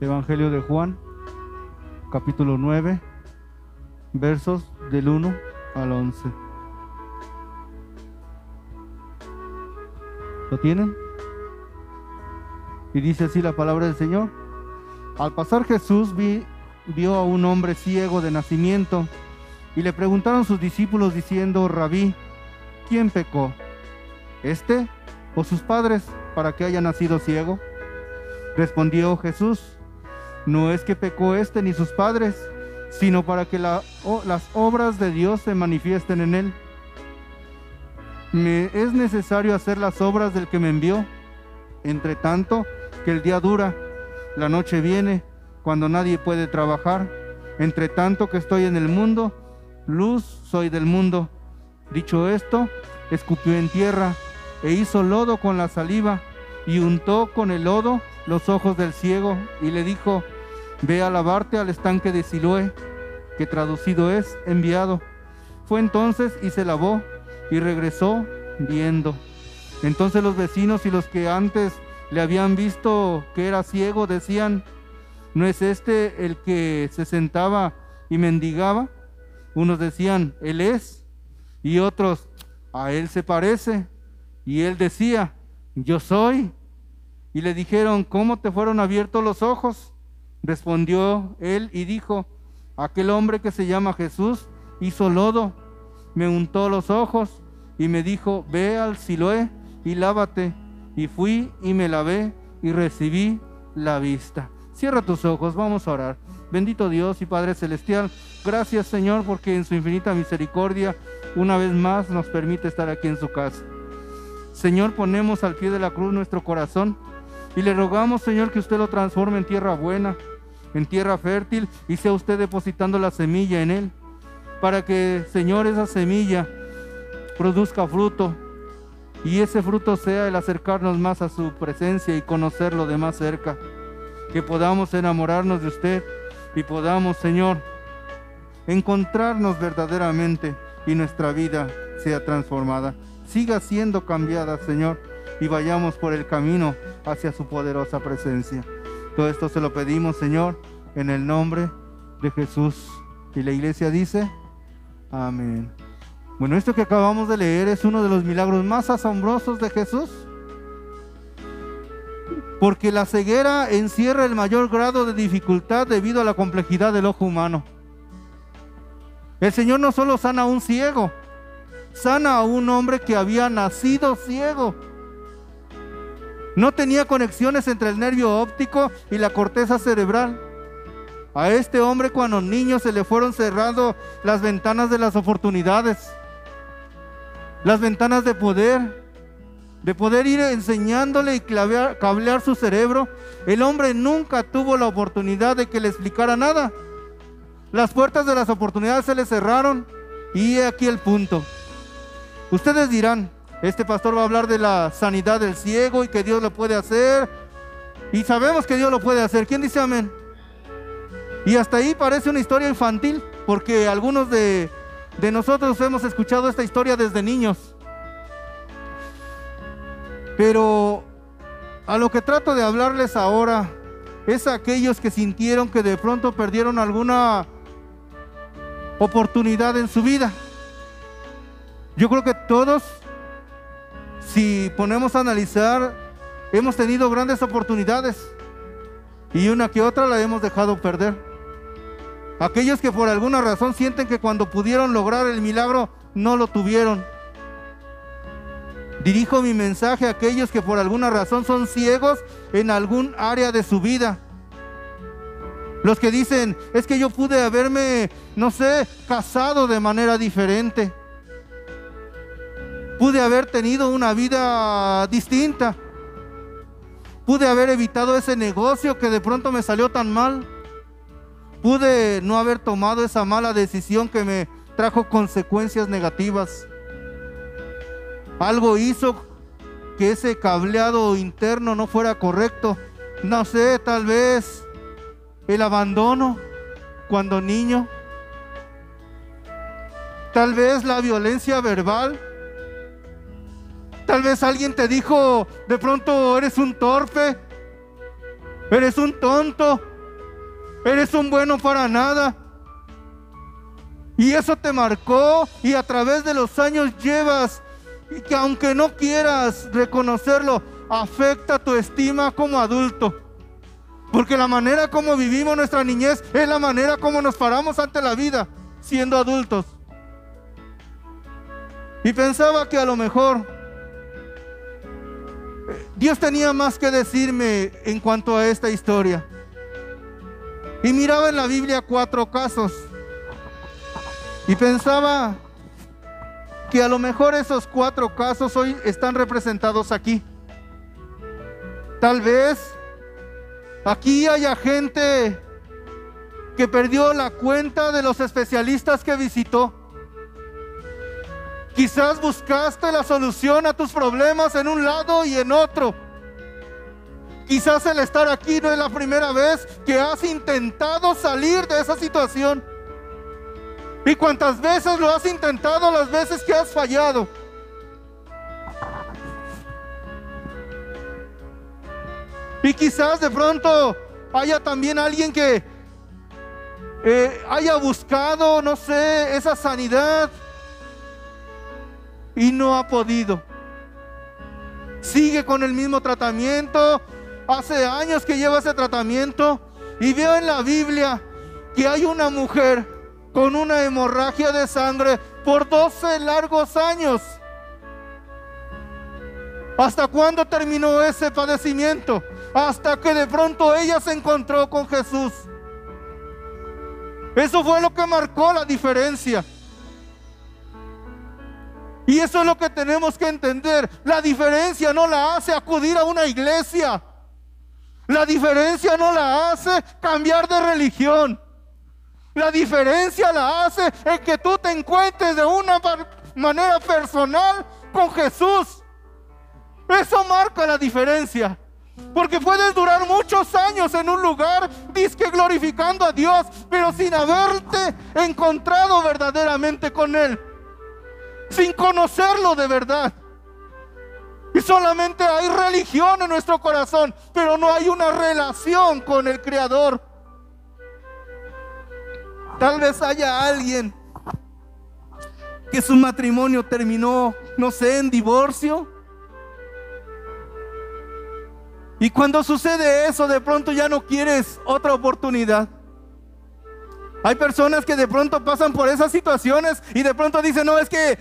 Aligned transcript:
Evangelio 0.00 0.48
de 0.50 0.60
Juan, 0.60 0.96
capítulo 2.12 2.56
9, 2.56 3.00
versos 4.12 4.70
del 4.92 5.08
1 5.08 5.34
al 5.74 5.90
11. 5.90 6.28
¿Lo 10.52 10.60
tienen? 10.60 10.94
Y 12.94 13.00
dice 13.00 13.24
así 13.24 13.42
la 13.42 13.56
palabra 13.56 13.86
del 13.86 13.96
Señor. 13.96 14.30
Al 15.18 15.34
pasar 15.34 15.64
Jesús 15.64 16.14
vi, 16.14 16.46
vio 16.86 17.16
a 17.16 17.24
un 17.24 17.44
hombre 17.44 17.74
ciego 17.74 18.20
de 18.20 18.30
nacimiento 18.30 19.08
y 19.74 19.82
le 19.82 19.92
preguntaron 19.92 20.44
sus 20.44 20.60
discípulos 20.60 21.12
diciendo, 21.12 21.66
Rabí, 21.66 22.14
¿quién 22.88 23.10
pecó? 23.10 23.52
¿Este 24.44 24.88
o 25.34 25.42
sus 25.42 25.60
padres 25.60 26.04
para 26.36 26.54
que 26.54 26.62
haya 26.62 26.80
nacido 26.80 27.18
ciego? 27.18 27.58
Respondió 28.56 29.16
Jesús, 29.16 29.77
no 30.48 30.72
es 30.72 30.82
que 30.82 30.96
pecó 30.96 31.34
este 31.34 31.62
ni 31.62 31.72
sus 31.72 31.92
padres, 31.92 32.34
sino 32.90 33.22
para 33.22 33.44
que 33.44 33.58
las 33.58 33.84
obras 34.54 34.98
de 34.98 35.10
Dios 35.10 35.42
se 35.42 35.54
manifiesten 35.54 36.20
en 36.22 36.34
él. 36.34 36.54
Me 38.32 38.70
es 38.72 38.92
necesario 38.92 39.54
hacer 39.54 39.78
las 39.78 40.00
obras 40.00 40.34
del 40.34 40.48
que 40.48 40.58
me 40.58 40.70
envió. 40.70 41.04
Entre 41.84 42.16
tanto, 42.16 42.66
que 43.04 43.12
el 43.12 43.22
día 43.22 43.40
dura, 43.40 43.74
la 44.36 44.48
noche 44.48 44.80
viene, 44.80 45.22
cuando 45.62 45.88
nadie 45.88 46.18
puede 46.18 46.46
trabajar. 46.46 47.10
Entre 47.58 47.88
tanto 47.88 48.28
que 48.28 48.38
estoy 48.38 48.64
en 48.64 48.76
el 48.76 48.88
mundo, 48.88 49.34
luz 49.86 50.24
soy 50.44 50.70
del 50.70 50.86
mundo. 50.86 51.28
Dicho 51.90 52.28
esto, 52.28 52.68
escupió 53.10 53.54
en 53.54 53.68
tierra 53.68 54.14
e 54.62 54.72
hizo 54.72 55.02
lodo 55.02 55.36
con 55.36 55.56
la 55.56 55.68
saliva 55.68 56.20
y 56.66 56.78
untó 56.78 57.32
con 57.32 57.50
el 57.50 57.64
lodo 57.64 58.00
los 58.26 58.48
ojos 58.48 58.76
del 58.76 58.92
ciego 58.92 59.38
y 59.62 59.70
le 59.70 59.84
dijo, 59.84 60.22
ve 60.82 61.02
a 61.02 61.10
lavarte 61.10 61.58
al 61.58 61.68
estanque 61.68 62.12
de 62.12 62.22
Siloé, 62.22 62.72
que 63.36 63.46
traducido 63.46 64.12
es 64.12 64.36
enviado. 64.46 65.00
Fue 65.66 65.80
entonces 65.80 66.32
y 66.42 66.50
se 66.50 66.64
lavó 66.64 67.02
y 67.50 67.60
regresó 67.60 68.26
viendo. 68.58 69.14
Entonces 69.82 70.22
los 70.22 70.36
vecinos 70.36 70.86
y 70.86 70.90
los 70.90 71.06
que 71.06 71.28
antes 71.28 71.72
le 72.10 72.20
habían 72.20 72.56
visto 72.56 73.24
que 73.34 73.48
era 73.48 73.62
ciego 73.62 74.06
decían, 74.06 74.64
¿no 75.34 75.46
es 75.46 75.62
este 75.62 76.24
el 76.24 76.36
que 76.36 76.88
se 76.92 77.04
sentaba 77.04 77.74
y 78.08 78.18
mendigaba? 78.18 78.88
Unos 79.54 79.78
decían, 79.78 80.34
Él 80.40 80.60
es, 80.60 81.04
y 81.62 81.78
otros, 81.78 82.28
a 82.72 82.92
Él 82.92 83.08
se 83.08 83.22
parece. 83.22 83.86
Y 84.48 84.62
él 84.62 84.78
decía, 84.78 85.34
yo 85.74 86.00
soy. 86.00 86.50
Y 87.34 87.42
le 87.42 87.52
dijeron, 87.52 88.02
¿cómo 88.02 88.38
te 88.38 88.50
fueron 88.50 88.80
abiertos 88.80 89.22
los 89.22 89.42
ojos? 89.42 89.92
Respondió 90.42 91.36
él 91.40 91.70
y 91.72 91.84
dijo, 91.84 92.26
aquel 92.76 93.10
hombre 93.10 93.40
que 93.40 93.50
se 93.50 93.66
llama 93.66 93.92
Jesús 93.92 94.48
hizo 94.80 95.10
lodo, 95.10 95.52
me 96.14 96.28
untó 96.28 96.68
los 96.68 96.90
ojos 96.90 97.42
y 97.78 97.88
me 97.88 98.02
dijo, 98.02 98.44
ve 98.50 98.78
al 98.78 98.96
Siloé 98.96 99.50
y 99.84 99.94
lávate. 99.94 100.54
Y 100.96 101.06
fui 101.06 101.52
y 101.62 101.74
me 101.74 101.88
lavé 101.88 102.34
y 102.62 102.72
recibí 102.72 103.40
la 103.74 103.98
vista. 103.98 104.50
Cierra 104.72 105.02
tus 105.02 105.24
ojos, 105.24 105.54
vamos 105.54 105.86
a 105.86 105.92
orar. 105.92 106.16
Bendito 106.50 106.88
Dios 106.88 107.20
y 107.20 107.26
Padre 107.26 107.54
Celestial, 107.54 108.10
gracias 108.44 108.86
Señor 108.86 109.22
porque 109.24 109.54
en 109.54 109.64
su 109.64 109.74
infinita 109.74 110.14
misericordia 110.14 110.96
una 111.36 111.58
vez 111.58 111.72
más 111.72 112.08
nos 112.10 112.26
permite 112.26 112.68
estar 112.68 112.88
aquí 112.88 113.06
en 113.06 113.18
su 113.18 113.28
casa. 113.28 113.62
Señor, 114.52 114.94
ponemos 114.94 115.44
al 115.44 115.54
pie 115.54 115.70
de 115.70 115.78
la 115.78 115.90
cruz 115.90 116.12
nuestro 116.12 116.42
corazón 116.42 116.96
y 117.58 117.62
le 117.62 117.74
rogamos, 117.74 118.22
Señor, 118.22 118.52
que 118.52 118.60
usted 118.60 118.78
lo 118.78 118.86
transforme 118.86 119.38
en 119.38 119.44
tierra 119.44 119.74
buena, 119.74 120.16
en 120.74 120.86
tierra 120.86 121.18
fértil 121.18 121.68
y 121.88 121.96
sea 121.96 122.12
usted 122.12 122.38
depositando 122.38 123.00
la 123.00 123.10
semilla 123.10 123.62
en 123.62 123.72
él, 123.72 123.90
para 124.60 124.84
que, 124.84 125.24
Señor, 125.32 125.66
esa 125.66 125.88
semilla 125.88 126.48
produzca 127.36 127.88
fruto 127.88 128.32
y 129.24 129.40
ese 129.40 129.60
fruto 129.60 129.96
sea 129.96 130.28
el 130.28 130.36
acercarnos 130.36 130.98
más 130.98 131.20
a 131.20 131.28
su 131.28 131.50
presencia 131.54 132.16
y 132.16 132.22
conocerlo 132.22 132.86
de 132.86 132.96
más 132.96 133.16
cerca, 133.16 133.56
que 134.32 134.40
podamos 134.40 134.94
enamorarnos 134.94 135.60
de 135.60 135.66
usted 135.66 136.04
y 136.54 136.62
podamos, 136.62 137.16
Señor, 137.16 137.56
encontrarnos 138.68 139.58
verdaderamente 139.58 140.54
y 140.86 140.94
nuestra 140.94 141.32
vida 141.32 141.66
sea 142.04 142.24
transformada. 142.24 142.94
Siga 143.26 143.58
siendo 143.58 144.06
cambiada, 144.06 144.58
Señor, 144.58 145.00
y 145.40 145.48
vayamos 145.48 145.96
por 145.96 146.12
el 146.12 146.24
camino 146.24 146.76
hacia 147.10 147.32
su 147.32 147.46
poderosa 147.46 148.00
presencia. 148.00 148.64
Todo 149.16 149.28
esto 149.28 149.48
se 149.48 149.60
lo 149.60 149.72
pedimos, 149.72 150.16
Señor, 150.16 150.60
en 150.94 151.10
el 151.10 151.26
nombre 151.26 151.70
de 152.22 152.30
Jesús. 152.30 152.88
Y 153.34 153.42
la 153.42 153.52
iglesia 153.52 153.90
dice, 153.90 154.30
amén. 155.10 155.72
Bueno, 156.38 156.56
esto 156.56 156.74
que 156.74 156.82
acabamos 156.82 157.28
de 157.28 157.36
leer 157.36 157.68
es 157.68 157.84
uno 157.84 158.02
de 158.02 158.08
los 158.08 158.24
milagros 158.24 158.64
más 158.64 158.90
asombrosos 158.90 159.58
de 159.58 159.70
Jesús. 159.70 160.10
Porque 162.60 162.92
la 162.92 163.06
ceguera 163.06 163.70
encierra 163.70 164.24
el 164.24 164.34
mayor 164.34 164.68
grado 164.68 165.04
de 165.04 165.14
dificultad 165.14 165.86
debido 165.86 166.20
a 166.20 166.24
la 166.24 166.34
complejidad 166.34 166.92
del 166.92 167.06
ojo 167.06 167.24
humano. 167.24 167.64
El 169.40 169.52
Señor 169.52 169.78
no 169.78 169.92
solo 169.92 170.18
sana 170.18 170.42
a 170.42 170.46
un 170.46 170.60
ciego, 170.60 171.12
sana 171.92 172.36
a 172.36 172.42
un 172.42 172.68
hombre 172.68 173.00
que 173.00 173.14
había 173.14 173.48
nacido 173.48 174.16
ciego. 174.16 174.74
No 176.58 176.72
tenía 176.72 177.04
conexiones 177.04 177.68
entre 177.68 177.90
el 177.90 178.00
nervio 178.00 178.36
óptico 178.36 178.90
y 179.12 179.18
la 179.18 179.30
corteza 179.30 179.78
cerebral. 179.78 180.40
A 181.32 181.50
este 181.50 181.80
hombre 181.80 182.10
cuando 182.10 182.40
niño 182.40 182.80
se 182.80 182.90
le 182.90 183.04
fueron 183.04 183.32
cerrando 183.32 183.94
las 184.24 184.42
ventanas 184.42 184.90
de 184.90 184.98
las 184.98 185.14
oportunidades, 185.14 185.98
las 187.62 187.78
ventanas 187.78 188.24
de 188.24 188.34
poder, 188.34 189.04
de 189.84 189.94
poder 189.94 190.26
ir 190.26 190.40
enseñándole 190.40 191.36
y 191.36 191.40
cablear 192.00 192.40
su 192.40 192.56
cerebro. 192.56 193.06
El 193.46 193.62
hombre 193.62 193.94
nunca 193.94 194.42
tuvo 194.42 194.76
la 194.76 194.88
oportunidad 194.88 195.54
de 195.54 195.66
que 195.66 195.78
le 195.78 195.86
explicara 195.86 196.36
nada. 196.36 196.72
Las 197.70 197.92
puertas 197.92 198.26
de 198.26 198.34
las 198.34 198.48
oportunidades 198.48 199.04
se 199.04 199.14
le 199.14 199.26
cerraron 199.26 199.86
y 200.34 200.58
aquí 200.58 200.88
el 200.88 200.98
punto. 200.98 201.44
Ustedes 202.50 202.90
dirán, 202.90 203.30
este 203.62 203.84
pastor 203.84 204.16
va 204.16 204.22
a 204.22 204.24
hablar 204.24 204.46
de 204.46 204.58
la 204.58 204.92
sanidad 204.92 205.40
del 205.40 205.56
ciego 205.56 206.04
y 206.04 206.08
que 206.08 206.22
Dios 206.22 206.42
lo 206.42 206.52
puede 206.52 206.74
hacer. 206.74 207.28
Y 208.12 208.22
sabemos 208.24 208.66
que 208.66 208.76
Dios 208.76 208.90
lo 208.90 209.00
puede 209.00 209.20
hacer. 209.20 209.46
¿Quién 209.46 209.60
dice 209.60 209.80
amén? 209.80 210.10
Y 211.44 211.56
hasta 211.56 211.78
ahí 211.78 211.94
parece 211.94 212.30
una 212.30 212.40
historia 212.40 212.68
infantil, 212.68 213.22
porque 213.46 213.88
algunos 213.88 214.28
de, 214.30 214.70
nosotros 215.32 215.80
hemos 215.80 216.04
escuchado 216.04 216.48
esta 216.48 216.62
historia 216.62 216.96
desde 216.96 217.22
niños. 217.22 217.74
Pero 220.36 221.02
a 221.86 221.98
lo 221.98 222.10
que 222.10 222.20
trato 222.20 222.54
de 222.54 222.62
hablarles 222.62 223.16
ahora 223.16 223.70
es 224.26 224.46
a 224.46 224.54
aquellos 224.54 225.00
que 225.00 225.10
sintieron 225.10 225.68
que 225.68 225.82
de 225.82 225.96
pronto 225.96 226.32
perdieron 226.32 226.78
alguna 226.78 227.46
oportunidad 228.98 229.76
en 229.78 229.88
su 229.88 230.02
vida. 230.02 230.30
Yo 231.96 232.08
creo 232.08 232.22
que 232.22 232.34
todos, 232.34 232.82
si 234.32 234.70
ponemos 234.76 235.16
a 235.16 235.20
analizar, 235.20 235.94
hemos 236.52 236.76
tenido 236.76 237.10
grandes 237.10 237.42
oportunidades 237.42 238.30
y 239.32 239.48
una 239.48 239.68
que 239.68 239.82
otra 239.82 240.06
la 240.06 240.20
hemos 240.20 240.42
dejado 240.42 240.80
perder. 240.80 241.14
Aquellos 242.40 242.80
que 242.80 242.92
por 242.92 243.08
alguna 243.08 243.40
razón 243.40 243.74
sienten 243.74 244.06
que 244.06 244.20
cuando 244.20 244.50
pudieron 244.50 244.92
lograr 244.92 245.26
el 245.26 245.40
milagro 245.40 245.88
no 246.14 246.36
lo 246.36 246.46
tuvieron. 246.46 247.04
Dirijo 249.02 249.42
mi 249.42 249.54
mensaje 249.54 250.06
a 250.06 250.10
aquellos 250.10 250.50
que 250.50 250.62
por 250.62 250.78
alguna 250.78 251.10
razón 251.10 251.44
son 251.44 251.66
ciegos 251.66 252.18
en 252.52 252.70
algún 252.70 253.14
área 253.18 253.50
de 253.50 253.62
su 253.62 253.80
vida. 253.80 254.18
Los 255.84 255.98
que 256.00 256.10
dicen, 256.10 256.56
es 256.74 256.86
que 256.86 256.98
yo 256.98 257.08
pude 257.08 257.40
haberme, 257.42 258.10
no 258.34 258.50
sé, 258.50 258.86
casado 259.06 259.66
de 259.68 259.78
manera 259.78 260.18
diferente. 260.18 260.92
Pude 262.98 263.20
haber 263.20 263.46
tenido 263.46 263.90
una 263.90 264.12
vida 264.12 265.06
distinta. 265.06 265.76
Pude 267.24 267.46
haber 267.46 267.70
evitado 267.70 268.16
ese 268.16 268.34
negocio 268.34 268.98
que 268.98 269.08
de 269.08 269.20
pronto 269.20 269.52
me 269.52 269.62
salió 269.62 269.88
tan 269.88 270.12
mal. 270.12 270.44
Pude 271.62 272.20
no 272.22 272.38
haber 272.38 272.58
tomado 272.58 273.04
esa 273.04 273.24
mala 273.24 273.52
decisión 273.52 274.08
que 274.08 274.24
me 274.24 274.48
trajo 274.76 275.08
consecuencias 275.08 275.88
negativas. 275.88 276.66
Algo 278.40 278.76
hizo 278.78 279.24
que 279.96 280.12
ese 280.12 280.38
cableado 280.38 281.16
interno 281.16 281.76
no 281.76 281.86
fuera 281.86 282.18
correcto. 282.18 282.76
No 283.22 283.44
sé, 283.44 283.78
tal 283.78 284.06
vez 284.06 284.64
el 285.46 285.62
abandono 285.62 286.36
cuando 287.08 287.40
niño. 287.40 287.86
Tal 290.32 290.54
vez 290.54 290.84
la 290.84 291.00
violencia 291.00 291.60
verbal 291.60 292.27
Tal 294.08 294.22
vez 294.22 294.42
alguien 294.42 294.72
te 294.72 294.88
dijo, 294.88 295.46
de 295.68 295.76
pronto 295.76 296.38
eres 296.38 296.56
un 296.56 296.72
torpe. 296.72 297.36
Eres 298.70 298.96
un 298.96 299.20
tonto. 299.20 299.82
Eres 300.82 301.12
un 301.12 301.28
bueno 301.28 301.58
para 301.58 301.86
nada. 301.88 302.34
Y 304.16 304.32
eso 304.32 304.56
te 304.56 304.72
marcó 304.72 305.46
y 305.62 305.74
a 305.74 305.82
través 305.82 306.24
de 306.24 306.32
los 306.32 306.58
años 306.58 306.96
llevas 307.02 307.60
y 308.10 308.22
que 308.22 308.34
aunque 308.34 308.74
no 308.74 308.96
quieras 308.96 309.68
reconocerlo, 309.74 310.62
afecta 310.88 311.58
tu 311.58 311.74
estima 311.74 312.30
como 312.30 312.58
adulto. 312.58 313.14
Porque 314.10 314.38
la 314.38 314.48
manera 314.48 314.88
como 314.88 315.18
vivimos 315.18 315.54
nuestra 315.54 315.84
niñez 315.84 316.24
es 316.32 316.48
la 316.48 316.58
manera 316.58 316.96
como 316.96 317.20
nos 317.20 317.36
paramos 317.36 317.78
ante 317.78 318.00
la 318.00 318.14
vida 318.14 318.48
siendo 318.80 319.18
adultos. 319.18 319.66
Y 322.04 322.14
pensaba 322.14 322.66
que 322.70 322.78
a 322.78 322.86
lo 322.86 322.96
mejor 322.96 323.57
Dios 325.96 326.18
tenía 326.18 326.52
más 326.52 326.78
que 326.78 326.90
decirme 326.90 327.72
en 327.84 328.00
cuanto 328.00 328.36
a 328.36 328.46
esta 328.46 328.70
historia. 328.70 329.24
Y 330.82 330.92
miraba 330.92 331.28
en 331.28 331.36
la 331.36 331.46
Biblia 331.46 331.82
cuatro 331.82 332.30
casos. 332.30 332.72
Y 334.46 334.56
pensaba 334.56 335.36
que 336.70 336.82
a 336.82 336.88
lo 336.88 336.98
mejor 336.98 337.34
esos 337.34 337.66
cuatro 337.66 338.14
casos 338.14 338.56
hoy 338.56 338.76
están 338.84 339.14
representados 339.14 339.92
aquí. 339.92 340.22
Tal 342.00 342.20
vez 342.20 342.58
aquí 343.84 344.26
haya 344.26 344.54
gente 344.54 345.38
que 346.56 346.68
perdió 346.68 347.12
la 347.12 347.30
cuenta 347.30 347.92
de 347.92 348.02
los 348.02 348.20
especialistas 348.20 349.04
que 349.04 349.16
visitó. 349.16 349.77
Quizás 351.78 352.20
buscaste 352.20 352.90
la 352.90 353.04
solución 353.04 353.64
a 353.64 353.72
tus 353.72 353.92
problemas 353.92 354.52
en 354.56 354.66
un 354.66 354.84
lado 354.84 355.24
y 355.24 355.36
en 355.36 355.52
otro. 355.52 355.94
Quizás 357.46 357.86
el 357.86 358.00
estar 358.00 358.28
aquí 358.28 358.58
no 358.60 358.72
es 358.72 358.76
la 358.76 358.88
primera 358.88 359.30
vez 359.30 359.64
que 359.86 359.96
has 359.96 360.24
intentado 360.24 361.14
salir 361.14 361.68
de 361.68 361.80
esa 361.80 361.94
situación. 361.94 362.64
¿Y 364.04 364.16
cuántas 364.16 364.60
veces 364.60 364.98
lo 364.98 365.08
has 365.08 365.24
intentado 365.24 365.92
las 365.92 366.10
veces 366.10 366.42
que 366.42 366.52
has 366.52 366.68
fallado? 366.68 367.28
Y 372.64 372.74
quizás 372.74 373.20
de 373.20 373.30
pronto 373.30 373.96
haya 374.32 374.58
también 374.58 374.98
alguien 374.98 375.32
que 375.32 375.62
eh, 377.04 377.44
haya 377.48 377.76
buscado, 377.76 378.62
no 378.62 378.74
sé, 378.74 379.36
esa 379.36 379.54
sanidad 379.54 380.28
y 382.38 382.52
no 382.52 382.78
ha 382.78 382.86
podido. 382.86 383.42
Sigue 385.00 385.44
con 385.44 385.62
el 385.62 385.74
mismo 385.74 386.00
tratamiento. 386.00 387.02
Hace 387.48 387.84
años 387.84 388.24
que 388.24 388.38
lleva 388.38 388.58
ese 388.58 388.72
tratamiento 388.72 389.60
y 390.00 390.12
veo 390.12 390.36
en 390.36 390.46
la 390.46 390.62
Biblia 390.62 391.20
que 391.74 391.86
hay 391.86 392.04
una 392.04 392.30
mujer 392.30 392.86
con 393.32 393.56
una 393.56 393.82
hemorragia 393.82 394.52
de 394.52 394.66
sangre 394.66 395.18
por 395.44 395.68
12 395.68 396.20
largos 396.20 396.76
años. 396.76 397.20
¿Hasta 399.76 400.06
cuándo 400.06 400.44
terminó 400.44 401.02
ese 401.02 401.30
padecimiento? 401.30 402.22
Hasta 402.54 402.98
que 403.00 403.14
de 403.14 403.26
pronto 403.26 403.74
ella 403.74 404.00
se 404.00 404.12
encontró 404.12 404.68
con 404.70 404.88
Jesús. 404.88 405.32
Eso 407.34 407.64
fue 407.64 407.80
lo 407.80 407.92
que 407.92 408.06
marcó 408.06 408.52
la 408.52 408.64
diferencia. 408.64 409.44
Y 412.08 412.20
eso 412.20 412.40
es 412.40 412.46
lo 412.46 412.56
que 412.56 412.70
tenemos 412.70 413.18
que 413.18 413.28
entender. 413.28 413.86
La 414.02 414.22
diferencia 414.22 414.94
no 414.94 415.06
la 415.06 415.36
hace 415.36 415.52
acudir 415.52 415.94
a 415.98 416.04
una 416.04 416.24
iglesia. 416.24 417.02
La 418.06 418.24
diferencia 418.24 418.96
no 418.96 419.12
la 419.12 419.50
hace 419.50 419.84
cambiar 420.00 420.48
de 420.48 420.58
religión. 420.58 421.38
La 422.32 422.50
diferencia 422.50 423.30
la 423.30 423.66
hace 423.66 423.92
en 424.06 424.18
que 424.20 424.38
tú 424.38 424.56
te 424.56 424.70
encuentres 424.70 425.36
de 425.36 425.44
una 425.44 425.78
manera 426.34 426.80
personal 426.80 427.66
con 427.92 428.10
Jesús. 428.12 428.82
Eso 429.86 430.24
marca 430.24 430.66
la 430.66 430.78
diferencia. 430.78 431.58
Porque 432.14 432.40
puedes 432.40 432.74
durar 432.74 433.06
muchos 433.06 433.54
años 433.54 433.92
en 433.92 434.08
un 434.08 434.22
lugar, 434.22 434.70
disque 434.94 435.30
glorificando 435.30 436.06
a 436.06 436.12
Dios, 436.12 436.46
pero 436.70 436.90
sin 436.90 437.12
haberte 437.12 437.94
encontrado 438.14 439.02
verdaderamente 439.02 439.92
con 439.92 440.16
Él. 440.16 440.47
Sin 441.50 441.72
conocerlo 441.72 442.54
de 442.54 442.66
verdad. 442.66 443.12
Y 444.54 444.60
solamente 444.60 445.24
hay 445.24 445.48
religión 445.48 446.22
en 446.22 446.28
nuestro 446.28 446.58
corazón, 446.58 447.14
pero 447.32 447.56
no 447.56 447.72
hay 447.72 447.88
una 447.88 448.10
relación 448.10 449.00
con 449.00 449.28
el 449.28 449.40
Creador. 449.40 450.00
Tal 452.58 452.80
vez 452.80 453.00
haya 453.02 453.46
alguien 453.46 453.94
que 455.70 455.80
su 455.82 455.94
matrimonio 455.94 456.64
terminó, 456.64 457.34
no 457.56 457.70
sé, 457.70 457.98
en 457.98 458.10
divorcio 458.10 458.88
y 462.00 462.10
cuando 462.10 462.44
sucede 462.44 463.06
eso, 463.06 463.26
de 463.26 463.40
pronto 463.40 463.72
ya 463.72 463.88
no 463.88 464.04
quieres 464.04 464.60
otra 464.64 464.94
oportunidad. 464.94 465.68
Hay 467.22 467.34
personas 467.34 467.84
que 467.84 467.96
de 467.96 468.06
pronto 468.06 468.42
pasan 468.44 468.72
por 468.72 468.88
esas 468.88 469.10
situaciones 469.10 469.82
y 469.94 470.02
de 470.02 470.14
pronto 470.14 470.40
dicen, 470.40 470.66
no, 470.66 470.78
es 470.78 470.88
que, 470.88 471.18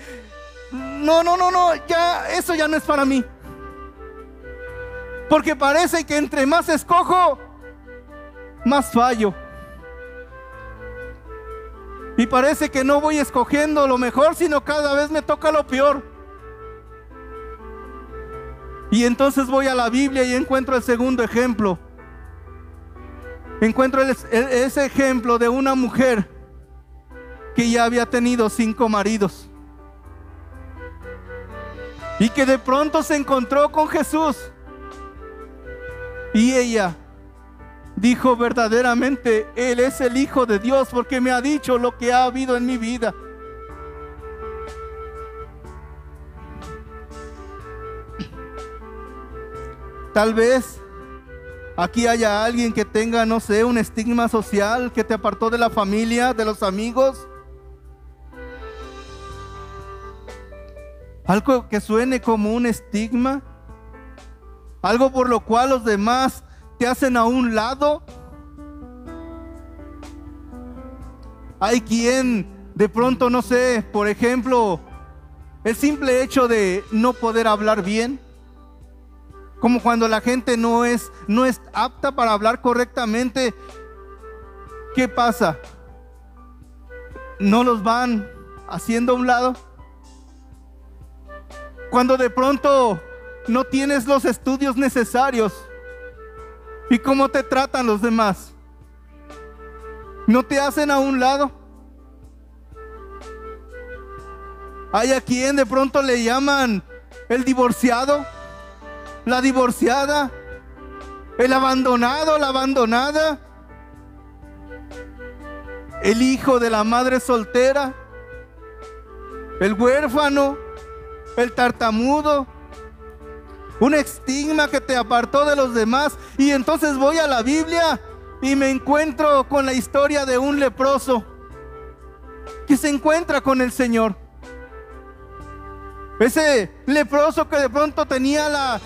no, 0.72 1.24
no, 1.24 1.38
no, 1.38 1.50
no, 1.50 1.74
ya, 1.88 2.30
eso 2.30 2.54
ya 2.54 2.68
no 2.68 2.78
es 2.78 2.84
para 2.84 3.04
mí. 3.04 3.24
Porque 5.30 5.56
parece 5.56 6.06
que 6.06 6.18
entre 6.18 6.46
más 6.46 6.70
escojo, 6.70 7.40
más 8.64 8.92
fallo. 8.92 9.34
Y 12.18 12.26
parece 12.26 12.70
que 12.70 12.84
no 12.84 13.02
voy 13.02 13.18
escogiendo 13.18 13.88
lo 13.88 13.98
mejor, 13.98 14.36
sino 14.36 14.64
cada 14.64 14.94
vez 14.94 15.12
me 15.12 15.22
toca 15.22 15.52
lo 15.52 15.66
peor. 15.68 16.04
Y 18.90 19.06
entonces 19.06 19.48
voy 19.48 19.68
a 19.68 19.76
la 19.76 19.90
Biblia 19.90 20.24
y 20.24 20.34
encuentro 20.34 20.76
el 20.76 20.84
segundo 20.84 21.24
ejemplo. 21.24 21.78
Encuentro 23.60 24.04
ese 24.04 24.86
ejemplo 24.86 25.40
de 25.40 25.50
una 25.50 25.74
mujer 25.74 26.30
que 27.56 27.70
ya 27.70 27.86
había 27.86 28.06
tenido 28.06 28.50
cinco 28.50 28.88
maridos. 28.88 29.50
Y 32.20 32.30
que 32.30 32.46
de 32.46 32.60
pronto 32.60 33.02
se 33.02 33.16
encontró 33.16 33.72
con 33.72 33.88
Jesús. 33.88 34.38
Y 36.34 36.54
ella 36.54 36.96
dijo 37.96 38.36
verdaderamente, 38.36 39.48
Él 39.56 39.80
es 39.80 40.02
el 40.02 40.18
Hijo 40.18 40.46
de 40.46 40.60
Dios 40.60 40.90
porque 40.92 41.20
me 41.20 41.32
ha 41.32 41.42
dicho 41.42 41.80
lo 41.80 41.98
que 41.98 42.14
ha 42.14 42.26
habido 42.26 42.56
en 42.56 42.66
mi 42.66 42.78
vida. 42.78 43.14
Tal 50.14 50.34
vez 50.34 50.80
aquí 51.78 52.08
haya 52.08 52.44
alguien 52.44 52.74
que 52.74 52.84
tenga, 52.84 53.26
no 53.26 53.40
sé, 53.40 53.64
un 53.64 53.78
estigma 53.78 54.28
social 54.28 54.92
que 54.92 55.04
te 55.04 55.14
apartó 55.14 55.50
de 55.50 55.60
la 55.60 55.70
familia, 55.70 56.34
de 56.34 56.44
los 56.44 56.64
amigos. 56.64 57.28
Algo 61.26 61.70
que 61.70 61.80
suene 61.80 62.20
como 62.20 62.54
un 62.54 62.66
estigma. 62.66 63.42
Algo 64.82 65.12
por 65.12 65.30
lo 65.30 65.42
cual 65.42 65.70
los 65.70 65.86
demás 65.86 66.44
te 66.80 66.88
hacen 66.88 67.16
a 67.16 67.26
un 67.26 67.54
lado. 67.54 68.02
Hay 71.60 71.82
quien 71.82 72.72
de 72.76 72.90
pronto, 72.90 73.30
no 73.30 73.42
sé, 73.42 73.84
por 73.92 74.08
ejemplo, 74.08 74.80
el 75.64 75.76
simple 75.76 76.22
hecho 76.22 76.48
de 76.48 76.84
no 76.92 77.14
poder 77.14 77.48
hablar 77.48 77.84
bien 77.84 78.20
como 79.60 79.82
cuando 79.82 80.08
la 80.08 80.22
gente 80.22 80.56
no 80.58 80.86
es, 80.86 81.12
no 81.28 81.46
es 81.46 81.62
apta 81.74 82.12
para 82.12 82.34
hablar 82.34 82.62
correctamente. 82.62 83.56
¿Qué 84.94 85.08
pasa? 85.08 85.58
¿No 87.40 87.64
los 87.64 87.84
van 87.84 88.30
haciendo 88.68 89.14
a 89.14 89.16
un 89.16 89.28
lado? 89.28 89.56
Cuando 91.90 92.18
de 92.18 92.30
pronto 92.30 93.02
no 93.48 93.64
tienes 93.64 94.06
los 94.06 94.26
estudios 94.26 94.76
necesarios. 94.76 95.54
¿Y 96.90 97.00
cómo 97.00 97.30
te 97.30 97.44
tratan 97.44 97.88
los 97.88 98.02
demás? 98.02 98.54
¿No 100.28 100.44
te 100.44 100.60
hacen 100.60 100.92
a 100.92 101.00
un 101.00 101.20
lado? 101.20 101.52
Hay 104.94 105.12
a 105.12 105.22
quien 105.22 105.56
de 105.56 105.66
pronto 105.66 106.02
le 106.02 106.24
llaman 106.24 106.84
el 107.30 107.44
divorciado 107.44 108.26
la 109.28 109.42
divorciada, 109.42 110.32
el 111.38 111.52
abandonado, 111.52 112.38
la 112.38 112.48
abandonada, 112.48 113.40
el 116.02 116.22
hijo 116.22 116.60
de 116.60 116.70
la 116.70 116.86
madre 116.86 117.20
soltera, 117.20 117.94
el 119.60 119.74
huérfano, 119.74 120.58
el 121.36 121.52
tartamudo. 121.52 122.48
Un 123.80 123.94
estigma 123.94 124.70
que 124.70 124.82
te 124.82 124.96
apartó 124.96 125.46
de 125.46 125.56
los 125.56 125.74
demás. 125.76 126.18
Y 126.38 126.52
entonces 126.52 126.98
voy 126.98 127.18
a 127.18 127.28
la 127.28 127.44
Biblia 127.44 128.00
y 128.42 128.56
me 128.56 128.72
encuentro 128.72 129.48
con 129.48 129.66
la 129.66 129.74
historia 129.74 130.26
de 130.26 130.38
un 130.38 130.60
leproso 130.60 131.24
que 132.66 132.78
se 132.78 132.90
encuentra 132.90 133.42
con 133.42 133.62
el 133.62 133.72
Señor. 133.72 134.16
Ese 136.20 136.72
leproso 136.88 137.48
que 137.48 137.58
de 137.58 137.70
pronto 137.70 138.08
tenía 138.08 138.50
la, 138.50 138.82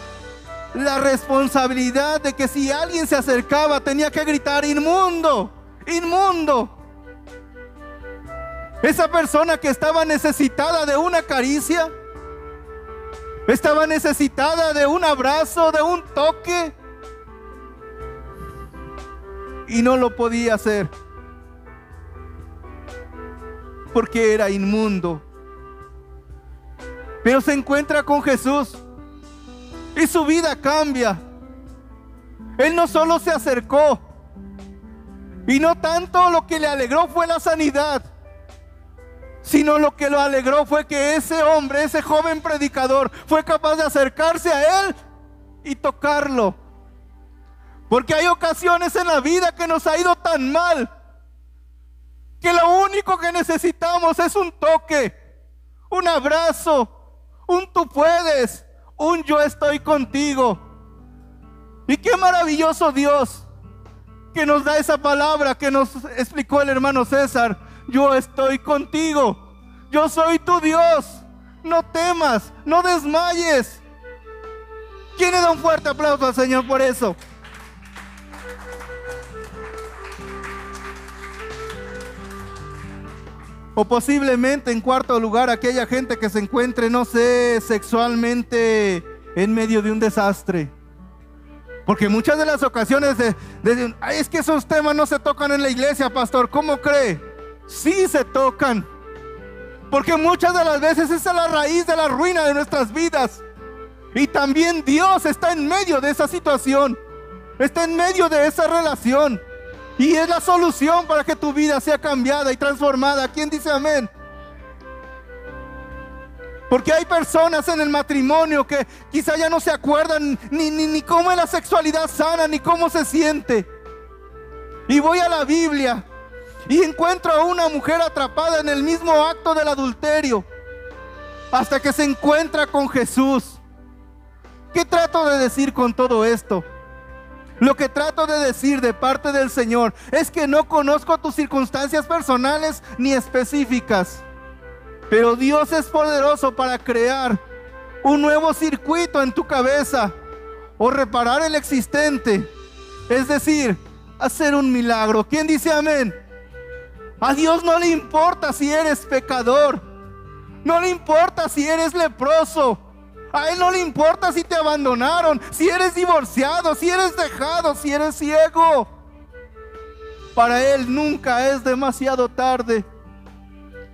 la 0.74 1.00
responsabilidad 1.00 2.22
de 2.22 2.34
que 2.34 2.48
si 2.48 2.72
alguien 2.72 3.08
se 3.08 3.16
acercaba 3.16 3.80
tenía 3.80 4.10
que 4.10 4.24
gritar, 4.24 4.64
inmundo, 4.66 5.52
inmundo. 5.88 6.78
Esa 8.82 9.08
persona 9.10 9.58
que 9.58 9.68
estaba 9.68 10.06
necesitada 10.06 10.86
de 10.86 10.98
una 10.98 11.22
caricia, 11.22 11.90
estaba 13.48 13.86
necesitada 13.86 14.74
de 14.74 14.86
un 14.86 15.04
abrazo, 15.04 15.72
de 15.72 15.82
un 15.82 16.04
toque, 16.14 16.74
y 19.68 19.82
no 19.82 19.98
lo 19.98 20.16
podía 20.16 20.56
hacer 20.56 20.90
porque 23.94 24.34
era 24.34 24.50
inmundo. 24.50 25.22
Pero 27.24 27.42
se 27.42 27.54
encuentra 27.54 28.04
con 28.04 28.22
Jesús 28.24 28.78
y 29.96 30.08
su 30.08 30.26
vida 30.26 30.56
cambia. 30.56 31.20
Él 32.58 32.76
no 32.76 32.88
solo 32.88 33.20
se 33.20 33.32
acercó 33.32 34.00
y 35.48 35.60
no 35.60 35.76
tanto 35.80 36.30
lo 36.30 36.46
que 36.46 36.60
le 36.60 36.68
alegró 36.68 37.08
fue 37.08 37.28
la 37.28 37.40
sanidad, 37.40 38.04
sino 39.42 39.80
lo 39.80 39.96
que 39.96 40.10
lo 40.10 40.20
alegró 40.20 40.66
fue 40.66 40.86
que 40.86 41.16
ese 41.16 41.42
hombre, 41.44 41.84
ese 41.84 42.02
joven 42.02 42.42
predicador, 42.42 43.12
fue 43.26 43.44
capaz 43.44 43.76
de 43.76 43.84
acercarse 43.84 44.52
a 44.52 44.82
él 44.82 44.96
y 45.64 45.76
tocarlo. 45.76 46.56
Porque 47.90 48.14
hay 48.14 48.28
ocasiones 48.28 48.96
en 48.96 49.08
la 49.08 49.20
vida 49.20 49.54
que 49.54 49.68
nos 49.68 49.86
ha 49.88 49.98
ido 49.98 50.16
tan 50.16 50.52
mal 50.52 50.90
que 52.40 52.52
lo 52.54 52.84
único 52.84 53.18
que 53.20 53.32
necesitamos 53.32 54.18
es 54.18 54.36
un 54.36 54.52
toque, 54.54 55.14
un 55.92 56.08
abrazo, 56.08 56.90
un 57.48 57.72
tú 57.72 57.88
puedes, 57.88 58.66
un 59.02 59.24
yo 59.24 59.42
estoy 59.42 59.80
contigo. 59.80 60.60
Y 61.88 61.98
qué 61.98 62.16
maravilloso 62.16 62.92
Dios 62.92 63.44
que 64.34 64.46
nos 64.46 64.64
da 64.64 64.78
esa 64.78 64.98
palabra 64.98 65.58
que 65.58 65.72
nos 65.72 65.90
explicó 66.18 66.62
el 66.62 66.70
hermano 66.70 67.04
César. 67.04 67.58
Yo 67.88 68.14
estoy 68.14 68.60
contigo. 68.60 69.36
Yo 69.90 70.08
soy 70.08 70.38
tu 70.40 70.60
Dios. 70.62 71.06
No 71.64 71.84
temas, 71.84 72.54
no 72.64 72.82
desmayes. 72.84 73.82
¿Quién 75.18 75.32
le 75.32 75.42
da 75.42 75.52
un 75.52 75.58
fuerte 75.58 75.90
aplauso 75.90 76.28
al 76.28 76.36
Señor 76.36 76.66
por 76.68 76.82
eso? 76.82 77.16
O 83.82 83.86
posiblemente 83.86 84.72
en 84.72 84.80
cuarto 84.80 85.20
lugar 85.20 85.50
aquella 85.50 85.88
gente 85.88 86.20
que 86.20 86.30
se 86.30 86.38
encuentre, 86.38 86.88
no 86.92 87.04
sé, 87.04 87.60
sexualmente 87.66 89.04
en 89.36 89.56
medio 89.56 89.82
de 89.82 89.92
un 89.92 90.00
desastre. 90.00 90.72
Porque 91.88 92.08
muchas 92.08 92.38
de 92.38 92.46
las 92.46 92.62
ocasiones 92.62 93.18
de, 93.18 93.36
es 94.12 94.30
que 94.30 94.38
esos 94.38 94.68
temas 94.68 94.94
no 94.94 95.08
se 95.08 95.18
tocan 95.18 95.52
en 95.52 95.64
la 95.64 95.72
iglesia, 95.72 96.14
pastor, 96.14 96.48
¿cómo 96.52 96.78
cree? 96.78 97.20
Sí 97.66 98.08
se 98.08 98.24
tocan. 98.24 98.86
Porque 99.90 100.16
muchas 100.16 100.54
de 100.54 100.64
las 100.64 100.80
veces 100.80 101.10
esa 101.10 101.32
es 101.32 101.36
la 101.36 101.48
raíz 101.48 101.88
de 101.88 101.96
la 101.96 102.08
ruina 102.08 102.46
de 102.46 102.54
nuestras 102.54 102.94
vidas. 102.94 103.42
Y 104.14 104.28
también 104.28 104.84
Dios 104.86 105.26
está 105.26 105.54
en 105.54 105.68
medio 105.68 106.00
de 106.00 106.12
esa 106.12 106.28
situación. 106.28 107.00
Está 107.58 107.86
en 107.86 107.96
medio 107.96 108.30
de 108.30 108.46
esa 108.46 108.68
relación. 108.68 109.42
Y 110.02 110.16
es 110.16 110.28
la 110.28 110.42
solución 110.42 111.06
para 111.06 111.24
que 111.24 111.36
tu 111.36 111.54
vida 111.54 111.80
sea 111.80 111.96
cambiada 111.96 112.52
y 112.52 112.58
transformada. 112.58 113.28
¿Quién 113.28 113.52
dice 113.52 113.70
amén? 113.70 114.10
Porque 116.72 116.92
hay 116.92 117.06
personas 117.06 117.68
en 117.68 117.80
el 117.80 117.88
matrimonio 117.88 118.66
que 118.66 118.88
quizá 119.12 119.38
ya 119.38 119.48
no 119.48 119.60
se 119.60 119.70
acuerdan 119.70 120.40
ni, 120.50 120.72
ni, 120.72 120.88
ni 120.88 121.04
cómo 121.04 121.30
es 121.30 121.38
la 121.38 121.46
sexualidad 121.46 122.10
sana, 122.10 122.48
ni 122.48 122.60
cómo 122.60 122.90
se 122.90 123.06
siente. 123.06 123.68
Y 124.88 125.00
voy 125.00 125.20
a 125.20 125.30
la 125.30 125.44
Biblia 125.44 126.04
y 126.68 126.82
encuentro 126.82 127.32
a 127.34 127.44
una 127.44 127.70
mujer 127.70 128.02
atrapada 128.02 128.60
en 128.60 128.70
el 128.70 128.82
mismo 128.82 129.14
acto 129.14 129.54
del 129.54 129.68
adulterio 129.68 130.44
hasta 131.52 131.80
que 131.80 131.94
se 131.94 132.06
encuentra 132.06 132.66
con 132.66 132.90
Jesús. 132.90 133.60
¿Qué 134.74 134.84
trato 134.84 135.28
de 135.28 135.38
decir 135.38 135.72
con 135.72 135.94
todo 135.94 136.26
esto? 136.26 136.64
Lo 137.62 137.76
que 137.76 137.90
trato 137.90 138.26
de 138.26 138.40
decir 138.40 138.82
de 138.82 138.92
parte 138.92 139.32
del 139.32 139.52
Señor 139.52 139.94
es 140.12 140.32
que 140.32 140.48
no 140.48 140.68
conozco 140.68 141.20
tus 141.20 141.36
circunstancias 141.36 142.08
personales 142.08 142.82
ni 142.98 143.14
específicas. 143.14 144.24
Pero 145.12 145.36
Dios 145.36 145.72
es 145.72 145.86
poderoso 145.86 146.56
para 146.56 146.80
crear 146.80 147.40
un 148.04 148.20
nuevo 148.20 148.52
circuito 148.56 149.22
en 149.22 149.32
tu 149.32 149.46
cabeza 149.46 150.12
o 150.80 150.90
reparar 150.90 151.44
el 151.44 151.54
existente. 151.54 152.50
Es 153.10 153.28
decir, 153.28 153.78
hacer 154.18 154.56
un 154.56 154.72
milagro. 154.74 155.24
¿Quién 155.24 155.46
dice 155.46 155.72
amén? 155.72 156.16
A 157.20 157.36
Dios 157.36 157.64
no 157.64 157.78
le 157.78 157.90
importa 157.90 158.54
si 158.54 158.74
eres 158.74 159.06
pecador. 159.06 159.80
No 160.64 160.82
le 160.82 160.90
importa 160.90 161.48
si 161.48 161.68
eres 161.68 161.94
leproso. 161.94 162.80
A 163.34 163.50
Él 163.50 163.60
no 163.60 163.72
le 163.72 163.80
importa 163.80 164.32
si 164.32 164.44
te 164.44 164.56
abandonaron, 164.56 165.40
si 165.52 165.70
eres 165.70 165.96
divorciado, 165.96 166.76
si 166.76 166.90
eres 166.90 167.16
dejado, 167.16 167.76
si 167.76 167.92
eres 167.92 168.16
ciego. 168.16 168.88
Para 170.36 170.64
Él 170.64 170.94
nunca 170.94 171.50
es 171.50 171.64
demasiado 171.64 172.28
tarde. 172.28 172.84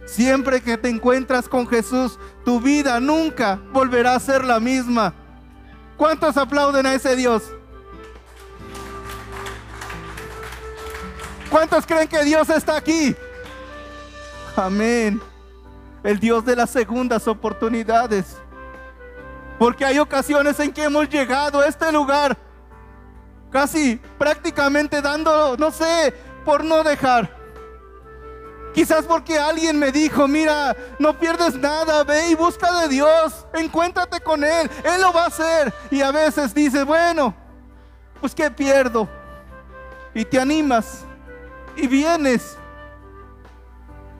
Siempre 0.06 0.62
que 0.62 0.78
te 0.78 0.90
encuentras 0.90 1.50
con 1.50 1.68
Jesús, 1.68 2.18
tu 2.46 2.62
vida 2.62 3.00
nunca 3.00 3.60
volverá 3.74 4.16
a 4.16 4.20
ser 4.20 4.44
la 4.44 4.60
misma. 4.60 5.14
¿Cuántos 5.98 6.38
aplauden 6.38 6.86
a 6.86 6.94
ese 6.94 7.16
Dios? 7.16 7.44
¿Cuántos 11.50 11.86
creen 11.86 12.08
que 12.08 12.24
Dios 12.24 12.50
está 12.50 12.78
aquí? 12.78 13.16
Amén. 14.56 15.22
El 16.04 16.20
Dios 16.20 16.46
de 16.46 16.56
las 16.56 16.70
segundas 16.70 17.28
oportunidades. 17.28 18.38
Porque 19.58 19.86
hay 19.86 20.00
ocasiones 20.00 20.60
en 20.60 20.72
que 20.72 20.84
hemos 20.84 21.10
llegado 21.10 21.60
a 21.60 21.68
este 21.68 21.92
lugar 21.92 22.38
casi 23.52 24.00
prácticamente 24.18 25.02
dando, 25.02 25.58
no 25.58 25.72
sé, 25.72 26.14
por 26.46 26.64
no 26.64 26.84
dejar. 26.84 27.36
Quizás 28.74 29.06
porque 29.06 29.40
alguien 29.40 29.80
me 29.80 29.92
dijo, 29.92 30.28
mira, 30.28 30.76
no 31.00 31.18
pierdes 31.18 31.56
nada, 31.56 32.04
ve 32.04 32.30
y 32.30 32.36
busca 32.36 32.82
de 32.82 32.90
Dios, 32.90 33.48
encuéntrate 33.54 34.20
con 34.20 34.44
Él, 34.44 34.70
Él 34.84 35.02
lo 35.02 35.12
va 35.12 35.24
a 35.24 35.28
hacer. 35.28 35.74
Y 35.90 36.02
a 36.02 36.12
veces 36.12 36.54
dices, 36.54 36.86
bueno, 36.86 37.34
pues 38.22 38.36
¿qué 38.36 38.52
pierdo? 38.52 39.10
Y 40.14 40.24
te 40.26 40.40
animas 40.40 41.04
y 41.76 41.88
vienes. 41.88 42.56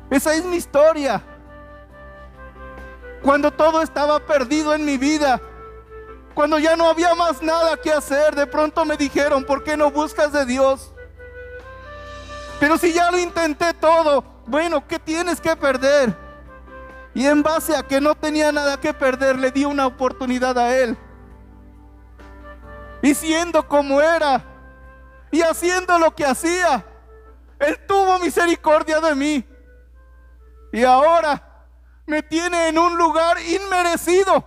Esa 0.10 0.34
es 0.34 0.44
mi 0.46 0.58
historia. 0.58 1.22
Cuando 3.28 3.52
todo 3.52 3.82
estaba 3.82 4.22
perdido 4.22 4.74
en 4.74 4.86
mi 4.86 4.98
vida. 4.98 5.42
Cuando 6.34 6.60
ya 6.60 6.78
no 6.78 6.88
había 6.88 7.14
más 7.14 7.42
nada 7.42 7.76
que 7.76 7.92
hacer. 7.92 8.34
De 8.34 8.48
pronto 8.48 8.86
me 8.86 8.96
dijeron, 8.96 9.44
¿por 9.44 9.66
qué 9.66 9.76
no 9.76 9.92
buscas 9.92 10.32
de 10.32 10.46
Dios? 10.46 10.94
Pero 12.58 12.78
si 12.78 12.94
ya 12.94 13.12
lo 13.12 13.20
intenté 13.20 13.74
todo, 13.74 14.24
bueno, 14.46 14.88
¿qué 14.88 14.98
tienes 14.98 15.42
que 15.42 15.58
perder? 15.58 16.16
Y 17.14 17.26
en 17.26 17.44
base 17.44 17.76
a 17.76 17.84
que 17.84 18.00
no 18.00 18.16
tenía 18.16 18.50
nada 18.54 18.80
que 18.80 18.94
perder, 18.94 19.38
le 19.38 19.52
di 19.52 19.66
una 19.66 19.88
oportunidad 19.88 20.58
a 20.58 20.74
Él. 20.74 20.98
Y 23.02 23.14
siendo 23.14 23.68
como 23.68 24.00
era, 24.00 24.42
y 25.32 25.42
haciendo 25.42 26.00
lo 26.00 26.16
que 26.16 26.26
hacía, 26.26 26.86
Él 27.60 27.78
tuvo 27.86 28.20
misericordia 28.20 29.02
de 29.02 29.16
mí. 29.16 29.46
Y 30.72 30.86
ahora 30.86 31.47
me 32.08 32.24
tiene 32.24 32.70
en 32.70 32.80
un 32.80 32.98
lugar 32.98 33.38
inmerecido, 33.42 34.44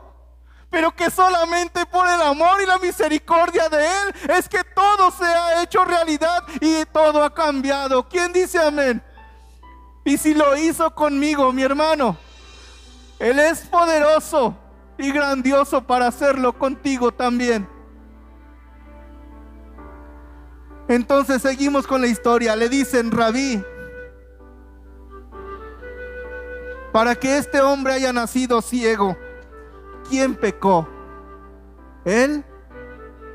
pero 0.71 0.95
que 0.97 1.11
solamente 1.11 1.85
por 1.87 2.09
el 2.09 2.21
amor 2.23 2.61
y 2.63 2.67
la 2.67 2.79
misericordia 2.79 3.69
de 3.69 3.87
Él 3.87 4.15
es 4.31 4.49
que 4.49 4.65
todo 4.65 5.11
se 5.11 5.25
ha 5.25 5.63
hecho 5.63 5.85
realidad 5.85 6.45
y 6.61 6.85
todo 6.87 7.23
ha 7.23 7.33
cambiado. 7.33 8.09
¿Quién 8.09 8.33
dice 8.33 8.59
amén? 8.59 9.03
Y 10.05 10.17
si 10.17 10.33
lo 10.33 10.57
hizo 10.57 10.93
conmigo, 10.95 11.53
mi 11.53 11.63
hermano, 11.63 12.17
Él 13.19 13.39
es 13.39 13.61
poderoso 13.61 14.57
y 14.97 15.13
grandioso 15.13 15.87
para 15.87 16.07
hacerlo 16.07 16.59
contigo 16.59 17.13
también. 17.13 17.69
Entonces 20.89 21.43
seguimos 21.43 21.87
con 21.87 22.01
la 22.01 22.07
historia. 22.07 22.57
Le 22.57 22.69
dicen, 22.69 23.13
rabí, 23.13 23.63
para 26.93 27.15
que 27.15 27.39
este 27.39 27.61
hombre 27.61 27.95
haya 27.95 28.13
nacido 28.13 28.61
ciego. 28.63 29.17
¿Quién 30.09 30.35
pecó? 30.35 30.89
¿Él 32.05 32.45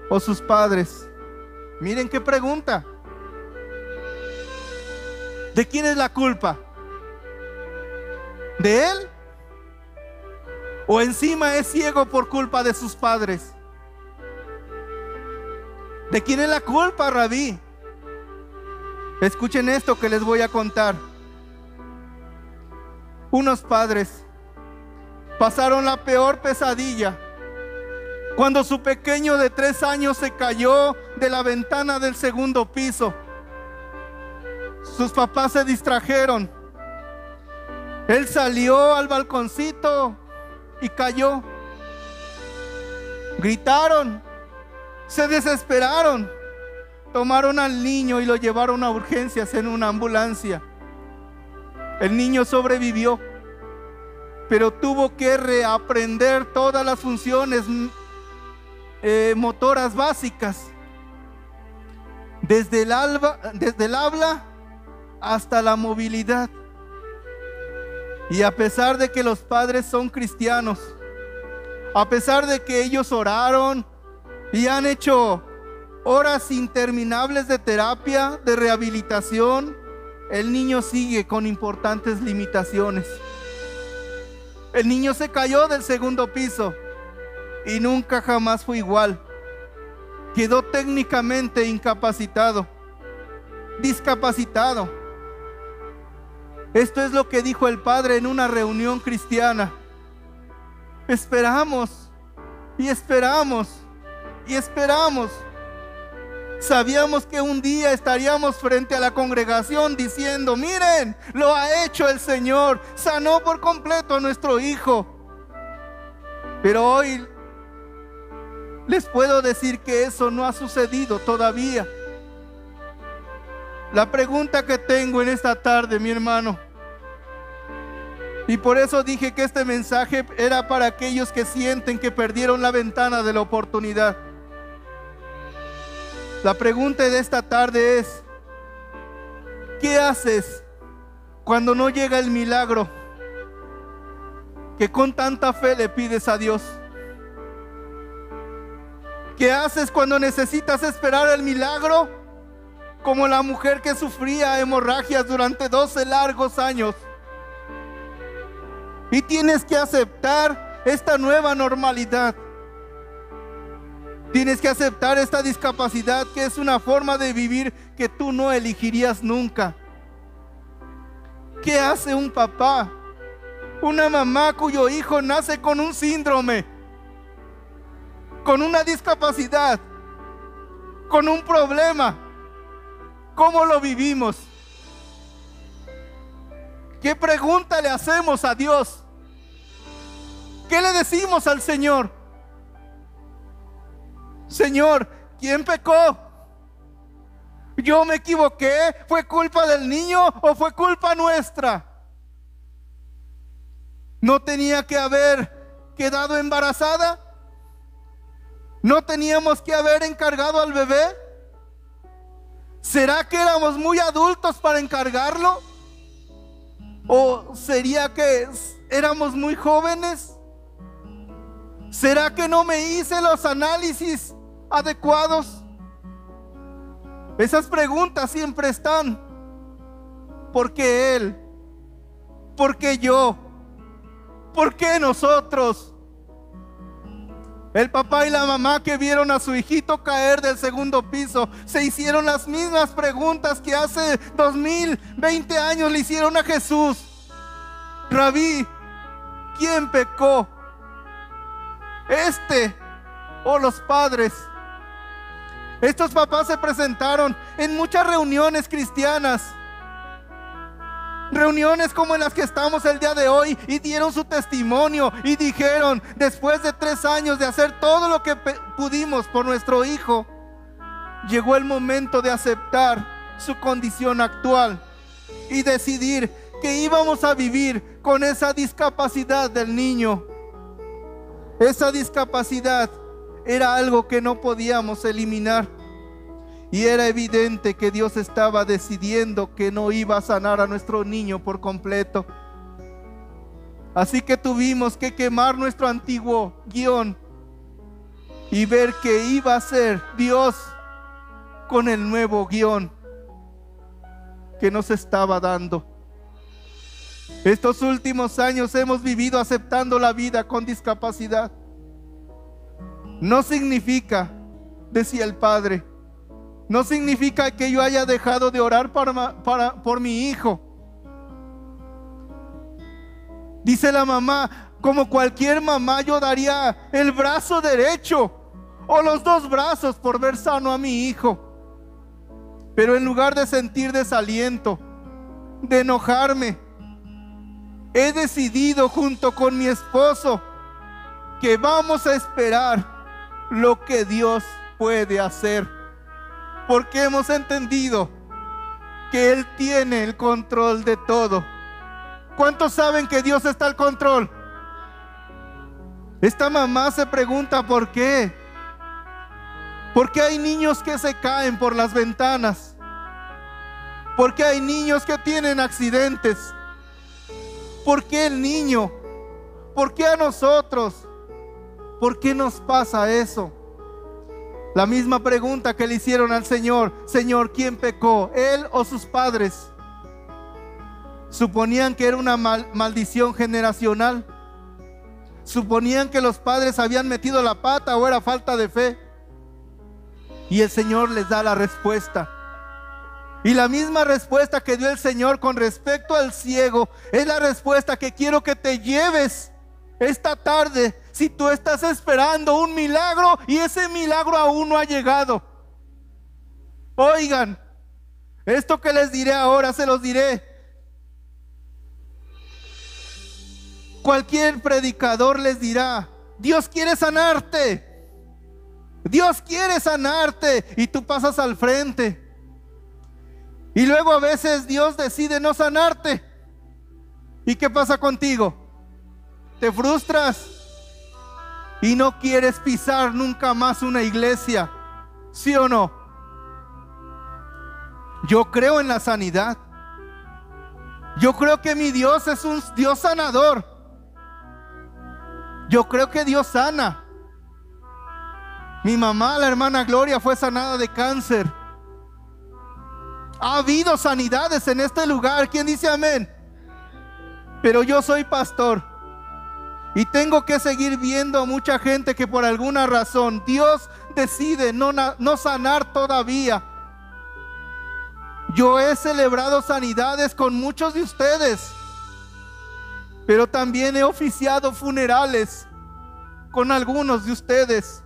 o 0.10 0.20
sus 0.20 0.42
padres? 0.42 1.10
Miren 1.80 2.10
qué 2.10 2.20
pregunta. 2.20 2.86
¿De 5.54 5.66
quién 5.66 5.86
es 5.86 5.96
la 5.96 6.10
culpa? 6.10 6.60
¿De 8.60 8.90
él? 8.90 9.10
¿O 10.88 11.02
encima 11.02 11.56
es 11.56 11.68
ciego 11.68 12.06
por 12.06 12.30
culpa 12.30 12.64
de 12.64 12.74
sus 12.74 12.96
padres? 12.96 13.54
¿De 16.12 16.22
quién 16.22 16.40
es 16.40 16.50
la 16.50 16.62
culpa, 16.62 17.10
rabí? 17.10 17.58
Escuchen 19.22 19.70
esto 19.70 19.98
que 19.98 20.10
les 20.10 20.24
voy 20.24 20.42
a 20.42 20.50
contar. 20.50 20.96
Unos 23.36 23.64
padres 23.64 24.24
pasaron 25.38 25.84
la 25.84 25.98
peor 25.98 26.40
pesadilla 26.40 27.20
cuando 28.38 28.64
su 28.64 28.82
pequeño 28.82 29.36
de 29.36 29.50
tres 29.50 29.84
años 29.84 30.16
se 30.16 30.32
cayó 30.32 30.96
de 31.18 31.30
la 31.30 31.44
ventana 31.44 32.00
del 32.00 32.16
segundo 32.16 32.72
piso. 32.72 33.14
Sus 34.96 35.12
papás 35.12 35.52
se 35.52 35.66
distrajeron. 35.66 36.50
Él 38.08 38.26
salió 38.26 38.96
al 38.96 39.10
balconcito 39.10 40.16
y 40.80 40.88
cayó. 40.88 41.44
Gritaron, 43.40 44.24
se 45.08 45.28
desesperaron, 45.28 46.32
tomaron 47.12 47.60
al 47.60 47.84
niño 47.84 48.22
y 48.22 48.26
lo 48.26 48.38
llevaron 48.38 48.82
a 48.82 48.92
urgencias 48.92 49.54
en 49.56 49.68
una 49.68 49.90
ambulancia. 49.90 50.62
El 52.00 52.18
niño 52.18 52.44
sobrevivió, 52.46 53.20
pero 54.50 54.72
tuvo 54.72 55.16
que 55.16 55.38
reaprender 55.38 56.46
todas 56.54 56.86
las 56.86 57.00
funciones 57.00 57.64
eh, 59.02 59.34
motoras 59.38 59.96
básicas, 59.96 60.68
desde 62.42 62.84
el, 62.84 62.92
alba, 62.92 63.40
desde 63.54 63.86
el 63.86 63.96
habla 63.96 64.44
hasta 65.22 65.62
la 65.62 65.76
movilidad. 65.76 66.50
Y 68.30 68.42
a 68.42 68.56
pesar 68.56 68.98
de 68.98 69.12
que 69.12 69.24
los 69.24 69.40
padres 69.40 69.86
son 69.86 70.10
cristianos, 70.10 70.80
a 71.94 72.10
pesar 72.10 72.46
de 72.46 72.62
que 72.62 72.84
ellos 72.84 73.12
oraron 73.12 73.86
y 74.52 74.68
han 74.68 74.86
hecho 74.86 75.44
horas 76.04 76.52
interminables 76.52 77.48
de 77.48 77.58
terapia, 77.58 78.40
de 78.44 78.56
rehabilitación, 78.56 79.76
el 80.30 80.52
niño 80.52 80.82
sigue 80.82 81.28
con 81.28 81.46
importantes 81.46 82.22
limitaciones. 82.22 83.06
El 84.74 84.88
niño 84.88 85.14
se 85.14 85.30
cayó 85.30 85.68
del 85.68 85.84
segundo 85.84 86.32
piso 86.34 86.74
y 87.66 87.80
nunca 87.80 88.22
jamás 88.22 88.66
fue 88.66 88.78
igual. 88.78 89.20
Quedó 90.34 90.64
técnicamente 90.64 91.66
incapacitado, 91.66 92.68
discapacitado. 93.80 94.90
Esto 96.74 97.02
es 97.06 97.14
lo 97.14 97.30
que 97.30 97.42
dijo 97.42 97.70
el 97.70 97.80
Padre 97.80 98.18
en 98.18 98.28
una 98.28 98.48
reunión 98.48 99.00
cristiana. 99.00 99.72
Esperamos 101.08 102.10
y 102.78 102.90
esperamos 102.90 103.70
y 104.48 104.56
esperamos 104.56 105.32
Sabíamos 106.66 107.28
que 107.28 107.40
un 107.42 107.62
día 107.62 107.92
estaríamos 107.92 108.56
frente 108.56 108.96
a 108.96 109.00
la 109.00 109.12
congregación 109.12 109.96
diciendo, 109.96 110.56
miren, 110.56 111.16
lo 111.34 111.54
ha 111.54 111.86
hecho 111.86 112.10
el 112.10 112.20
Señor, 112.20 112.82
sanó 112.96 113.44
por 113.44 113.60
completo 113.60 114.16
a 114.16 114.20
nuestro 114.20 114.60
hijo. 114.60 115.06
Pero 116.64 116.84
hoy 116.84 117.24
les 118.88 119.06
puedo 119.06 119.44
decir 119.44 119.78
que 119.82 120.06
eso 120.06 120.32
no 120.32 120.44
ha 120.44 120.54
sucedido 120.54 121.20
todavía. 121.20 121.88
La 123.94 124.10
pregunta 124.10 124.66
que 124.66 124.80
tengo 124.80 125.22
en 125.22 125.30
esta 125.30 125.54
tarde, 125.54 126.00
mi 126.00 126.10
hermano, 126.10 126.58
y 128.48 128.58
por 128.58 128.80
eso 128.80 129.04
dije 129.04 129.36
que 129.36 129.44
este 129.44 129.64
mensaje 129.66 130.26
era 130.36 130.68
para 130.68 130.88
aquellos 130.88 131.32
que 131.32 131.46
sienten 131.46 132.00
que 132.00 132.12
perdieron 132.12 132.64
la 132.64 132.72
ventana 132.72 133.22
de 133.22 133.34
la 133.34 133.42
oportunidad. 133.42 134.25
La 136.46 136.54
pregunta 136.54 137.02
de 137.02 137.18
esta 137.18 137.42
tarde 137.42 137.98
es, 137.98 138.24
¿qué 139.82 139.98
haces 139.98 140.64
cuando 141.44 141.74
no 141.74 141.90
llega 141.90 142.20
el 142.20 142.30
milagro 142.30 142.88
que 144.78 144.92
con 144.92 145.12
tanta 145.12 145.54
fe 145.54 145.76
le 145.76 145.90
pides 145.90 146.28
a 146.28 146.38
Dios? 146.38 146.62
¿Qué 149.36 149.52
haces 149.52 149.90
cuando 149.90 150.20
necesitas 150.20 150.84
esperar 150.84 151.30
el 151.30 151.42
milagro? 151.42 152.08
Como 153.02 153.28
la 153.28 153.42
mujer 153.42 153.82
que 153.82 153.96
sufría 153.96 154.60
hemorragias 154.60 155.28
durante 155.28 155.68
12 155.68 156.06
largos 156.06 156.60
años. 156.60 156.94
Y 159.10 159.24
tienes 159.24 159.66
que 159.66 159.78
aceptar 159.78 160.84
esta 160.86 161.18
nueva 161.18 161.56
normalidad. 161.56 162.36
Tienes 164.32 164.60
que 164.60 164.68
aceptar 164.68 165.18
esta 165.18 165.42
discapacidad 165.42 166.28
que 166.34 166.46
es 166.46 166.58
una 166.58 166.80
forma 166.80 167.18
de 167.18 167.34
vivir 167.34 167.74
que 167.96 168.10
tú 168.10 168.32
no 168.32 168.52
elegirías 168.52 169.24
nunca. 169.24 169.76
¿Qué 171.62 171.80
hace 171.80 172.14
un 172.14 172.30
papá? 172.30 172.92
Una 173.82 174.10
mamá 174.10 174.54
cuyo 174.54 174.90
hijo 174.90 175.22
nace 175.22 175.60
con 175.60 175.80
un 175.80 175.94
síndrome, 175.94 176.66
con 178.44 178.62
una 178.62 178.84
discapacidad, 178.84 179.80
con 181.10 181.28
un 181.28 181.42
problema. 181.42 182.18
¿Cómo 183.36 183.66
lo 183.66 183.80
vivimos? 183.80 184.38
¿Qué 187.02 187.16
pregunta 187.16 187.82
le 187.82 187.90
hacemos 187.90 188.44
a 188.44 188.56
Dios? 188.56 189.04
¿Qué 190.68 190.82
le 190.82 190.92
decimos 190.94 191.46
al 191.48 191.62
Señor? 191.62 192.10
Señor, 194.48 195.08
¿quién 195.40 195.64
pecó? 195.64 196.18
¿Yo 197.78 198.06
me 198.06 198.16
equivoqué? 198.16 198.96
¿Fue 199.08 199.26
culpa 199.26 199.68
del 199.68 199.88
niño 199.90 200.28
o 200.42 200.56
fue 200.56 200.72
culpa 200.72 201.14
nuestra? 201.16 201.86
¿No 204.22 204.42
tenía 204.42 204.86
que 204.86 204.98
haber 204.98 205.94
quedado 205.96 206.38
embarazada? 206.38 207.20
¿No 208.82 209.02
teníamos 209.04 209.62
que 209.62 209.74
haber 209.74 210.04
encargado 210.04 210.62
al 210.62 210.72
bebé? 210.72 211.04
¿Será 212.82 213.28
que 213.28 213.36
éramos 213.36 213.78
muy 213.78 213.98
adultos 214.00 214.58
para 214.58 214.80
encargarlo? 214.80 215.60
¿O 217.08 217.56
sería 217.56 218.14
que 218.14 218.48
éramos 218.90 219.34
muy 219.34 219.56
jóvenes? 219.56 220.34
¿Será 221.90 222.34
que 222.34 222.48
no 222.48 222.64
me 222.64 222.80
hice 222.80 223.20
los 223.22 223.44
análisis 223.46 224.35
adecuados? 224.70 225.64
Esas 227.38 227.68
preguntas 227.68 228.32
siempre 228.32 228.70
están. 228.70 229.20
¿Por 230.54 230.74
qué 230.74 231.16
Él? 231.16 231.36
¿Por 232.56 232.78
qué 232.78 232.98
yo? 232.98 233.38
¿Por 234.54 234.76
qué 234.76 235.00
nosotros? 235.00 235.94
El 237.74 237.92
papá 237.92 238.26
y 238.26 238.30
la 238.30 238.46
mamá 238.46 238.82
que 238.82 238.98
vieron 238.98 239.32
a 239.32 239.40
su 239.42 239.54
hijito 239.54 240.02
caer 240.02 240.40
del 240.40 240.58
segundo 240.58 241.12
piso 241.12 241.50
se 241.66 241.84
hicieron 241.84 242.24
las 242.24 242.48
mismas 242.48 242.92
preguntas 242.92 243.60
que 243.60 243.76
hace 243.76 244.18
dos 244.38 244.56
mil 244.56 244.98
veinte 245.18 245.58
años 245.58 245.92
le 245.92 246.00
hicieron 246.00 246.38
a 246.38 246.44
Jesús. 246.44 247.28
Rabí, 248.10 248.66
¿quién 249.58 249.92
pecó? 249.92 250.48
¿Este 252.08 252.74
o 253.44 253.60
los 253.60 253.82
padres? 253.82 254.32
Estos 255.82 256.12
papás 256.12 256.48
se 256.48 256.58
presentaron 256.58 257.36
en 257.58 257.76
muchas 257.76 258.08
reuniones 258.08 258.68
cristianas. 258.68 259.44
Reuniones 261.32 261.94
como 261.94 262.16
en 262.16 262.22
las 262.22 262.34
que 262.34 262.44
estamos 262.44 262.86
el 262.86 263.00
día 263.00 263.14
de 263.14 263.28
hoy 263.28 263.58
y 263.68 263.80
dieron 263.80 264.14
su 264.14 264.24
testimonio 264.24 265.12
y 265.24 265.36
dijeron, 265.36 266.02
después 266.16 266.62
de 266.62 266.72
tres 266.72 267.04
años 267.04 267.40
de 267.40 267.46
hacer 267.46 267.80
todo 267.80 268.08
lo 268.08 268.22
que 268.22 268.36
pudimos 268.78 269.28
por 269.28 269.46
nuestro 269.46 269.84
hijo, 269.84 270.26
llegó 271.28 271.56
el 271.56 271.66
momento 271.66 272.22
de 272.22 272.32
aceptar 272.32 273.06
su 273.38 273.60
condición 273.60 274.22
actual 274.22 274.80
y 275.50 275.64
decidir 275.64 276.32
que 276.62 276.78
íbamos 276.78 277.24
a 277.24 277.34
vivir 277.34 278.00
con 278.02 278.24
esa 278.24 278.54
discapacidad 278.54 279.50
del 279.50 279.76
niño. 279.76 280.24
Esa 281.60 281.92
discapacidad 281.92 282.90
era 283.46 283.76
algo 283.76 284.08
que 284.08 284.22
no 284.22 284.42
podíamos 284.42 285.06
eliminar. 285.06 285.68
Y 286.72 286.86
era 286.86 287.08
evidente 287.08 287.76
que 287.76 287.92
Dios 287.92 288.18
estaba 288.18 288.66
decidiendo 288.66 289.56
que 289.56 289.72
no 289.72 289.92
iba 289.92 290.18
a 290.18 290.22
sanar 290.22 290.60
a 290.60 290.68
nuestro 290.68 291.06
niño 291.06 291.44
por 291.44 291.62
completo. 291.62 292.26
Así 293.94 294.22
que 294.22 294.36
tuvimos 294.36 294.98
que 294.98 295.16
quemar 295.16 295.58
nuestro 295.58 295.88
antiguo 295.88 296.54
guion 296.66 297.18
y 298.52 298.66
ver 298.66 298.94
qué 299.02 299.26
iba 299.28 299.54
a 299.54 299.58
hacer 299.58 300.02
Dios 300.18 300.56
con 301.70 301.88
el 301.88 302.10
nuevo 302.10 302.46
guion 302.46 302.92
que 304.60 304.70
nos 304.70 304.92
estaba 304.92 305.40
dando. 305.40 305.86
Estos 307.44 307.82
últimos 307.82 308.38
años 308.40 308.74
hemos 308.76 309.02
vivido 309.02 309.40
aceptando 309.40 309.98
la 309.98 310.14
vida 310.14 310.46
con 310.46 310.66
discapacidad. 310.66 311.52
No 313.22 313.44
significa, 313.44 314.32
decía 314.92 315.24
el 315.26 315.36
padre, 315.36 315.84
no 316.68 316.84
significa 316.84 317.52
que 317.52 317.72
yo 317.72 317.82
haya 317.82 318.06
dejado 318.06 318.50
de 318.52 318.60
orar 318.60 318.92
para, 318.92 319.84
por 319.84 320.00
mi 320.00 320.30
hijo. 320.30 320.60
Dice 323.64 323.92
la 323.92 324.06
mamá, 324.06 324.72
como 324.82 325.10
cualquier 325.10 325.62
mamá 325.62 326.02
yo 326.02 326.20
daría 326.20 326.90
el 326.92 327.12
brazo 327.12 327.62
derecho 327.62 328.32
o 328.88 329.02
los 329.02 329.24
dos 329.24 329.50
brazos 329.50 329.96
por 329.96 330.20
ver 330.20 330.38
sano 330.38 330.72
a 330.72 330.78
mi 330.78 331.08
hijo. 331.08 331.40
Pero 332.76 332.96
en 332.96 333.06
lugar 333.06 333.34
de 333.34 333.48
sentir 333.48 333.92
desaliento, 333.92 334.78
de 335.62 335.80
enojarme, 335.80 336.58
he 337.94 338.12
decidido 338.12 338.90
junto 338.90 339.34
con 339.34 339.58
mi 339.58 339.68
esposo 339.68 340.42
que 341.40 341.58
vamos 341.58 342.06
a 342.06 342.16
esperar 342.16 342.95
lo 343.56 343.80
que 343.86 344.04
Dios 344.04 344.44
puede 344.78 345.20
hacer. 345.20 345.68
Porque 346.68 347.04
hemos 347.04 347.30
entendido 347.30 348.10
que 349.12 349.32
Él 349.32 349.46
tiene 349.56 350.04
el 350.04 350.18
control 350.18 350.84
de 350.84 350.98
todo. 350.98 351.46
¿Cuántos 352.36 352.74
saben 352.74 353.08
que 353.08 353.22
Dios 353.22 353.46
está 353.46 353.66
al 353.66 353.76
control? 353.78 354.30
Esta 356.22 356.50
mamá 356.50 356.92
se 356.92 357.06
pregunta 357.06 357.66
por 357.66 357.90
qué. 357.92 358.36
Porque 359.94 360.22
hay 360.22 360.38
niños 360.38 360.84
que 360.84 360.98
se 360.98 361.14
caen 361.14 361.58
por 361.58 361.74
las 361.76 361.94
ventanas. 361.94 362.76
Porque 364.18 364.44
hay 364.44 364.60
niños 364.60 365.06
que 365.06 365.18
tienen 365.20 365.62
accidentes. 365.62 366.54
¿Por 367.86 368.04
qué 368.04 368.26
el 368.26 368.42
niño? 368.42 368.92
¿Por 369.74 369.94
qué 369.94 370.06
a 370.08 370.18
nosotros? 370.18 371.08
¿Por 372.00 372.20
qué 372.20 372.36
nos 372.36 372.56
pasa 372.56 373.12
eso? 373.12 373.52
La 374.76 374.86
misma 374.86 375.24
pregunta 375.24 375.76
que 375.76 375.88
le 375.88 375.96
hicieron 375.96 376.34
al 376.34 376.46
Señor, 376.46 376.92
Señor, 377.06 377.54
¿quién 377.54 377.78
pecó? 377.78 378.30
¿Él 378.36 378.66
o 378.72 378.84
sus 378.84 379.06
padres? 379.06 379.70
Suponían 381.30 381.96
que 381.96 382.08
era 382.08 382.18
una 382.18 382.36
maldición 382.36 383.34
generacional. 383.34 384.26
Suponían 385.46 386.10
que 386.10 386.22
los 386.22 386.38
padres 386.38 386.80
habían 386.80 387.08
metido 387.08 387.42
la 387.42 387.62
pata 387.62 387.96
o 387.96 388.08
era 388.08 388.20
falta 388.20 388.58
de 388.58 388.68
fe. 388.68 388.98
Y 390.50 390.62
el 390.62 390.70
Señor 390.70 391.12
les 391.12 391.30
da 391.30 391.42
la 391.42 391.56
respuesta. 391.56 392.30
Y 393.46 393.54
la 393.54 393.68
misma 393.68 394.04
respuesta 394.04 394.60
que 394.60 394.76
dio 394.76 394.90
el 394.90 394.98
Señor 394.98 395.40
con 395.40 395.56
respecto 395.56 396.16
al 396.16 396.34
ciego 396.34 396.90
es 397.12 397.26
la 397.28 397.40
respuesta 397.40 397.96
que 397.96 398.12
quiero 398.12 398.42
que 398.42 398.56
te 398.56 398.80
lleves 398.80 399.52
esta 400.00 400.36
tarde 400.36 401.00
si 401.16 401.30
tú 401.30 401.48
estás 401.48 401.82
esperando 401.84 402.60
un 402.60 402.76
milagro 402.76 403.40
y 403.48 403.56
ese 403.56 403.88
milagro 403.88 404.36
aún 404.36 404.68
no 404.68 404.78
ha 404.78 404.84
llegado. 404.84 405.42
Oigan, 406.96 407.58
esto 408.46 408.82
que 408.82 408.92
les 408.92 409.14
diré 409.14 409.32
ahora 409.32 409.72
se 409.72 409.86
los 409.86 410.02
diré. 410.02 410.44
Cualquier 414.02 414.62
predicador 414.62 415.40
les 415.40 415.58
dirá, 415.62 416.10
Dios 416.38 416.68
quiere 416.68 416.98
sanarte. 416.98 418.12
Dios 419.06 419.42
quiere 419.42 419.80
sanarte 419.80 420.66
y 420.76 420.88
tú 420.88 421.06
pasas 421.06 421.40
al 421.40 421.56
frente. 421.56 422.22
Y 423.74 423.86
luego 423.86 424.12
a 424.12 424.20
veces 424.20 424.68
Dios 424.68 424.98
decide 424.98 425.40
no 425.40 425.54
sanarte. 425.54 426.22
¿Y 427.46 427.56
qué 427.56 427.70
pasa 427.70 427.98
contigo? 427.98 428.54
Te 429.62 429.72
frustras 429.72 430.55
y 431.86 431.96
no 431.96 432.18
quieres 432.18 432.60
pisar 432.60 433.14
nunca 433.14 433.54
más 433.54 433.84
una 433.84 434.02
iglesia. 434.02 434.72
¿Sí 435.32 435.56
o 435.56 435.70
no? 435.70 435.92
Yo 438.24 438.50
creo 438.50 438.80
en 438.80 438.88
la 438.88 439.00
sanidad. 439.00 439.56
Yo 441.20 441.34
creo 441.34 441.62
que 441.62 441.76
mi 441.76 441.92
Dios 441.92 442.28
es 442.28 442.44
un 442.44 442.60
Dios 442.76 442.98
sanador. 442.98 443.64
Yo 445.70 445.88
creo 445.88 446.10
que 446.10 446.26
Dios 446.26 446.48
sana. 446.48 447.04
Mi 448.84 448.98
mamá, 448.98 449.38
la 449.38 449.48
hermana 449.48 449.84
Gloria, 449.84 450.20
fue 450.20 450.36
sanada 450.36 450.80
de 450.80 450.88
cáncer. 450.88 451.46
Ha 453.40 453.58
habido 453.58 453.96
sanidades 453.96 454.68
en 454.68 454.80
este 454.80 455.06
lugar. 455.06 455.48
¿Quién 455.52 455.68
dice 455.68 455.88
amén? 455.88 456.28
Pero 457.62 457.84
yo 457.84 458.02
soy 458.02 458.24
pastor. 458.24 458.95
Y 459.96 460.06
tengo 460.06 460.46
que 460.46 460.60
seguir 460.60 460.98
viendo 460.98 461.40
a 461.40 461.46
mucha 461.46 461.80
gente 461.80 462.16
que 462.16 462.28
por 462.28 462.44
alguna 462.44 462.86
razón 462.86 463.42
Dios 463.48 463.90
decide 464.14 464.74
no, 464.74 465.38
sanar 465.38 465.94
todavía. 465.94 466.62
Yo 468.54 468.78
he 468.78 468.94
celebrado 468.98 469.62
sanidades 469.62 470.36
con 470.36 470.54
muchos 470.54 470.94
de 470.94 471.02
ustedes. 471.02 471.72
Pero 473.26 473.48
también 473.48 473.96
he 473.96 474.04
oficiado 474.04 474.74
funerales 474.74 475.66
con 476.52 476.74
algunos 476.74 477.26
de 477.26 477.32
ustedes. 477.32 478.04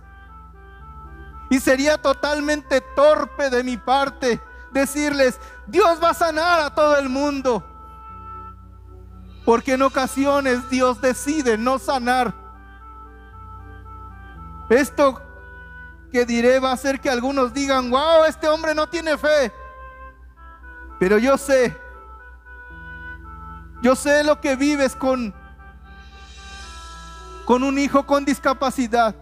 Y 1.50 1.58
sería 1.58 1.98
totalmente 1.98 2.80
torpe 2.94 3.50
de 3.50 3.64
mi 3.64 3.76
parte 3.76 4.40
decirles, 4.70 5.40
Dios 5.66 5.98
va 6.00 6.10
a 6.10 6.14
sanar 6.14 6.60
a 6.60 6.72
todo 6.72 6.96
el 6.98 7.08
mundo. 7.08 7.64
Porque 9.50 9.72
en 9.72 9.82
ocasiones 9.82 10.70
Dios 10.70 11.00
decide 11.00 11.58
no 11.58 11.80
sanar. 11.80 12.32
Esto 14.68 15.20
que 16.12 16.24
diré 16.24 16.60
va 16.60 16.70
a 16.70 16.74
hacer 16.74 17.00
que 17.00 17.10
algunos 17.10 17.52
digan, 17.52 17.90
wow, 17.90 18.26
este 18.28 18.46
hombre 18.46 18.76
no 18.76 18.88
tiene 18.88 19.18
fe. 19.18 19.52
Pero 21.00 21.18
yo 21.18 21.36
sé, 21.36 21.76
yo 23.82 23.96
sé 23.96 24.22
lo 24.22 24.40
que 24.40 24.54
vives 24.54 24.94
con, 24.94 25.34
con 27.44 27.64
un 27.64 27.76
hijo 27.76 28.06
con 28.06 28.24
discapacidad. 28.24 29.16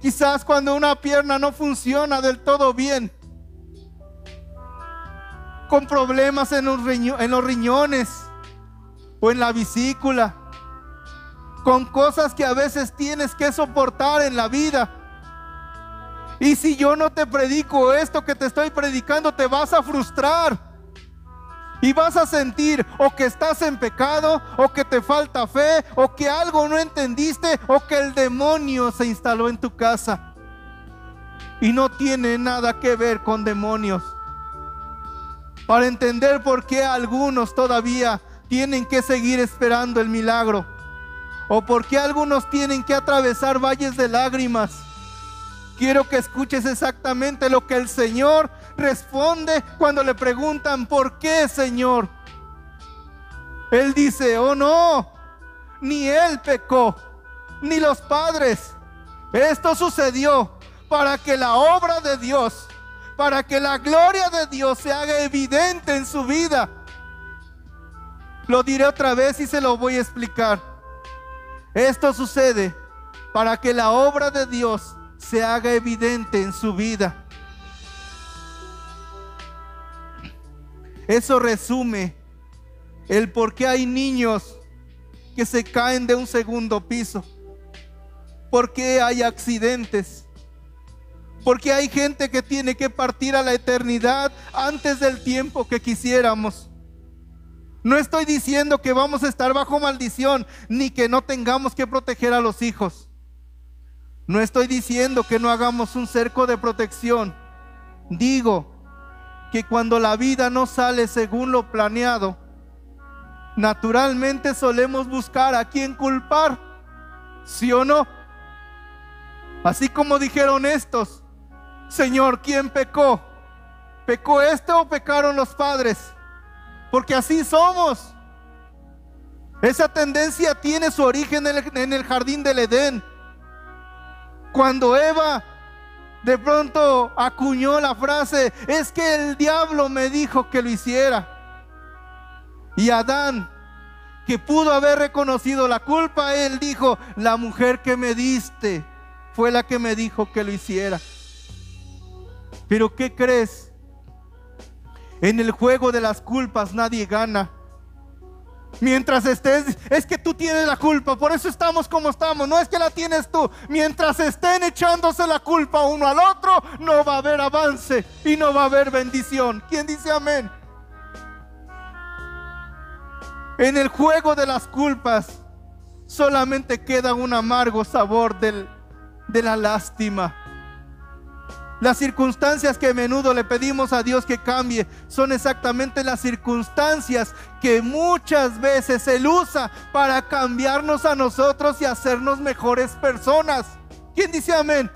Quizás 0.00 0.44
cuando 0.44 0.76
una 0.76 0.94
pierna 0.94 1.36
no 1.36 1.50
funciona 1.50 2.20
del 2.20 2.38
todo 2.38 2.72
bien, 2.72 3.10
con 5.70 5.86
problemas 5.86 6.50
en 6.50 6.64
los, 6.64 6.80
en 6.86 7.30
los 7.30 7.44
riñones 7.44 8.08
o 9.20 9.30
en 9.30 9.38
la 9.38 9.52
vesícula, 9.52 10.34
con 11.62 11.84
cosas 11.84 12.34
que 12.34 12.44
a 12.44 12.52
veces 12.52 12.92
tienes 12.96 13.36
que 13.36 13.52
soportar 13.52 14.22
en 14.22 14.34
la 14.34 14.48
vida. 14.48 14.90
Y 16.40 16.56
si 16.56 16.74
yo 16.74 16.96
no 16.96 17.12
te 17.12 17.24
predico 17.24 17.94
esto 17.94 18.24
que 18.24 18.34
te 18.34 18.46
estoy 18.46 18.70
predicando, 18.70 19.32
te 19.32 19.46
vas 19.46 19.72
a 19.72 19.82
frustrar. 19.82 20.58
Y 21.82 21.92
vas 21.92 22.16
a 22.16 22.26
sentir 22.26 22.84
o 22.98 23.14
que 23.14 23.24
estás 23.24 23.62
en 23.62 23.78
pecado, 23.78 24.42
o 24.56 24.70
que 24.70 24.84
te 24.84 25.00
falta 25.00 25.46
fe, 25.46 25.84
o 25.94 26.14
que 26.14 26.28
algo 26.28 26.66
no 26.68 26.78
entendiste, 26.78 27.60
o 27.68 27.80
que 27.86 27.96
el 27.96 28.12
demonio 28.12 28.90
se 28.90 29.06
instaló 29.06 29.48
en 29.48 29.56
tu 29.56 29.74
casa. 29.76 30.34
Y 31.60 31.72
no 31.72 31.90
tiene 31.90 32.38
nada 32.38 32.80
que 32.80 32.96
ver 32.96 33.22
con 33.22 33.44
demonios. 33.44 34.02
Para 35.70 35.86
entender 35.86 36.42
por 36.42 36.66
qué 36.66 36.82
algunos 36.82 37.54
todavía 37.54 38.20
tienen 38.48 38.84
que 38.84 39.02
seguir 39.02 39.38
esperando 39.38 40.00
el 40.00 40.08
milagro. 40.08 40.66
O 41.48 41.64
por 41.64 41.86
qué 41.86 41.96
algunos 41.96 42.50
tienen 42.50 42.82
que 42.82 42.92
atravesar 42.92 43.60
valles 43.60 43.96
de 43.96 44.08
lágrimas. 44.08 44.82
Quiero 45.78 46.08
que 46.08 46.16
escuches 46.16 46.66
exactamente 46.66 47.48
lo 47.48 47.68
que 47.68 47.76
el 47.76 47.88
Señor 47.88 48.50
responde 48.76 49.62
cuando 49.78 50.02
le 50.02 50.12
preguntan, 50.16 50.86
¿por 50.86 51.20
qué, 51.20 51.46
Señor? 51.46 52.08
Él 53.70 53.94
dice, 53.94 54.38
oh 54.38 54.56
no, 54.56 55.08
ni 55.80 56.08
él 56.08 56.40
pecó, 56.40 56.96
ni 57.62 57.78
los 57.78 58.00
padres. 58.00 58.72
Esto 59.32 59.76
sucedió 59.76 60.50
para 60.88 61.16
que 61.16 61.36
la 61.36 61.54
obra 61.54 62.00
de 62.00 62.16
Dios, 62.16 62.66
para 63.20 63.42
que 63.42 63.60
la 63.60 63.76
gloria 63.76 64.30
de 64.30 64.46
Dios 64.46 64.78
se 64.78 64.90
haga 64.90 65.22
evidente 65.22 65.94
en 65.94 66.06
su 66.06 66.24
vida. 66.24 66.70
Lo 68.46 68.62
diré 68.62 68.86
otra 68.86 69.12
vez 69.12 69.38
y 69.40 69.46
se 69.46 69.60
lo 69.60 69.76
voy 69.76 69.96
a 69.96 70.00
explicar. 70.00 70.58
Esto 71.74 72.14
sucede 72.14 72.74
para 73.34 73.60
que 73.60 73.74
la 73.74 73.90
obra 73.90 74.30
de 74.30 74.46
Dios 74.46 74.96
se 75.18 75.44
haga 75.44 75.74
evidente 75.74 76.40
en 76.40 76.54
su 76.54 76.74
vida. 76.74 77.26
Eso 81.06 81.38
resume 81.38 82.16
el 83.06 83.30
por 83.30 83.54
qué 83.54 83.66
hay 83.66 83.84
niños 83.84 84.56
que 85.36 85.44
se 85.44 85.62
caen 85.62 86.06
de 86.06 86.14
un 86.14 86.26
segundo 86.26 86.80
piso. 86.88 87.22
¿Por 88.50 88.72
qué 88.72 89.02
hay 89.02 89.20
accidentes? 89.20 90.24
Porque 91.44 91.72
hay 91.72 91.88
gente 91.88 92.30
que 92.30 92.42
tiene 92.42 92.76
que 92.76 92.90
partir 92.90 93.34
a 93.34 93.42
la 93.42 93.54
eternidad 93.54 94.32
antes 94.52 95.00
del 95.00 95.22
tiempo 95.22 95.66
que 95.66 95.80
quisiéramos. 95.80 96.70
No 97.82 97.96
estoy 97.96 98.26
diciendo 98.26 98.82
que 98.82 98.92
vamos 98.92 99.22
a 99.22 99.28
estar 99.28 99.54
bajo 99.54 99.80
maldición, 99.80 100.46
ni 100.68 100.90
que 100.90 101.08
no 101.08 101.22
tengamos 101.22 101.74
que 101.74 101.86
proteger 101.86 102.34
a 102.34 102.40
los 102.40 102.60
hijos. 102.60 103.08
No 104.26 104.40
estoy 104.40 104.66
diciendo 104.66 105.24
que 105.24 105.38
no 105.38 105.50
hagamos 105.50 105.96
un 105.96 106.06
cerco 106.06 106.46
de 106.46 106.58
protección. 106.58 107.34
Digo 108.10 108.70
que 109.50 109.64
cuando 109.64 109.98
la 109.98 110.16
vida 110.16 110.50
no 110.50 110.66
sale 110.66 111.08
según 111.08 111.52
lo 111.52 111.72
planeado, 111.72 112.36
naturalmente 113.56 114.54
solemos 114.54 115.08
buscar 115.08 115.54
a 115.54 115.64
quién 115.64 115.94
culpar. 115.94 116.60
¿Sí 117.44 117.72
o 117.72 117.84
no? 117.84 118.06
Así 119.64 119.88
como 119.88 120.18
dijeron 120.18 120.64
estos, 120.66 121.22
Señor, 121.90 122.40
¿quién 122.40 122.70
pecó? 122.70 123.20
¿Pecó 124.06 124.40
este 124.40 124.70
o 124.72 124.88
pecaron 124.88 125.34
los 125.34 125.54
padres? 125.56 126.12
Porque 126.90 127.14
así 127.14 127.44
somos. 127.44 128.14
Esa 129.60 129.88
tendencia 129.92 130.54
tiene 130.54 130.90
su 130.92 131.02
origen 131.02 131.44
en 131.46 131.92
el, 131.92 132.04
jardín 132.04 132.44
del 132.44 132.60
Edén. 132.60 133.04
Cuando 134.52 134.96
Eva 134.96 135.44
de 136.22 136.38
pronto 136.38 137.12
acuñó 137.16 137.80
la 137.80 137.94
frase, 137.96 138.52
es 138.68 138.92
que 138.92 139.16
el 139.16 139.36
diablo 139.36 139.88
me 139.88 140.10
dijo 140.10 140.48
que 140.48 140.62
lo 140.62 140.70
hiciera. 140.70 141.28
Y 142.76 142.90
Adán, 142.90 143.50
que 144.26 144.38
pudo 144.38 144.72
haber 144.72 144.98
reconocido 144.98 145.66
la 145.66 145.80
culpa, 145.80 146.36
él 146.36 146.60
dijo, 146.60 146.98
la 147.16 147.36
mujer 147.36 147.82
que 147.82 147.96
me 147.96 148.14
diste 148.14 148.84
fue 149.32 149.50
la 149.50 149.64
que 149.64 149.80
me 149.80 149.96
dijo 149.96 150.30
que 150.32 150.44
lo 150.44 150.52
hiciera. 150.52 151.00
Pero 152.70 152.94
¿qué 152.94 153.12
crees? 153.12 153.72
En 155.20 155.40
el 155.40 155.50
juego 155.50 155.90
de 155.90 156.00
las 156.00 156.20
culpas 156.20 156.72
nadie 156.72 157.04
gana. 157.04 157.50
Mientras 158.80 159.26
estés, 159.26 159.76
es 159.90 160.06
que 160.06 160.16
tú 160.16 160.34
tienes 160.34 160.68
la 160.68 160.76
culpa, 160.76 161.16
por 161.16 161.32
eso 161.32 161.48
estamos 161.48 161.88
como 161.88 162.10
estamos, 162.10 162.46
no 162.46 162.56
es 162.60 162.68
que 162.68 162.78
la 162.78 162.88
tienes 162.88 163.28
tú. 163.28 163.50
Mientras 163.68 164.20
estén 164.20 164.62
echándose 164.62 165.26
la 165.26 165.40
culpa 165.40 165.82
uno 165.82 166.06
al 166.06 166.20
otro, 166.20 166.62
no 166.78 167.04
va 167.04 167.16
a 167.16 167.18
haber 167.18 167.40
avance 167.40 168.04
y 168.24 168.36
no 168.36 168.54
va 168.54 168.62
a 168.62 168.66
haber 168.66 168.92
bendición. 168.92 169.60
¿Quién 169.68 169.88
dice 169.88 170.12
amén? 170.12 170.48
En 173.58 173.76
el 173.76 173.88
juego 173.88 174.36
de 174.36 174.46
las 174.46 174.68
culpas 174.68 175.40
solamente 176.06 176.84
queda 176.84 177.14
un 177.14 177.34
amargo 177.34 177.84
sabor 177.84 178.38
del, 178.38 178.68
de 179.26 179.42
la 179.42 179.56
lástima. 179.56 180.39
Las 181.80 181.96
circunstancias 181.96 182.76
que 182.76 182.88
a 182.88 182.94
menudo 182.94 183.32
le 183.32 183.42
pedimos 183.42 183.94
a 183.94 184.02
Dios 184.02 184.26
que 184.26 184.36
cambie 184.36 184.86
son 185.08 185.32
exactamente 185.32 186.04
las 186.04 186.20
circunstancias 186.20 187.34
que 187.62 187.80
muchas 187.80 188.60
veces 188.60 189.08
Él 189.08 189.26
usa 189.26 189.70
para 189.90 190.20
cambiarnos 190.28 191.06
a 191.06 191.14
nosotros 191.14 191.80
y 191.80 191.86
hacernos 191.86 192.38
mejores 192.38 192.90
personas. 192.92 193.66
¿Quién 194.14 194.30
dice 194.30 194.54
amén? 194.54 194.90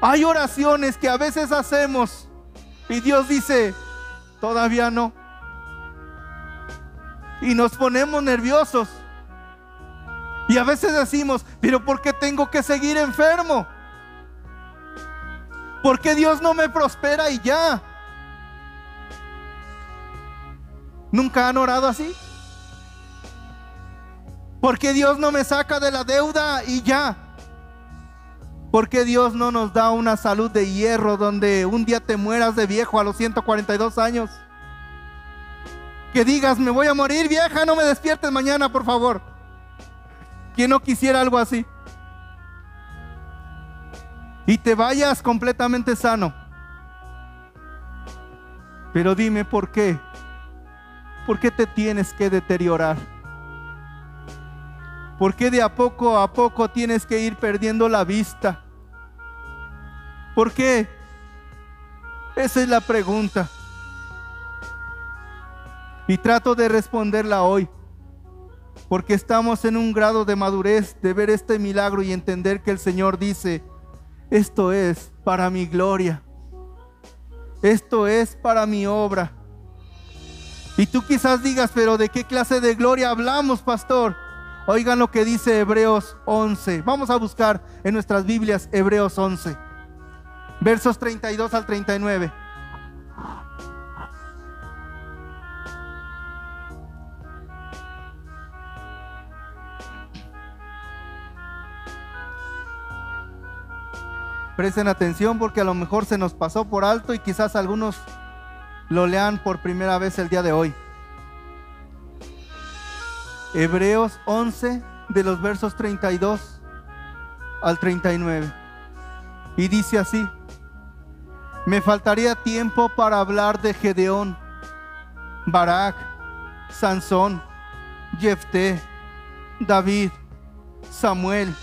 Hay 0.00 0.24
oraciones 0.24 0.96
que 0.96 1.08
a 1.08 1.18
veces 1.18 1.52
hacemos 1.52 2.26
y 2.88 3.00
Dios 3.00 3.28
dice, 3.28 3.74
todavía 4.40 4.90
no. 4.90 5.12
Y 7.42 7.54
nos 7.54 7.76
ponemos 7.76 8.22
nerviosos. 8.22 8.88
Y 10.48 10.56
a 10.56 10.64
veces 10.64 10.94
decimos, 10.94 11.44
pero 11.60 11.84
¿por 11.84 12.00
qué 12.00 12.14
tengo 12.14 12.50
que 12.50 12.62
seguir 12.62 12.96
enfermo? 12.96 13.66
¿Por 15.84 16.00
qué 16.00 16.14
Dios 16.14 16.40
no 16.40 16.54
me 16.54 16.70
prospera 16.70 17.28
y 17.28 17.38
ya? 17.40 17.82
¿Nunca 21.12 21.46
han 21.46 21.58
orado 21.58 21.86
así? 21.86 22.16
¿Por 24.62 24.78
qué 24.78 24.94
Dios 24.94 25.18
no 25.18 25.30
me 25.30 25.44
saca 25.44 25.80
de 25.80 25.90
la 25.90 26.02
deuda 26.02 26.64
y 26.64 26.80
ya? 26.80 27.18
¿Por 28.72 28.88
qué 28.88 29.04
Dios 29.04 29.34
no 29.34 29.52
nos 29.52 29.74
da 29.74 29.90
una 29.90 30.16
salud 30.16 30.50
de 30.50 30.72
hierro 30.72 31.18
donde 31.18 31.66
un 31.66 31.84
día 31.84 32.00
te 32.00 32.16
mueras 32.16 32.56
de 32.56 32.66
viejo 32.66 32.98
a 32.98 33.04
los 33.04 33.18
142 33.18 33.98
años? 33.98 34.30
Que 36.14 36.24
digas, 36.24 36.58
me 36.58 36.70
voy 36.70 36.86
a 36.86 36.94
morir 36.94 37.28
vieja, 37.28 37.66
no 37.66 37.76
me 37.76 37.84
despiertes 37.84 38.32
mañana, 38.32 38.72
por 38.72 38.86
favor. 38.86 39.20
¿Quién 40.56 40.70
no 40.70 40.80
quisiera 40.80 41.20
algo 41.20 41.36
así? 41.36 41.66
Y 44.46 44.58
te 44.58 44.74
vayas 44.74 45.22
completamente 45.22 45.96
sano. 45.96 46.34
Pero 48.92 49.14
dime 49.14 49.44
por 49.44 49.70
qué. 49.70 49.98
¿Por 51.26 51.40
qué 51.40 51.50
te 51.50 51.66
tienes 51.66 52.12
que 52.12 52.28
deteriorar? 52.28 52.96
¿Por 55.18 55.34
qué 55.34 55.50
de 55.50 55.62
a 55.62 55.74
poco 55.74 56.18
a 56.18 56.32
poco 56.32 56.68
tienes 56.68 57.06
que 57.06 57.20
ir 57.20 57.36
perdiendo 57.36 57.88
la 57.88 58.04
vista? 58.04 58.62
¿Por 60.34 60.52
qué? 60.52 60.88
Esa 62.36 62.62
es 62.62 62.68
la 62.68 62.80
pregunta. 62.80 63.48
Y 66.06 66.18
trato 66.18 66.54
de 66.54 66.68
responderla 66.68 67.42
hoy. 67.42 67.68
Porque 68.88 69.14
estamos 69.14 69.64
en 69.64 69.76
un 69.76 69.92
grado 69.92 70.24
de 70.24 70.36
madurez 70.36 70.96
de 71.00 71.12
ver 71.14 71.30
este 71.30 71.58
milagro 71.58 72.02
y 72.02 72.12
entender 72.12 72.62
que 72.62 72.72
el 72.72 72.78
Señor 72.78 73.18
dice, 73.18 73.64
esto 74.30 74.72
es 74.72 75.12
para 75.24 75.50
mi 75.50 75.66
gloria. 75.66 76.22
Esto 77.62 78.06
es 78.06 78.36
para 78.36 78.66
mi 78.66 78.86
obra. 78.86 79.32
Y 80.76 80.86
tú 80.86 81.02
quizás 81.06 81.42
digas, 81.42 81.70
pero 81.74 81.96
¿de 81.96 82.08
qué 82.08 82.24
clase 82.24 82.60
de 82.60 82.74
gloria 82.74 83.10
hablamos, 83.10 83.62
pastor? 83.62 84.16
Oigan 84.66 84.98
lo 84.98 85.10
que 85.10 85.24
dice 85.24 85.60
Hebreos 85.60 86.16
11. 86.24 86.82
Vamos 86.82 87.10
a 87.10 87.16
buscar 87.16 87.62
en 87.84 87.94
nuestras 87.94 88.26
Biblias 88.26 88.68
Hebreos 88.72 89.16
11, 89.18 89.56
versos 90.60 90.98
32 90.98 91.54
al 91.54 91.66
39. 91.66 92.43
Presten 104.64 104.88
atención 104.88 105.38
porque 105.38 105.60
a 105.60 105.64
lo 105.64 105.74
mejor 105.74 106.06
se 106.06 106.16
nos 106.16 106.32
pasó 106.32 106.64
por 106.64 106.86
alto 106.86 107.12
y 107.12 107.18
quizás 107.18 107.54
algunos 107.54 107.96
lo 108.88 109.06
lean 109.06 109.36
por 109.36 109.60
primera 109.60 109.98
vez 109.98 110.18
el 110.18 110.30
día 110.30 110.40
de 110.40 110.52
hoy. 110.52 110.72
Hebreos 113.52 114.18
11 114.24 114.82
de 115.10 115.22
los 115.22 115.42
versos 115.42 115.76
32 115.76 116.62
al 117.62 117.78
39. 117.78 118.50
Y 119.58 119.68
dice 119.68 119.98
así, 119.98 120.26
me 121.66 121.82
faltaría 121.82 122.34
tiempo 122.34 122.88
para 122.88 123.20
hablar 123.20 123.60
de 123.60 123.74
Gedeón, 123.74 124.34
Barak, 125.44 125.94
Sansón, 126.70 127.42
Jefté, 128.18 128.80
David, 129.60 130.10
Samuel, 130.90 131.54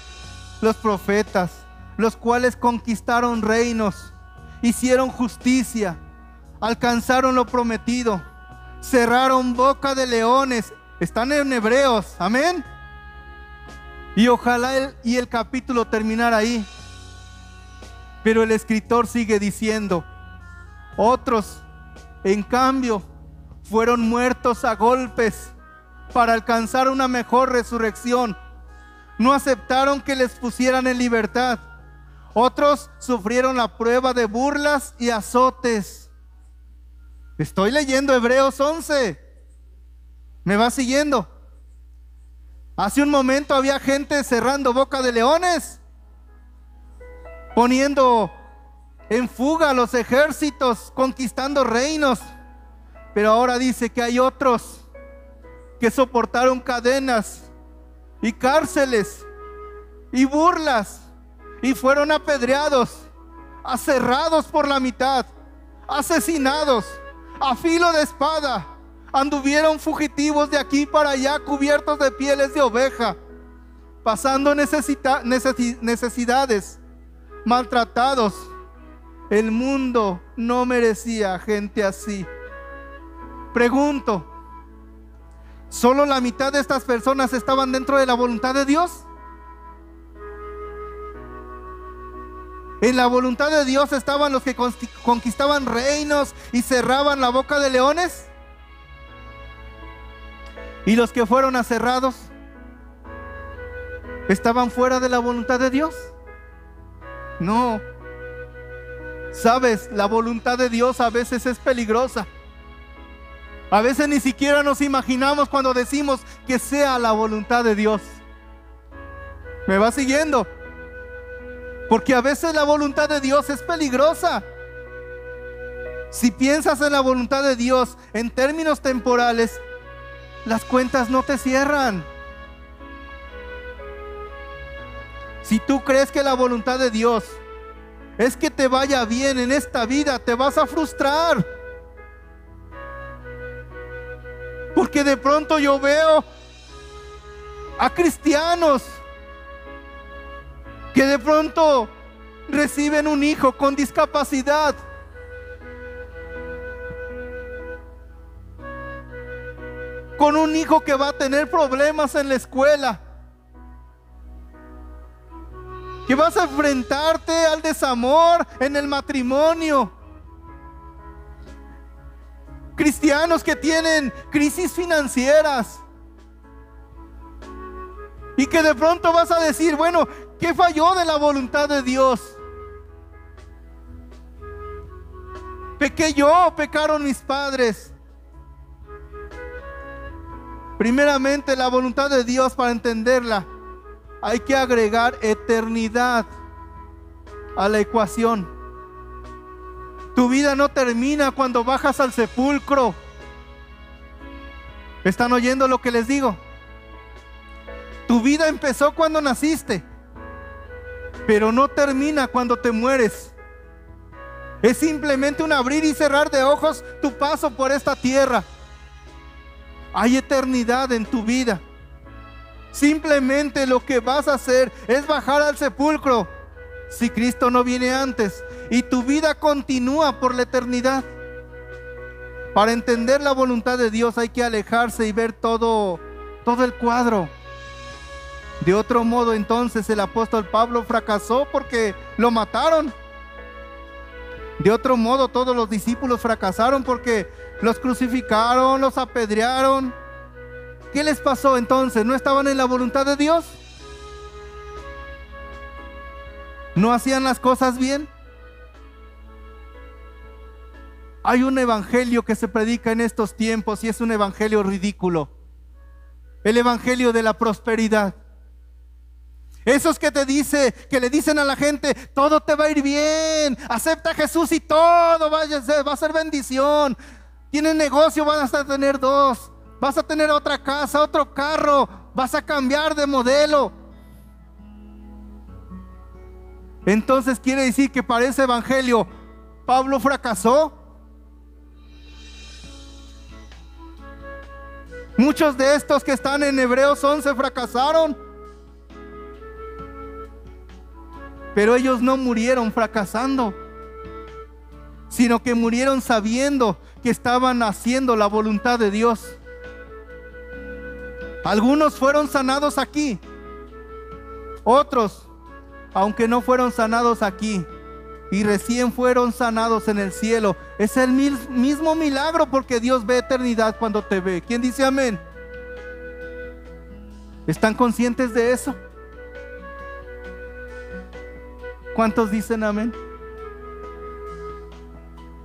los 0.62 0.76
profetas 0.76 1.61
los 1.98 2.16
cuales 2.16 2.56
conquistaron 2.56 3.42
reinos, 3.42 4.14
hicieron 4.62 5.10
justicia, 5.10 5.98
alcanzaron 6.60 7.36
lo 7.36 7.46
prometido, 7.46 8.22
cerraron 8.82 9.54
boca 9.56 9.96
de 9.96 10.08
leones. 10.08 10.74
Están 11.00 11.32
en 11.32 11.52
Hebreos, 11.52 12.16
amén. 12.20 12.64
Y 14.16 14.28
ojalá 14.28 14.76
el, 14.78 14.96
y 15.04 15.18
el 15.18 15.28
capítulo 15.28 15.86
terminara 15.86 16.38
ahí. 16.38 16.66
Pero 18.24 18.44
el 18.44 18.52
escritor 18.52 19.08
sigue 19.08 19.40
diciendo, 19.40 20.06
otros, 20.96 21.64
en 22.24 22.44
cambio, 22.44 23.02
fueron 23.64 24.02
muertos 24.02 24.64
a 24.64 24.76
golpes 24.76 25.52
para 26.14 26.34
alcanzar 26.34 26.90
una 26.90 27.08
mejor 27.08 27.52
resurrección. 27.52 28.38
No 29.18 29.34
aceptaron 29.34 30.02
que 30.02 30.16
les 30.16 30.34
pusieran 30.34 30.86
en 30.86 30.98
libertad 30.98 31.60
otros 32.34 32.90
sufrieron 33.00 33.58
la 33.58 33.78
prueba 33.78 34.14
de 34.14 34.26
burlas 34.26 34.96
y 35.00 35.10
azotes. 35.10 36.10
Estoy 37.38 37.72
leyendo 37.72 38.14
Hebreos 38.14 38.60
11. 38.60 39.20
¿Me 40.44 40.58
va 40.58 40.70
siguiendo? 40.70 41.28
Hace 42.76 43.02
un 43.02 43.10
momento 43.10 43.54
había 43.54 43.80
gente 43.80 44.24
cerrando 44.24 44.74
boca 44.74 45.02
de 45.02 45.12
leones, 45.12 45.80
poniendo 47.56 48.32
en 49.10 49.30
fuga 49.30 49.74
los 49.74 49.94
ejércitos, 49.94 50.92
conquistando 50.96 51.64
reinos. 51.64 52.20
Pero 53.14 53.32
ahora 53.32 53.58
dice 53.58 53.90
que 53.90 54.02
hay 54.02 54.20
otros 54.20 54.88
que 55.80 55.92
soportaron 55.92 56.60
cadenas, 56.60 57.52
y 58.22 58.32
cárceles 58.34 59.26
y 60.12 60.26
burlas 60.26 61.01
y 61.62 61.74
fueron 61.74 62.12
apedreados, 62.12 62.90
aserrados 63.64 64.48
por 64.48 64.68
la 64.68 64.80
mitad, 64.80 65.26
asesinados 65.88 66.86
a 67.40 67.56
filo 67.56 67.92
de 67.92 68.04
espada. 68.04 68.68
Anduvieron 69.14 69.80
fugitivos 69.80 70.50
de 70.50 70.58
aquí 70.58 70.86
para 70.86 71.12
allá 71.12 71.40
cubiertos 71.40 72.00
de 72.00 72.12
pieles 72.12 72.54
de 72.54 72.62
oveja, 72.62 73.18
pasando 74.04 74.56
necesidades, 74.56 76.80
maltratados. 77.46 78.34
El 79.30 79.52
mundo 79.52 80.22
no 80.36 80.66
merecía 80.66 81.40
gente 81.40 81.84
así. 81.84 82.26
Pregunto, 83.54 84.26
¿solo 85.70 86.06
la 86.06 86.22
mitad 86.22 86.54
de 86.54 86.60
estas 86.60 86.84
personas 86.84 87.34
estaban 87.34 87.72
dentro 87.72 87.98
de 87.98 88.06
la 88.06 88.14
voluntad 88.14 88.54
de 88.54 88.66
Dios? 88.66 89.06
En 92.82 92.96
la 92.96 93.06
voluntad 93.06 93.52
de 93.52 93.64
Dios 93.64 93.94
estaban 93.94 94.34
los 94.34 94.42
que 94.42 94.56
conquistaban 95.04 95.68
reinos 95.68 96.34
y 96.52 96.64
cerraban 96.64 97.22
la 97.22 97.30
boca 97.30 97.60
de 97.60 97.70
leones. 97.70 98.26
Y 100.88 100.96
los 100.96 101.12
que 101.12 101.28
fueron 101.28 101.56
aserrados 101.56 102.16
estaban 104.28 104.72
fuera 104.72 105.00
de 105.00 105.10
la 105.10 105.20
voluntad 105.20 105.60
de 105.60 105.70
Dios. 105.70 105.96
No. 107.40 107.80
Sabes, 109.32 109.90
la 109.92 110.08
voluntad 110.08 110.58
de 110.58 110.70
Dios 110.70 111.00
a 111.02 111.12
veces 111.12 111.46
es 111.46 111.60
peligrosa. 111.60 112.26
A 113.70 113.82
veces 113.82 114.08
ni 114.10 114.20
siquiera 114.20 114.64
nos 114.64 114.82
imaginamos 114.82 115.50
cuando 115.50 115.74
decimos 115.74 116.22
que 116.48 116.58
sea 116.58 116.98
la 116.98 117.12
voluntad 117.12 117.64
de 117.64 117.76
Dios. 117.76 118.02
¿Me 119.68 119.78
va 119.78 119.92
siguiendo? 119.92 120.48
Porque 121.92 122.16
a 122.16 122.22
veces 122.22 122.54
la 122.54 122.64
voluntad 122.64 123.10
de 123.10 123.20
Dios 123.20 123.50
es 123.50 123.62
peligrosa. 123.64 124.42
Si 126.10 126.32
piensas 126.32 126.80
en 126.80 126.94
la 126.94 127.02
voluntad 127.02 127.44
de 127.44 127.58
Dios 127.58 127.98
en 128.14 128.30
términos 128.30 128.80
temporales, 128.80 129.60
las 130.46 130.64
cuentas 130.64 131.10
no 131.10 131.22
te 131.22 131.38
cierran. 131.38 132.02
Si 135.42 135.60
tú 135.60 135.84
crees 135.84 136.12
que 136.12 136.24
la 136.24 136.34
voluntad 136.34 136.80
de 136.80 136.92
Dios 136.92 137.26
es 138.18 138.38
que 138.38 138.50
te 138.50 138.70
vaya 138.70 139.04
bien 139.04 139.38
en 139.38 139.52
esta 139.52 139.86
vida, 139.86 140.18
te 140.18 140.34
vas 140.34 140.58
a 140.58 140.68
frustrar. 140.68 141.46
Porque 144.74 145.04
de 145.04 145.18
pronto 145.18 145.60
yo 145.60 145.78
veo 145.78 146.24
a 147.78 147.90
cristianos 147.90 148.82
que 150.94 151.06
de 151.06 151.20
pronto 151.20 151.90
reciben 152.50 153.08
un 153.08 153.24
hijo 153.24 153.56
con 153.56 153.76
discapacidad. 153.76 154.76
Con 160.18 160.36
un 160.36 160.56
hijo 160.56 160.82
que 160.82 160.94
va 160.94 161.10
a 161.10 161.14
tener 161.14 161.50
problemas 161.50 162.14
en 162.16 162.30
la 162.30 162.36
escuela. 162.36 163.00
Que 166.08 166.16
vas 166.16 166.36
a 166.38 166.44
enfrentarte 166.44 167.46
al 167.46 167.62
desamor 167.62 168.46
en 168.60 168.76
el 168.76 168.88
matrimonio. 168.88 169.92
Cristianos 172.76 173.44
que 173.44 173.56
tienen 173.56 174.14
crisis 174.32 174.72
financieras. 174.74 175.80
Y 178.38 178.46
que 178.46 178.62
de 178.62 178.74
pronto 178.76 179.14
vas 179.14 179.32
a 179.32 179.40
decir, 179.40 179.76
bueno, 179.76 180.08
¿Qué 180.42 180.56
falló 180.56 180.96
de 180.96 181.06
la 181.06 181.18
voluntad 181.18 181.70
de 181.70 181.84
Dios? 181.84 182.36
Pequé 185.78 186.14
yo, 186.14 186.52
pecaron 186.58 187.04
mis 187.04 187.20
padres. 187.20 187.94
Primeramente, 190.80 191.56
la 191.56 191.68
voluntad 191.68 192.10
de 192.10 192.24
Dios 192.24 192.56
para 192.56 192.72
entenderla, 192.72 193.46
hay 194.20 194.40
que 194.40 194.56
agregar 194.56 195.16
eternidad 195.22 196.26
a 197.56 197.70
la 197.70 197.80
ecuación. 197.80 198.50
Tu 200.16 200.28
vida 200.28 200.56
no 200.56 200.70
termina 200.70 201.30
cuando 201.30 201.64
bajas 201.64 202.00
al 202.00 202.12
sepulcro. 202.14 202.96
¿Están 205.04 205.32
oyendo 205.34 205.68
lo 205.68 205.80
que 205.80 205.92
les 205.92 206.08
digo? 206.08 206.36
Tu 208.08 208.22
vida 208.22 208.48
empezó 208.48 208.96
cuando 208.96 209.22
naciste 209.22 209.91
pero 211.28 211.52
no 211.52 211.68
termina 211.68 212.28
cuando 212.28 212.58
te 212.58 212.72
mueres. 212.72 213.32
Es 214.62 214.78
simplemente 214.78 215.42
un 215.44 215.52
abrir 215.52 215.84
y 215.84 215.94
cerrar 215.94 216.30
de 216.30 216.44
ojos 216.44 216.84
tu 217.02 217.12
paso 217.14 217.52
por 217.52 217.72
esta 217.72 217.96
tierra. 217.96 218.44
Hay 219.94 220.18
eternidad 220.18 220.92
en 220.92 221.06
tu 221.06 221.24
vida. 221.24 221.60
Simplemente 222.72 223.66
lo 223.68 223.84
que 223.86 224.00
vas 224.00 224.28
a 224.28 224.36
hacer 224.36 224.72
es 224.88 225.06
bajar 225.06 225.42
al 225.42 225.58
sepulcro 225.58 226.28
si 226.90 227.10
Cristo 227.10 227.50
no 227.50 227.64
viene 227.64 227.94
antes 227.94 228.44
y 228.70 228.84
tu 228.84 229.04
vida 229.04 229.36
continúa 229.36 230.20
por 230.20 230.36
la 230.36 230.44
eternidad. 230.44 231.04
Para 232.54 232.72
entender 232.72 233.22
la 233.22 233.32
voluntad 233.32 233.78
de 233.78 233.90
Dios 233.90 234.18
hay 234.18 234.30
que 234.30 234.44
alejarse 234.44 235.08
y 235.08 235.12
ver 235.12 235.34
todo 235.34 236.00
todo 236.44 236.64
el 236.64 236.74
cuadro. 236.74 237.30
De 238.66 238.74
otro 238.76 239.04
modo 239.04 239.34
entonces 239.34 239.90
el 239.90 240.00
apóstol 240.00 240.48
Pablo 240.48 240.84
fracasó 240.84 241.48
porque 241.52 241.96
lo 242.18 242.30
mataron. 242.30 242.94
De 244.60 244.72
otro 244.72 244.96
modo 244.98 245.28
todos 245.28 245.56
los 245.56 245.70
discípulos 245.70 246.22
fracasaron 246.22 246.84
porque 246.84 247.28
los 247.62 247.80
crucificaron, 247.80 248.80
los 248.80 248.98
apedrearon. 249.00 249.94
¿Qué 250.94 251.04
les 251.04 251.20
pasó 251.20 251.58
entonces? 251.58 252.06
¿No 252.06 252.14
estaban 252.14 252.48
en 252.48 252.58
la 252.58 252.66
voluntad 252.66 253.06
de 253.06 253.16
Dios? 253.16 253.46
¿No 256.76 256.94
hacían 256.94 257.24
las 257.24 257.40
cosas 257.40 257.80
bien? 257.80 258.08
Hay 261.24 261.44
un 261.44 261.58
evangelio 261.58 262.24
que 262.24 262.36
se 262.36 262.48
predica 262.48 262.92
en 262.92 263.02
estos 263.02 263.36
tiempos 263.36 263.84
y 263.84 263.90
es 263.90 264.02
un 264.02 264.12
evangelio 264.12 264.64
ridículo. 264.64 265.30
El 266.44 266.58
evangelio 266.58 267.14
de 267.14 267.24
la 267.24 267.38
prosperidad. 267.38 268.16
Esos 269.64 270.00
que 270.00 270.12
te 270.12 270.26
dice, 270.26 270.74
que 270.90 271.00
le 271.00 271.10
dicen 271.10 271.38
a 271.38 271.44
la 271.44 271.56
gente, 271.56 271.94
todo 271.94 272.42
te 272.42 272.56
va 272.56 272.66
a 272.66 272.72
ir 272.72 272.82
bien, 272.82 273.58
acepta 273.70 274.12
a 274.12 274.16
Jesús 274.16 274.52
y 274.52 274.60
todo 274.60 275.30
va 275.30 275.44
a 275.44 275.98
ser, 275.98 276.10
a 276.10 276.14
bendición. 276.14 276.98
Tienes 277.52 277.76
negocio, 277.76 278.26
vas 278.26 278.54
a 278.54 278.66
tener 278.66 279.00
dos, 279.00 279.52
vas 279.80 279.98
a 279.98 280.04
tener 280.04 280.32
otra 280.32 280.62
casa, 280.62 281.02
otro 281.02 281.32
carro, 281.34 281.88
vas 282.16 282.34
a 282.34 282.42
cambiar 282.42 282.96
de 282.96 283.06
modelo. 283.06 283.72
Entonces 286.84 287.40
quiere 287.40 287.64
decir 287.64 287.92
que 287.92 288.02
para 288.02 288.26
ese 288.26 288.44
evangelio 288.44 289.08
Pablo 289.68 290.00
fracasó. 290.00 290.74
Muchos 295.18 295.56
de 295.56 295.76
estos 295.76 296.04
que 296.04 296.14
están 296.14 296.42
en 296.42 296.58
Hebreos 296.58 297.04
11 297.04 297.36
fracasaron. 297.36 298.31
Pero 301.54 301.76
ellos 301.76 302.02
no 302.02 302.18
murieron 302.18 302.72
fracasando, 302.72 303.54
sino 305.10 305.44
que 305.44 305.54
murieron 305.54 306.02
sabiendo 306.02 306.78
que 307.04 307.10
estaban 307.10 307.62
haciendo 307.64 308.16
la 308.16 308.28
voluntad 308.28 308.80
de 308.80 308.92
Dios. 308.92 309.38
Algunos 311.44 311.96
fueron 311.96 312.28
sanados 312.28 312.78
aquí, 312.78 313.20
otros, 314.64 315.28
aunque 315.94 316.28
no 316.28 316.42
fueron 316.42 316.72
sanados 316.72 317.24
aquí 317.24 317.66
y 318.32 318.44
recién 318.44 318.94
fueron 318.94 319.34
sanados 319.34 319.88
en 319.90 320.00
el 320.00 320.12
cielo, 320.14 320.56
es 320.78 320.96
el 320.96 321.10
mismo 321.10 321.96
milagro 321.96 322.50
porque 322.50 322.80
Dios 322.80 323.06
ve 323.06 323.18
eternidad 323.18 323.78
cuando 323.78 324.04
te 324.04 324.22
ve. 324.22 324.42
¿Quién 324.42 324.62
dice 324.62 324.86
amén? 324.86 325.20
¿Están 327.48 327.74
conscientes 327.74 328.34
de 328.34 328.52
eso? 328.52 328.74
¿Cuántos 331.96 332.32
dicen 332.32 332.64
amén? 332.64 332.94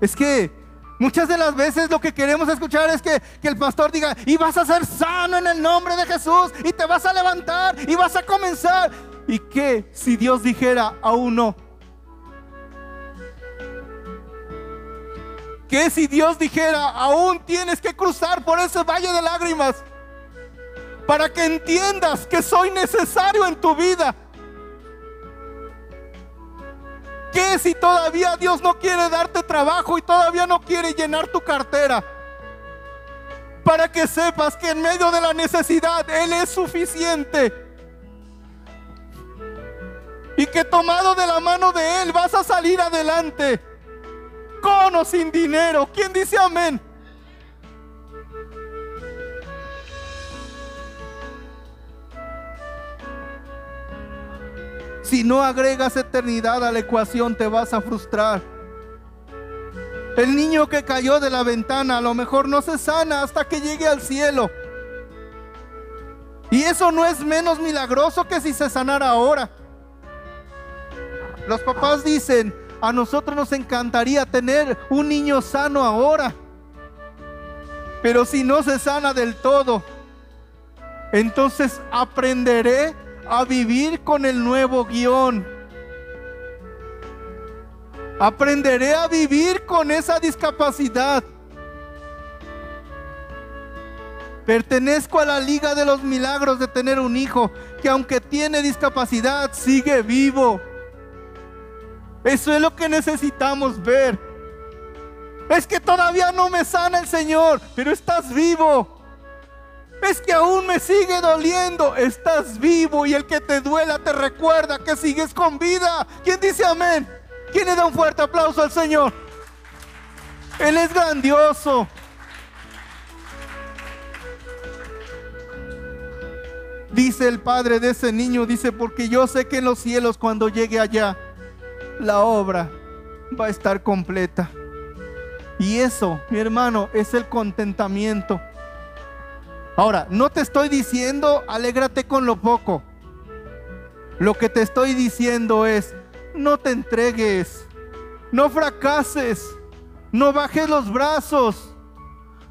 Es 0.01 0.15
que 0.15 0.51
muchas 0.99 1.29
de 1.29 1.39
las 1.39 1.55
veces 1.55 1.91
lo 1.91 2.01
que 2.01 2.13
queremos 2.13 2.49
escuchar 2.49 2.91
es 2.91 3.03
que, 3.03 3.21
el 3.43 3.57
pastor 3.57 3.91
diga, 3.91 4.17
y 4.27 4.37
vas 4.37 4.57
a 4.57 4.65
ser 4.65 4.85
sano 4.85 5.39
en 5.39 5.47
el 5.47 5.63
nombre 5.63 5.97
de 5.97 6.07
Jesús, 6.07 6.53
y 6.65 6.73
te 6.73 6.87
vas 6.87 7.05
a 7.07 7.13
levantar, 7.13 7.77
y 7.89 7.95
vas 7.95 8.15
a 8.17 8.23
comenzar. 8.23 8.91
¿Y 9.27 9.39
qué 9.39 9.91
si 9.93 10.17
Dios 10.17 10.43
dijera 10.43 10.95
aún 11.03 11.35
no? 11.35 11.57
¿Qué 15.69 15.91
si 15.91 16.07
Dios 16.07 16.39
dijera, 16.39 16.91
aún 16.91 17.41
tienes 17.41 17.81
que 17.81 17.95
cruzar 17.95 18.45
por 18.45 18.61
ese 18.61 18.85
valle 18.85 19.13
de 19.13 19.23
lágrimas? 19.23 19.83
para 21.07 21.33
que 21.33 21.45
entiendas 21.45 22.27
que 22.27 22.43
soy 22.43 22.71
necesario 22.71 23.47
en 23.47 23.55
tu 23.57 23.75
vida. 23.75 24.15
¿Qué 27.37 27.59
si 27.59 27.75
todavía 27.75 28.35
Dios 28.39 28.63
no 28.63 28.79
quiere 28.79 29.11
darte 29.11 29.43
trabajo 29.43 29.99
y 29.99 30.01
todavía 30.01 30.47
no 30.47 30.59
quiere 30.59 30.95
llenar 30.95 31.27
tu 31.27 31.39
cartera? 31.43 32.03
Para 33.63 33.93
que 33.93 34.07
sepas 34.07 34.57
que 34.57 34.71
en 34.71 34.81
medio 34.81 35.11
de 35.11 35.21
la 35.21 35.35
necesidad 35.35 36.09
Él 36.09 36.33
es 36.33 36.49
suficiente. 36.49 37.53
Y 40.39 40.47
que 40.47 40.65
tomado 40.65 41.15
de 41.15 41.27
la 41.27 41.39
mano 41.39 41.73
de 41.73 42.01
Él 42.01 42.11
vas 42.11 42.33
a 42.33 42.43
salir 42.43 42.81
adelante. 42.81 43.61
Con 44.63 44.97
o 44.97 45.05
sin 45.05 45.31
dinero. 45.31 45.91
¿Quién 45.93 46.15
dice 46.15 46.39
amén? 46.39 46.81
Si 55.07 55.23
no 55.23 55.45
agregas 55.45 55.97
eternidad 55.97 56.65
a 56.65 56.73
la 56.73 56.81
ecuación 56.81 57.37
te 57.37 57.47
vas 57.47 57.73
a 57.73 57.81
frustrar. 57.81 58.43
El 60.17 60.35
niño 60.35 60.69
que 60.69 60.83
cayó 60.83 61.21
de 61.21 61.31
la 61.31 61.45
ventana 61.45 61.99
a 61.99 62.01
lo 62.01 62.13
mejor 62.13 62.49
no 62.49 62.61
se 62.61 62.77
sana 62.77 63.23
hasta 63.23 63.47
que 63.47 63.61
llegue 63.61 63.87
al 63.87 64.01
cielo. 64.01 64.51
Y 66.51 66.61
eso 66.65 66.91
no 66.91 67.05
es 67.05 67.21
menos 67.21 67.61
milagroso 67.61 68.27
que 68.27 68.41
si 68.41 68.53
se 68.53 68.69
sanara 68.69 69.11
ahora. 69.11 69.49
Los 71.47 71.61
papás 71.61 72.03
dicen, 72.03 72.53
a 72.81 72.93
nosotros 72.93 73.37
nos 73.37 73.53
encantaría 73.53 74.27
tener 74.27 74.77
un 74.91 75.09
niño 75.09 75.41
sano 75.41 75.85
ahora. 75.85 76.35
Pero 78.03 78.25
si 78.25 78.43
no 78.43 78.61
se 78.65 78.81
sana 78.81 79.15
del 79.15 79.37
todo, 79.37 79.85
entonces 81.13 81.81
aprenderé 81.93 83.06
a 83.29 83.45
vivir 83.45 84.01
con 84.01 84.25
el 84.25 84.43
nuevo 84.43 84.85
guion. 84.85 85.47
Aprenderé 88.19 88.95
a 88.95 89.09
vivir 89.09 89.67
con 89.67 89.91
esa 89.91 90.19
discapacidad. 90.19 91.23
Pertenezco 94.47 95.19
a 95.19 95.25
la 95.25 95.41
liga 95.41 95.75
de 95.75 95.85
los 95.85 96.03
milagros 96.03 96.59
de 96.59 96.69
tener 96.69 97.01
un 97.01 97.17
hijo 97.17 97.51
que 97.83 97.89
aunque 97.89 98.21
tiene 98.21 98.63
discapacidad 98.63 99.53
sigue 99.53 100.03
vivo. 100.03 100.61
Eso 102.23 102.53
es 102.53 102.61
lo 102.61 102.75
que 102.75 102.89
necesitamos 102.89 103.83
ver. 103.83 104.19
Es 105.49 105.67
que 105.67 105.79
todavía 105.79 106.33
no 106.33 106.49
me 106.49 106.65
sana 106.65 107.01
el 107.01 107.07
Señor, 107.07 107.61
pero 107.75 107.91
estás 107.91 108.33
vivo. 108.33 108.96
Es 110.03 110.21
que 110.21 110.33
aún 110.33 110.67
me 110.67 110.79
sigue 110.79 111.21
doliendo. 111.21 111.97
Estás 111.97 112.59
vivo 112.59 113.07
y 113.07 113.15
el 113.15 113.27
que 113.27 113.41
te 113.41 113.61
duela 113.61 113.99
te 113.99 114.13
recuerda 114.13 114.79
que 114.79 114.97
sigues 114.97 115.35
con 115.35 115.59
vida. 115.59 116.07
¿Quién 116.23 116.39
dice 116.41 116.65
amén? 116.65 117.09
¿Quién 117.53 117.67
le 117.67 117.75
da 117.75 117.87
un 117.87 117.93
fuerte 117.93 118.23
aplauso 118.23 118.63
al 118.63 118.71
Señor? 118.71 119.13
Él 120.59 120.77
es 120.77 120.93
grandioso. 120.93 121.89
Dice 126.93 127.29
el 127.29 127.41
padre 127.41 127.79
de 127.79 127.91
ese 127.91 128.11
niño, 128.11 128.47
dice, 128.47 128.73
porque 128.73 129.11
yo 129.11 129.27
sé 129.27 129.47
que 129.47 129.59
en 129.59 129.67
los 129.67 129.79
cielos 129.79 130.17
cuando 130.17 130.49
llegue 130.49 130.81
allá, 130.81 131.19
la 132.01 132.21
obra 132.21 132.71
va 133.39 133.47
a 133.47 133.51
estar 133.51 133.83
completa. 133.83 134.51
Y 135.59 135.79
eso, 135.79 136.21
mi 136.31 136.39
hermano, 136.39 136.89
es 136.95 137.13
el 137.13 137.29
contentamiento. 137.29 138.41
Ahora, 139.77 140.07
no 140.09 140.31
te 140.31 140.41
estoy 140.41 140.71
diciendo 140.71 141.45
alégrate 141.49 142.05
con 142.05 142.25
lo 142.25 142.41
poco. 142.41 142.83
Lo 144.19 144.33
que 144.33 144.49
te 144.49 144.63
estoy 144.63 144.95
diciendo 144.95 145.67
es, 145.67 145.95
no 146.35 146.57
te 146.57 146.71
entregues, 146.71 147.67
no 148.33 148.49
fracases, 148.49 149.45
no 150.13 150.33
bajes 150.33 150.69
los 150.71 150.91
brazos. 150.91 151.75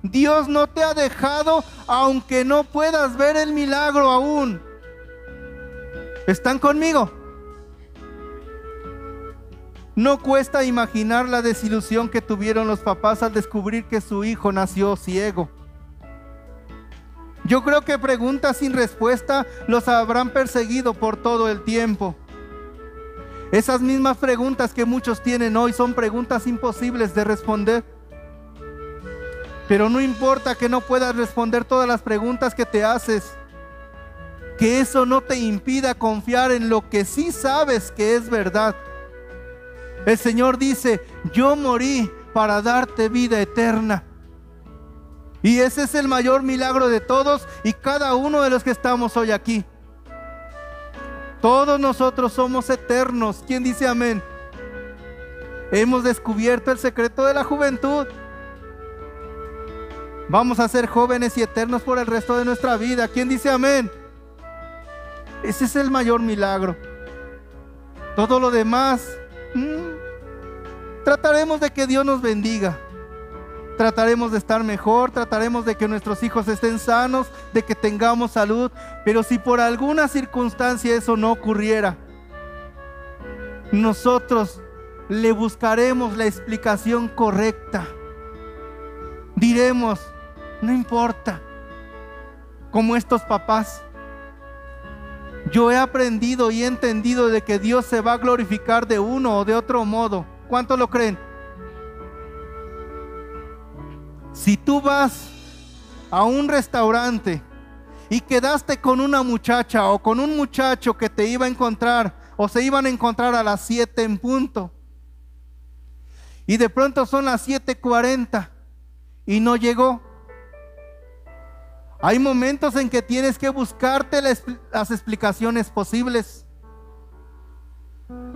Dios 0.03 0.47
no 0.47 0.67
te 0.67 0.83
ha 0.83 0.93
dejado 0.93 1.63
aunque 1.87 2.45
no 2.45 2.63
puedas 2.63 3.17
ver 3.17 3.37
el 3.37 3.53
milagro 3.53 4.11
aún. 4.11 4.61
¿Están 6.27 6.59
conmigo? 6.59 7.11
No 9.95 10.21
cuesta 10.21 10.63
imaginar 10.63 11.27
la 11.27 11.41
desilusión 11.41 12.09
que 12.09 12.21
tuvieron 12.21 12.67
los 12.67 12.81
papás 12.81 13.23
al 13.23 13.33
descubrir 13.33 13.85
que 13.85 14.01
su 14.01 14.23
hijo 14.23 14.51
nació 14.51 14.95
ciego. 14.95 15.49
Yo 17.45 17.63
creo 17.63 17.81
que 17.81 17.99
preguntas 17.99 18.57
sin 18.57 18.73
respuesta 18.73 19.45
los 19.67 19.87
habrán 19.87 20.31
perseguido 20.31 20.95
por 20.95 21.15
todo 21.15 21.47
el 21.47 21.63
tiempo. 21.63 22.15
Esas 23.51 23.81
mismas 23.81 24.17
preguntas 24.17 24.73
que 24.73 24.83
muchos 24.83 25.21
tienen 25.21 25.55
hoy 25.55 25.71
son 25.71 25.93
preguntas 25.93 26.47
imposibles 26.47 27.13
de 27.13 27.23
responder. 27.23 27.83
Pero 29.67 29.89
no 29.89 30.01
importa 30.01 30.55
que 30.55 30.69
no 30.69 30.81
puedas 30.81 31.15
responder 31.15 31.65
todas 31.65 31.87
las 31.87 32.01
preguntas 32.01 32.55
que 32.55 32.65
te 32.65 32.83
haces. 32.83 33.33
Que 34.57 34.79
eso 34.79 35.05
no 35.05 35.21
te 35.21 35.37
impida 35.37 35.93
confiar 35.93 36.51
en 36.51 36.69
lo 36.69 36.89
que 36.89 37.05
sí 37.05 37.31
sabes 37.31 37.91
que 37.91 38.15
es 38.15 38.29
verdad. 38.29 38.75
El 40.07 40.17
Señor 40.17 40.57
dice, 40.57 41.01
yo 41.31 41.55
morí 41.55 42.11
para 42.33 42.61
darte 42.61 43.09
vida 43.09 43.39
eterna. 43.39 44.03
Y 45.45 45.59
ese 45.59 45.83
es 45.83 45.93
el 45.93 46.07
mayor 46.07 46.41
milagro 46.41 46.89
de 46.89 46.99
todos 46.99 47.47
y 47.63 47.71
cada 47.71 48.15
uno 48.15 48.41
de 48.41 48.49
los 48.49 48.63
que 48.63 48.71
estamos 48.71 49.15
hoy 49.15 49.29
aquí. 49.29 49.63
Todos 51.39 51.79
nosotros 51.79 52.33
somos 52.33 52.67
eternos. 52.71 53.43
¿Quién 53.45 53.63
dice 53.63 53.87
amén? 53.87 54.23
Hemos 55.71 56.03
descubierto 56.03 56.71
el 56.71 56.79
secreto 56.79 57.23
de 57.25 57.35
la 57.35 57.43
juventud. 57.43 58.07
Vamos 60.29 60.59
a 60.59 60.67
ser 60.67 60.87
jóvenes 60.87 61.37
y 61.37 61.43
eternos 61.43 61.83
por 61.83 61.99
el 61.99 62.07
resto 62.07 62.35
de 62.39 62.43
nuestra 62.43 62.75
vida. 62.75 63.07
¿Quién 63.07 63.29
dice 63.29 63.51
amén? 63.51 63.91
Ese 65.43 65.65
es 65.65 65.75
el 65.75 65.91
mayor 65.91 66.21
milagro. 66.21 66.75
Todo 68.15 68.39
lo 68.39 68.49
demás, 68.49 69.07
mm, 69.53 71.03
trataremos 71.03 71.59
de 71.59 71.69
que 71.69 71.85
Dios 71.85 72.03
nos 72.03 72.19
bendiga 72.19 72.79
trataremos 73.77 74.31
de 74.31 74.37
estar 74.37 74.63
mejor, 74.63 75.11
trataremos 75.11 75.65
de 75.65 75.75
que 75.75 75.87
nuestros 75.87 76.23
hijos 76.23 76.47
estén 76.47 76.79
sanos, 76.79 77.27
de 77.53 77.63
que 77.63 77.75
tengamos 77.75 78.31
salud, 78.31 78.71
pero 79.03 79.23
si 79.23 79.37
por 79.37 79.59
alguna 79.59 80.07
circunstancia 80.07 80.95
eso 80.95 81.17
no 81.17 81.31
ocurriera, 81.31 81.97
nosotros 83.71 84.61
le 85.09 85.31
buscaremos 85.31 86.17
la 86.17 86.25
explicación 86.25 87.07
correcta. 87.07 87.85
Diremos, 89.35 89.99
no 90.61 90.71
importa, 90.71 91.41
como 92.71 92.95
estos 92.95 93.21
papás. 93.23 93.83
Yo 95.51 95.71
he 95.71 95.77
aprendido 95.77 96.49
y 96.49 96.63
he 96.63 96.65
entendido 96.65 97.27
de 97.27 97.41
que 97.41 97.59
Dios 97.59 97.85
se 97.85 98.01
va 98.01 98.13
a 98.13 98.17
glorificar 98.17 98.87
de 98.87 98.97
uno 98.97 99.37
o 99.37 99.45
de 99.45 99.53
otro 99.53 99.85
modo. 99.85 100.25
¿Cuánto 100.47 100.75
lo 100.75 100.89
creen? 100.89 101.19
Si 104.35 104.57
tú 104.57 104.81
vas 104.81 105.29
a 106.11 106.23
un 106.23 106.47
restaurante 106.47 107.41
y 108.09 108.19
quedaste 108.21 108.79
con 108.79 108.99
una 108.99 109.23
muchacha 109.23 109.87
o 109.89 109.97
con 109.97 110.19
un 110.19 110.37
muchacho 110.37 110.95
que 110.95 111.09
te 111.09 111.25
iba 111.25 111.45
a 111.45 111.49
encontrar 111.49 112.13
o 112.37 112.47
se 112.47 112.61
iban 112.61 112.85
a 112.85 112.89
encontrar 112.89 113.33
a 113.33 113.41
las 113.41 113.61
7 113.61 114.03
en 114.03 114.17
punto 114.19 114.71
y 116.45 116.57
de 116.57 116.69
pronto 116.69 117.05
son 117.05 117.25
las 117.25 117.47
7:40 117.47 118.49
y 119.25 119.39
no 119.39 119.55
llegó. 119.55 120.01
Hay 122.01 122.19
momentos 122.19 122.75
en 122.75 122.89
que 122.89 123.01
tienes 123.01 123.37
que 123.37 123.49
buscarte 123.49 124.21
las 124.21 124.91
explicaciones 124.91 125.69
posibles. 125.71 126.45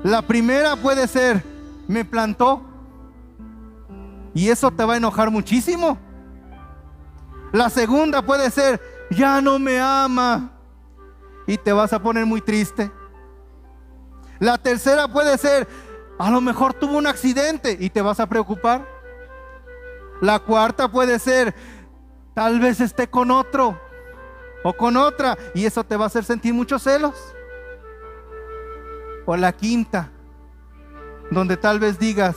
La 0.02 0.22
primera 0.24 0.76
puede 0.76 1.08
ser, 1.08 1.44
me 1.88 2.04
plantó. 2.06 2.69
Y 4.34 4.50
eso 4.50 4.72
te 4.72 4.84
va 4.84 4.94
a 4.94 4.98
enojar 4.98 5.32
muchísimo. 5.32 5.98
La 7.52 7.70
segunda 7.70 8.22
puede 8.22 8.52
ser, 8.52 8.80
ya 9.10 9.42
no 9.42 9.60
me 9.60 9.80
ama. 9.80 10.52
Y 11.48 11.58
te 11.58 11.74
vas 11.74 11.94
a 11.94 12.02
poner 12.02 12.26
muy 12.26 12.42
triste. 12.42 12.92
La 14.40 14.58
tercera 14.58 15.08
puede 15.08 15.38
ser, 15.38 15.68
a 16.18 16.30
lo 16.30 16.42
mejor 16.42 16.74
tuvo 16.74 16.98
un 16.98 17.08
accidente 17.08 17.76
y 17.80 17.90
te 17.90 18.02
vas 18.02 18.20
a 18.20 18.28
preocupar. 18.28 18.88
La 20.22 20.40
cuarta 20.40 20.90
puede 20.90 21.18
ser, 21.18 21.56
tal 22.34 22.60
vez 22.60 22.80
esté 22.80 23.10
con 23.10 23.32
otro 23.32 23.80
o 24.64 24.74
con 24.74 24.98
otra 24.98 25.38
y 25.54 25.66
eso 25.66 25.84
te 25.84 25.98
va 25.98 26.06
a 26.06 26.08
hacer 26.08 26.24
sentir 26.24 26.54
muchos 26.54 26.84
celos. 26.84 27.16
O 29.26 29.36
la 29.36 29.52
quinta, 29.54 30.12
donde 31.32 31.58
tal 31.58 31.80
vez 31.80 32.00
digas, 32.00 32.36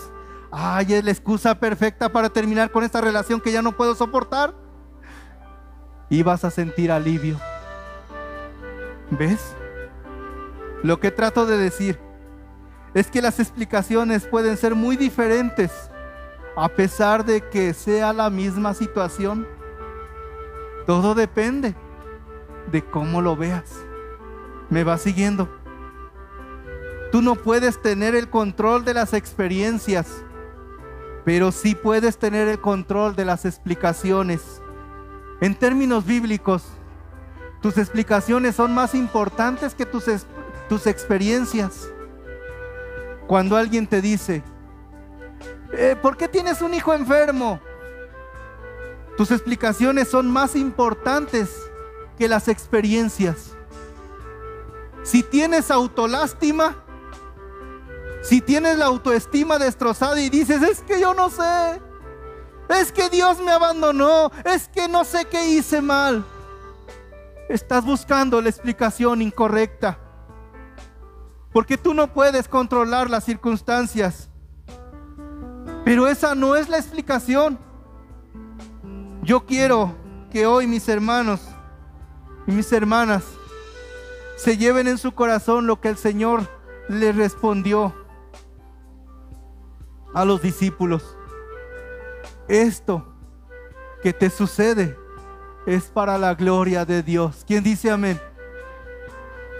ay, 0.53 0.95
es 0.95 1.05
la 1.05 1.11
excusa 1.11 1.59
perfecta 1.59 2.13
para 2.13 2.29
terminar 2.29 2.71
con 2.71 2.85
esta 2.85 3.01
relación 3.01 3.41
que 3.41 3.51
ya 3.51 3.63
no 3.63 3.73
puedo 3.73 3.95
soportar. 3.95 4.55
Y 6.11 6.23
vas 6.23 6.45
a 6.45 6.51
sentir 6.51 6.93
alivio. 6.93 7.41
¿Ves? 9.11 9.57
Lo 10.83 11.01
que 11.01 11.11
trato 11.11 11.47
de 11.47 11.57
decir 11.57 11.99
es 12.93 13.07
que 13.09 13.23
las 13.23 13.41
explicaciones 13.41 14.27
pueden 14.27 14.57
ser 14.57 14.75
muy 14.75 14.97
diferentes 14.97 15.73
a 16.55 16.69
pesar 16.69 17.25
de 17.25 17.41
que 17.41 17.73
sea 17.73 18.13
la 18.13 18.29
misma 18.29 18.75
situación. 18.75 19.47
Todo 20.87 21.15
depende 21.15 21.75
de 22.71 22.85
cómo 22.85 23.23
lo 23.23 23.37
veas. 23.37 23.73
¿Me 24.69 24.85
vas 24.85 25.03
siguiendo? 25.03 25.49
Tú 27.11 27.23
no 27.23 27.37
puedes 27.37 27.81
tener 27.81 28.15
el 28.15 28.29
control 28.29 28.85
de 28.85 28.95
las 28.95 29.13
experiencias, 29.13 30.25
pero 31.25 31.53
sí 31.53 31.75
puedes 31.75 32.19
tener 32.19 32.49
el 32.49 32.61
control 32.61 33.15
de 33.15 33.25
las 33.25 33.45
explicaciones. 33.45 34.61
En 35.41 35.55
términos 35.55 36.05
bíblicos, 36.05 36.65
tus 37.61 37.79
explicaciones 37.79 38.57
son 38.57 38.75
más 38.75 38.95
importantes 38.95 39.75
que 39.75 39.87
tus, 39.87 40.05
tus 40.69 40.87
experiencias. 40.87 41.89
Cuando 43.27 43.57
alguien 43.57 43.87
te 43.87 44.01
dice, 44.01 44.43
eh, 45.73 45.97
¿por 46.01 46.17
qué 46.17 46.29
tienes 46.29 46.61
un 46.61 46.75
hijo 46.75 46.93
enfermo? 46.93 47.61
Tus 49.17 49.31
explicaciones 49.31 50.09
son 50.09 50.31
más 50.31 50.57
importantes 50.57 51.51
que 52.19 52.29
las 52.29 52.49
experiencias. 52.49 53.53
Si 55.03 55.23
tienes 55.23 55.71
autolástima, 55.71 56.77
si 58.23 58.41
tienes 58.41 58.79
la 58.79 58.87
autoestima 58.87 59.59
destrozada 59.59 60.21
y 60.21 60.31
dices, 60.31 60.63
es 60.63 60.81
que 60.81 61.01
yo 61.01 61.13
no 61.13 61.29
sé, 61.29 61.81
es 62.69 62.93
que 62.93 63.11
Dios 63.11 63.41
me 63.41 63.51
abandonó, 63.51 64.31
es 64.45 64.69
que 64.69 64.89
no 64.89 65.05
sé 65.05 65.27
qué 65.27 65.49
hice 65.49 65.83
mal, 65.83 66.25
estás 67.49 67.85
buscando 67.85 68.41
la 68.41 68.49
explicación 68.49 69.21
incorrecta. 69.21 69.99
Porque 71.53 71.77
tú 71.77 71.93
no 71.93 72.13
puedes 72.13 72.49
controlar 72.49 73.11
las 73.11 73.25
circunstancias. 73.25 74.31
Pero 75.85 76.09
esa 76.09 76.35
no 76.35 76.57
es 76.57 76.71
la 76.71 76.79
explicación. 76.79 77.59
Yo 79.23 79.45
quiero 79.45 79.95
que 80.31 80.47
hoy 80.47 80.67
mis 80.67 80.89
hermanos 80.89 81.41
y 82.47 82.53
mis 82.53 82.73
hermanas 82.73 83.25
se 84.37 84.57
lleven 84.57 84.89
en 84.89 84.97
su 84.97 85.13
corazón 85.13 85.67
lo 85.67 85.81
que 85.81 85.89
el 85.89 85.99
Señor 85.99 86.49
le 86.89 87.13
respondió 87.13 87.95
a 90.15 90.25
los 90.25 90.43
discípulos. 90.43 91.17
Esto 92.49 93.07
que 94.03 94.13
te 94.13 94.31
sucede 94.31 94.97
es 95.67 95.85
para 95.85 96.19
la 96.19 96.35
gloria 96.35 96.85
de 96.85 97.03
Dios. 97.03 97.45
¿Quién 97.47 97.63
dice 97.63 97.91
amén? 97.91 98.21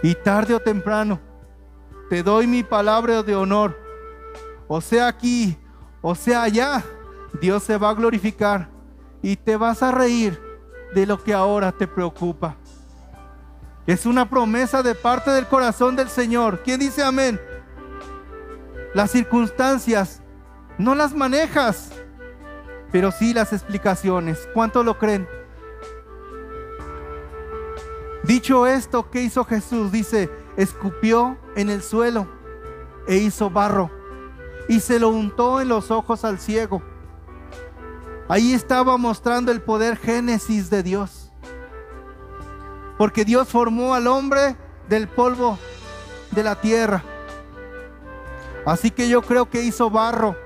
Y 0.03 0.15
tarde 0.15 0.55
o 0.55 0.61
temprano 0.61 1.21
te 2.09 2.23
doy 2.23 2.47
mi 2.47 2.63
palabra 2.63 3.23
de 3.23 3.35
honor. 3.35 3.79
O 4.69 4.81
sea 4.81 5.07
aquí, 5.07 5.57
o 6.01 6.15
sea 6.15 6.43
allá, 6.43 6.85
Dios 7.41 7.63
se 7.63 7.77
va 7.77 7.91
a 7.91 7.95
glorificar 7.95 8.69
y 9.23 9.37
te 9.37 9.57
vas 9.57 9.83
a 9.83 9.93
reír 9.93 10.41
de 10.95 11.07
lo 11.07 11.23
que 11.23 11.33
ahora 11.33 11.73
te 11.73 11.87
preocupa. 11.87 12.57
Es 13.87 14.07
una 14.07 14.29
promesa 14.29 14.83
de 14.83 14.95
parte 14.95 15.31
del 15.31 15.47
corazón 15.47 15.97
del 15.97 16.09
Señor. 16.09 16.63
¿Quién 16.63 16.81
dice 16.81 17.03
amén? 17.03 17.41
Las 18.95 19.11
circunstancias 19.11 20.22
no 20.79 20.95
las 20.95 21.15
manejas, 21.15 21.91
pero 22.91 23.11
sí 23.13 23.35
las 23.35 23.53
explicaciones. 23.53 24.49
¿Cuánto 24.55 24.83
lo 24.83 24.99
creen? 24.99 25.29
Dicho 28.25 28.67
esto, 28.67 29.11
¿qué 29.11 29.23
hizo 29.23 29.45
Jesús? 29.45 29.91
Dice, 29.91 30.31
escupió 30.57 31.37
en 31.57 31.71
el 31.71 31.83
suelo 31.83 32.27
e 33.07 33.17
hizo 33.17 33.51
barro 33.51 33.91
y 34.69 34.81
se 34.81 35.01
lo 35.01 35.09
untó 35.09 35.61
en 35.61 35.69
los 35.69 35.91
ojos 35.91 36.25
al 36.25 36.39
ciego. 36.39 36.83
Ahí 38.29 38.55
estaba 38.55 38.97
mostrando 38.97 39.51
el 39.51 39.61
poder 39.61 39.97
génesis 39.97 40.71
de 40.71 40.83
Dios. 40.83 41.33
Porque 42.97 43.25
Dios 43.25 43.49
formó 43.49 43.95
al 43.95 44.07
hombre 44.07 44.57
del 44.89 45.09
polvo 45.09 45.59
de 46.31 46.43
la 46.43 46.61
tierra. 46.61 47.03
Así 48.65 48.91
que 48.91 49.09
yo 49.09 49.23
creo 49.23 49.51
que 49.51 49.63
hizo 49.63 49.91
barro 49.91 50.37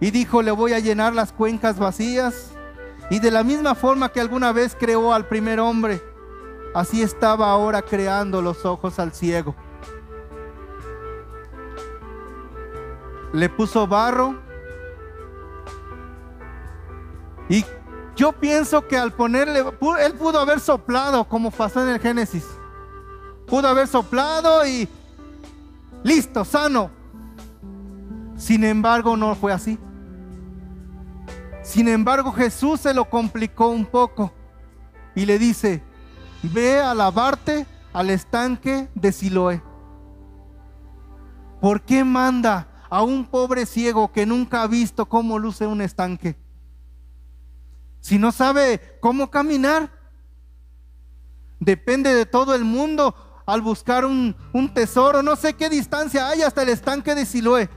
y 0.00 0.10
dijo, 0.10 0.40
le 0.42 0.50
voy 0.50 0.72
a 0.72 0.78
llenar 0.78 1.14
las 1.14 1.30
cuencas 1.32 1.78
vacías. 1.78 2.52
Y 3.10 3.18
de 3.18 3.30
la 3.30 3.44
misma 3.44 3.74
forma 3.74 4.08
que 4.10 4.20
alguna 4.20 4.52
vez 4.52 4.74
creó 4.78 5.12
al 5.12 5.26
primer 5.26 5.60
hombre, 5.60 6.00
así 6.74 7.02
estaba 7.02 7.50
ahora 7.50 7.82
creando 7.82 8.40
los 8.40 8.64
ojos 8.64 8.98
al 8.98 9.12
ciego. 9.12 9.54
Le 13.32 13.48
puso 13.48 13.86
barro. 13.86 14.40
Y 17.48 17.64
yo 18.16 18.32
pienso 18.32 18.86
que 18.86 18.96
al 18.96 19.12
ponerle, 19.12 19.60
él 19.60 20.14
pudo 20.14 20.40
haber 20.40 20.60
soplado 20.60 21.24
como 21.28 21.50
pasó 21.50 21.82
en 21.82 21.90
el 21.90 22.00
Génesis. 22.00 22.46
Pudo 23.46 23.68
haber 23.68 23.86
soplado 23.86 24.64
y 24.66 24.88
listo, 26.04 26.44
sano. 26.44 26.90
Sin 28.36 28.64
embargo, 28.64 29.16
no 29.16 29.34
fue 29.34 29.52
así. 29.52 29.78
Sin 31.70 31.86
embargo, 31.86 32.32
Jesús 32.32 32.80
se 32.80 32.92
lo 32.92 33.08
complicó 33.08 33.68
un 33.68 33.86
poco 33.86 34.32
y 35.14 35.24
le 35.24 35.38
dice, 35.38 35.80
ve 36.42 36.80
a 36.80 36.92
lavarte 36.94 37.64
al 37.92 38.10
estanque 38.10 38.88
de 38.96 39.12
Siloé. 39.12 39.62
¿Por 41.60 41.82
qué 41.82 42.02
manda 42.02 42.66
a 42.90 43.04
un 43.04 43.24
pobre 43.24 43.66
ciego 43.66 44.10
que 44.10 44.26
nunca 44.26 44.62
ha 44.62 44.66
visto 44.66 45.06
cómo 45.06 45.38
luce 45.38 45.64
un 45.64 45.80
estanque? 45.80 46.36
Si 48.00 48.18
no 48.18 48.32
sabe 48.32 48.98
cómo 49.00 49.30
caminar, 49.30 49.92
depende 51.60 52.12
de 52.12 52.26
todo 52.26 52.56
el 52.56 52.64
mundo 52.64 53.14
al 53.46 53.60
buscar 53.60 54.04
un, 54.04 54.34
tesoro. 54.74 55.22
No 55.22 55.36
sé 55.36 55.54
qué 55.54 55.70
distancia 55.70 56.30
hay 56.30 56.42
hasta 56.42 56.64
el 56.64 56.70
estanque 56.70 57.14
de 57.14 57.24
Siloé. 57.24 57.70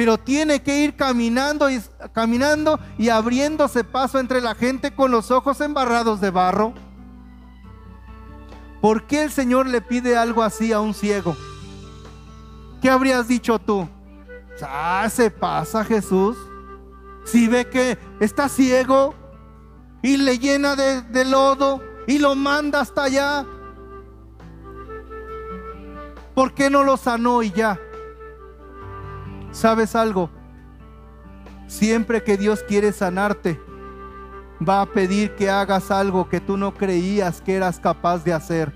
Pero 0.00 0.16
tiene 0.16 0.62
que 0.62 0.82
ir 0.82 0.96
caminando 0.96 1.68
y, 1.68 1.78
caminando 2.14 2.80
y 2.96 3.10
abriéndose 3.10 3.84
paso 3.84 4.18
entre 4.18 4.40
la 4.40 4.54
gente 4.54 4.94
con 4.94 5.10
los 5.10 5.30
ojos 5.30 5.60
embarrados 5.60 6.22
de 6.22 6.30
barro. 6.30 6.72
¿Por 8.80 9.06
qué 9.06 9.24
el 9.24 9.30
Señor 9.30 9.66
le 9.66 9.82
pide 9.82 10.16
algo 10.16 10.42
así 10.42 10.72
a 10.72 10.80
un 10.80 10.94
ciego? 10.94 11.36
¿Qué 12.80 12.88
habrías 12.88 13.28
dicho 13.28 13.58
tú? 13.58 13.86
Ah, 14.62 15.06
se 15.10 15.30
pasa 15.30 15.84
Jesús. 15.84 16.34
Si 17.26 17.46
ve 17.46 17.68
que 17.68 17.98
está 18.20 18.48
ciego 18.48 19.14
y 20.00 20.16
le 20.16 20.38
llena 20.38 20.76
de, 20.76 21.02
de 21.02 21.26
lodo 21.26 21.82
y 22.06 22.16
lo 22.16 22.34
manda 22.34 22.80
hasta 22.80 23.02
allá, 23.02 23.44
¿por 26.34 26.54
qué 26.54 26.70
no 26.70 26.84
lo 26.84 26.96
sanó 26.96 27.42
y 27.42 27.50
ya? 27.50 27.78
¿Sabes 29.52 29.96
algo? 29.96 30.30
Siempre 31.66 32.22
que 32.22 32.36
Dios 32.36 32.64
quiere 32.66 32.92
sanarte, 32.92 33.60
va 34.66 34.82
a 34.82 34.86
pedir 34.86 35.34
que 35.34 35.50
hagas 35.50 35.90
algo 35.90 36.28
que 36.28 36.40
tú 36.40 36.56
no 36.56 36.74
creías 36.74 37.40
que 37.40 37.54
eras 37.54 37.80
capaz 37.80 38.24
de 38.24 38.32
hacer. 38.32 38.72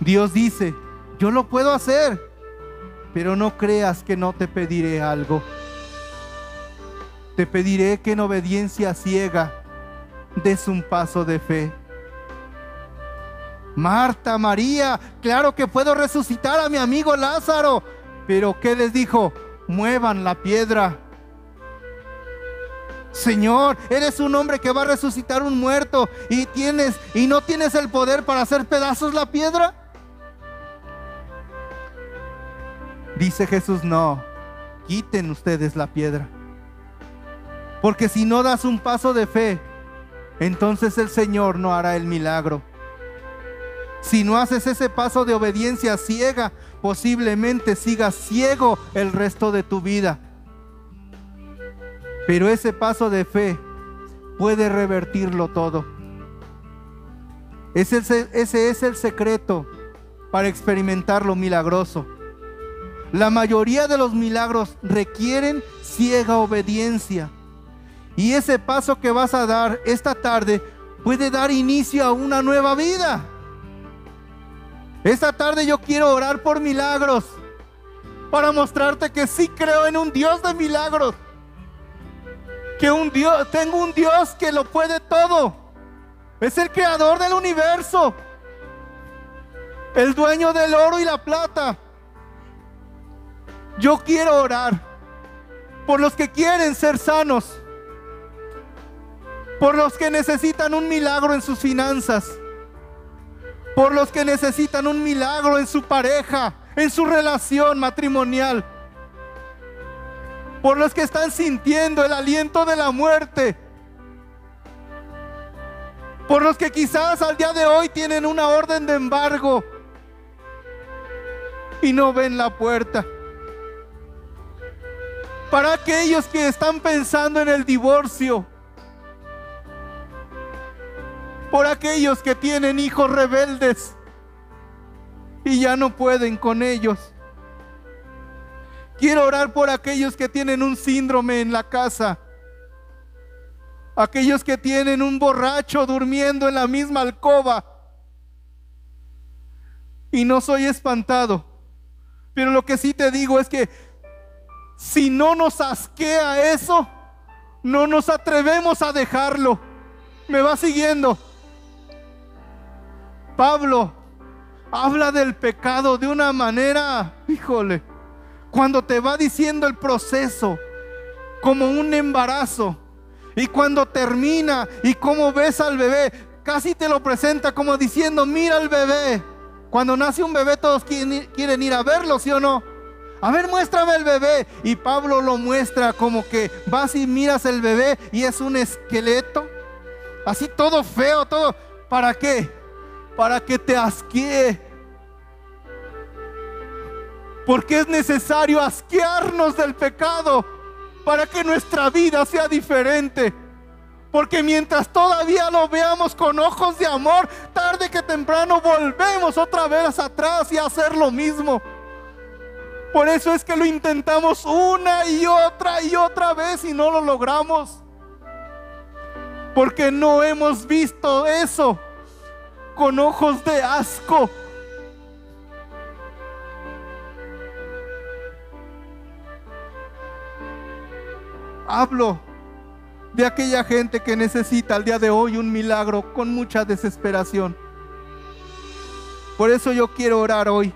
Dios 0.00 0.32
dice, 0.32 0.74
yo 1.18 1.30
lo 1.30 1.48
puedo 1.48 1.72
hacer, 1.72 2.20
pero 3.14 3.36
no 3.36 3.56
creas 3.56 4.02
que 4.02 4.16
no 4.16 4.32
te 4.32 4.48
pediré 4.48 5.00
algo. 5.00 5.42
Te 7.36 7.46
pediré 7.46 8.00
que 8.00 8.12
en 8.12 8.20
obediencia 8.20 8.94
ciega 8.94 9.52
des 10.42 10.68
un 10.68 10.82
paso 10.82 11.24
de 11.24 11.38
fe. 11.38 11.72
Marta, 13.74 14.38
María, 14.38 14.98
claro 15.20 15.54
que 15.54 15.66
puedo 15.66 15.94
resucitar 15.94 16.58
a 16.60 16.68
mi 16.68 16.78
amigo 16.78 17.14
Lázaro, 17.14 17.82
pero 18.26 18.58
¿qué 18.60 18.76
les 18.76 18.92
dijo? 18.92 19.32
Muevan 19.68 20.24
la 20.24 20.34
piedra. 20.34 20.98
Señor, 23.12 23.78
eres 23.88 24.20
un 24.20 24.34
hombre 24.34 24.58
que 24.58 24.72
va 24.72 24.82
a 24.82 24.86
resucitar 24.86 25.42
un 25.42 25.58
muerto 25.58 26.08
y 26.28 26.44
tienes 26.46 26.96
y 27.14 27.26
no 27.26 27.40
tienes 27.40 27.74
el 27.74 27.88
poder 27.88 28.24
para 28.24 28.42
hacer 28.42 28.66
pedazos 28.66 29.14
la 29.14 29.30
piedra. 29.30 29.74
Dice 33.18 33.46
Jesús, 33.46 33.82
no, 33.82 34.22
quiten 34.86 35.30
ustedes 35.30 35.76
la 35.76 35.86
piedra. 35.86 36.28
Porque 37.80 38.10
si 38.10 38.26
no 38.26 38.42
das 38.42 38.66
un 38.66 38.78
paso 38.78 39.14
de 39.14 39.26
fe, 39.26 39.58
entonces 40.38 40.98
el 40.98 41.08
Señor 41.08 41.58
no 41.58 41.74
hará 41.74 41.96
el 41.96 42.04
milagro. 42.04 42.60
Si 44.02 44.22
no 44.22 44.36
haces 44.36 44.66
ese 44.66 44.90
paso 44.90 45.24
de 45.24 45.34
obediencia 45.34 45.96
ciega, 45.96 46.52
posiblemente 46.86 47.74
sigas 47.74 48.14
ciego 48.14 48.78
el 48.94 49.10
resto 49.10 49.50
de 49.50 49.64
tu 49.64 49.80
vida. 49.80 50.20
Pero 52.28 52.48
ese 52.48 52.72
paso 52.72 53.10
de 53.10 53.24
fe 53.24 53.58
puede 54.38 54.68
revertirlo 54.68 55.48
todo. 55.48 55.84
Ese, 57.74 58.28
ese 58.32 58.70
es 58.70 58.84
el 58.84 58.94
secreto 58.94 59.66
para 60.30 60.46
experimentar 60.46 61.26
lo 61.26 61.34
milagroso. 61.34 62.06
La 63.10 63.30
mayoría 63.30 63.88
de 63.88 63.98
los 63.98 64.14
milagros 64.14 64.76
requieren 64.80 65.64
ciega 65.82 66.38
obediencia. 66.38 67.30
Y 68.14 68.34
ese 68.34 68.60
paso 68.60 69.00
que 69.00 69.10
vas 69.10 69.34
a 69.34 69.44
dar 69.44 69.80
esta 69.84 70.14
tarde 70.14 70.62
puede 71.02 71.32
dar 71.32 71.50
inicio 71.50 72.04
a 72.04 72.12
una 72.12 72.42
nueva 72.42 72.76
vida. 72.76 73.24
Esta 75.06 75.32
tarde 75.32 75.64
yo 75.64 75.78
quiero 75.78 76.12
orar 76.12 76.42
por 76.42 76.58
milagros 76.58 77.22
para 78.28 78.50
mostrarte 78.50 79.12
que 79.12 79.28
sí 79.28 79.46
creo 79.46 79.86
en 79.86 79.96
un 79.96 80.10
Dios 80.10 80.42
de 80.42 80.52
milagros. 80.52 81.14
Que 82.80 82.90
un 82.90 83.10
Dios, 83.10 83.48
tengo 83.52 83.76
un 83.76 83.92
Dios 83.92 84.30
que 84.30 84.50
lo 84.50 84.64
puede 84.64 84.98
todo. 84.98 85.54
Es 86.40 86.58
el 86.58 86.72
creador 86.72 87.20
del 87.20 87.34
universo. 87.34 88.16
El 89.94 90.12
dueño 90.12 90.52
del 90.52 90.74
oro 90.74 90.98
y 90.98 91.04
la 91.04 91.22
plata. 91.22 91.78
Yo 93.78 94.02
quiero 94.04 94.42
orar 94.42 94.72
por 95.86 96.00
los 96.00 96.14
que 96.14 96.32
quieren 96.32 96.74
ser 96.74 96.98
sanos. 96.98 97.60
Por 99.60 99.76
los 99.76 99.96
que 99.96 100.10
necesitan 100.10 100.74
un 100.74 100.88
milagro 100.88 101.32
en 101.32 101.42
sus 101.42 101.60
finanzas. 101.60 102.28
Por 103.76 103.94
los 103.94 104.10
que 104.10 104.24
necesitan 104.24 104.86
un 104.86 105.02
milagro 105.02 105.58
en 105.58 105.66
su 105.66 105.82
pareja, 105.82 106.54
en 106.76 106.90
su 106.90 107.04
relación 107.04 107.78
matrimonial. 107.78 108.64
Por 110.62 110.78
los 110.78 110.94
que 110.94 111.02
están 111.02 111.30
sintiendo 111.30 112.02
el 112.02 112.14
aliento 112.14 112.64
de 112.64 112.74
la 112.74 112.90
muerte. 112.90 113.54
Por 116.26 116.40
los 116.40 116.56
que 116.56 116.72
quizás 116.72 117.20
al 117.20 117.36
día 117.36 117.52
de 117.52 117.66
hoy 117.66 117.90
tienen 117.90 118.24
una 118.24 118.48
orden 118.48 118.86
de 118.86 118.94
embargo 118.94 119.62
y 121.82 121.92
no 121.92 122.14
ven 122.14 122.38
la 122.38 122.56
puerta. 122.56 123.04
Para 125.50 125.74
aquellos 125.74 126.24
que 126.28 126.48
están 126.48 126.80
pensando 126.80 127.42
en 127.42 127.48
el 127.50 127.66
divorcio. 127.66 128.46
Por 131.50 131.66
aquellos 131.66 132.22
que 132.22 132.34
tienen 132.34 132.78
hijos 132.78 133.10
rebeldes 133.10 133.96
y 135.44 135.60
ya 135.60 135.76
no 135.76 135.94
pueden 135.96 136.36
con 136.36 136.62
ellos. 136.62 136.98
Quiero 138.98 139.24
orar 139.24 139.52
por 139.52 139.70
aquellos 139.70 140.16
que 140.16 140.28
tienen 140.28 140.62
un 140.62 140.76
síndrome 140.76 141.40
en 141.40 141.52
la 141.52 141.68
casa. 141.68 142.18
Aquellos 143.94 144.42
que 144.42 144.58
tienen 144.58 145.02
un 145.02 145.18
borracho 145.18 145.86
durmiendo 145.86 146.48
en 146.48 146.54
la 146.54 146.66
misma 146.66 147.02
alcoba. 147.02 147.64
Y 150.10 150.24
no 150.24 150.40
soy 150.40 150.64
espantado. 150.64 151.44
Pero 152.34 152.50
lo 152.50 152.64
que 152.64 152.76
sí 152.76 152.92
te 152.92 153.10
digo 153.10 153.38
es 153.38 153.48
que 153.48 153.68
si 154.76 155.10
no 155.10 155.34
nos 155.34 155.60
asquea 155.60 156.52
eso, 156.52 156.88
no 157.62 157.86
nos 157.86 158.08
atrevemos 158.08 158.82
a 158.82 158.92
dejarlo. 158.92 159.60
Me 160.28 160.42
va 160.42 160.56
siguiendo. 160.56 161.18
Pablo 163.36 163.92
habla 164.72 165.12
del 165.12 165.34
pecado 165.34 165.98
de 165.98 166.08
una 166.08 166.32
manera, 166.32 167.14
híjole, 167.28 167.82
cuando 168.50 168.82
te 168.82 169.00
va 169.00 169.16
diciendo 169.16 169.66
el 169.66 169.76
proceso 169.76 170.58
como 171.42 171.66
un 171.66 171.92
embarazo 171.92 172.76
y 173.34 173.46
cuando 173.46 173.86
termina 173.86 174.66
y 174.82 174.94
cómo 174.94 175.32
ves 175.32 175.60
al 175.60 175.76
bebé, 175.76 176.10
casi 176.42 176.74
te 176.74 176.88
lo 176.88 177.02
presenta 177.02 177.52
como 177.52 177.76
diciendo, 177.76 178.24
mira 178.24 178.56
al 178.56 178.68
bebé. 178.68 179.22
Cuando 179.68 179.96
nace 179.96 180.22
un 180.22 180.32
bebé 180.32 180.56
todos 180.56 180.84
quieren 180.84 181.62
ir 181.62 181.74
a 181.74 181.82
verlo, 181.82 182.18
¿sí 182.18 182.30
o 182.30 182.40
no? 182.40 182.62
A 183.20 183.30
ver, 183.30 183.48
muéstrame 183.48 183.94
el 183.96 184.04
bebé. 184.04 184.46
Y 184.62 184.76
Pablo 184.76 185.20
lo 185.20 185.36
muestra 185.36 185.92
como 185.92 186.26
que 186.26 186.50
vas 186.66 186.94
y 186.94 187.06
miras 187.06 187.44
el 187.44 187.60
bebé 187.60 187.98
y 188.12 188.24
es 188.24 188.40
un 188.40 188.56
esqueleto. 188.56 189.46
Así 190.24 190.48
todo 190.48 190.82
feo, 190.82 191.26
todo. 191.26 191.54
¿Para 191.88 192.14
qué? 192.14 192.50
Para 193.16 193.40
que 193.40 193.58
te 193.58 193.76
asquee. 193.76 194.60
Porque 197.46 197.80
es 197.80 197.88
necesario 197.88 198.60
asquearnos 198.60 199.56
del 199.56 199.74
pecado 199.74 200.44
para 201.04 201.24
que 201.24 201.44
nuestra 201.44 201.88
vida 201.88 202.26
sea 202.26 202.48
diferente. 202.48 203.32
Porque 204.10 204.42
mientras 204.42 204.88
todavía 204.88 205.50
lo 205.50 205.68
veamos 205.68 206.14
con 206.16 206.38
ojos 206.40 206.78
de 206.78 206.86
amor, 206.86 207.28
tarde 207.52 207.88
que 207.88 208.02
temprano 208.02 208.60
volvemos 208.60 209.38
otra 209.38 209.68
vez 209.68 209.98
atrás 210.00 210.50
y 210.50 210.58
a 210.58 210.66
hacer 210.66 210.96
lo 210.96 211.12
mismo. 211.12 211.62
Por 212.92 213.08
eso 213.08 213.32
es 213.32 213.44
que 213.44 213.56
lo 213.56 213.64
intentamos 213.64 214.44
una 214.44 215.06
y 215.06 215.26
otra 215.26 215.80
y 215.82 215.94
otra 215.94 216.34
vez 216.34 216.64
y 216.64 216.72
no 216.72 216.90
lo 216.90 217.00
logramos. 217.00 217.78
Porque 219.54 219.92
no 219.92 220.24
hemos 220.24 220.66
visto 220.66 221.26
eso 221.26 221.78
con 222.76 222.98
ojos 222.98 223.42
de 223.42 223.62
asco. 223.62 224.30
Hablo 231.66 232.20
de 233.14 233.26
aquella 233.26 233.64
gente 233.64 234.00
que 234.00 234.14
necesita 234.14 234.76
al 234.76 234.84
día 234.84 234.98
de 234.98 235.10
hoy 235.10 235.36
un 235.36 235.50
milagro 235.50 236.12
con 236.12 236.32
mucha 236.32 236.64
desesperación. 236.64 237.56
Por 239.36 239.50
eso 239.50 239.72
yo 239.72 239.92
quiero 239.92 240.20
orar 240.20 240.48
hoy. 240.48 240.72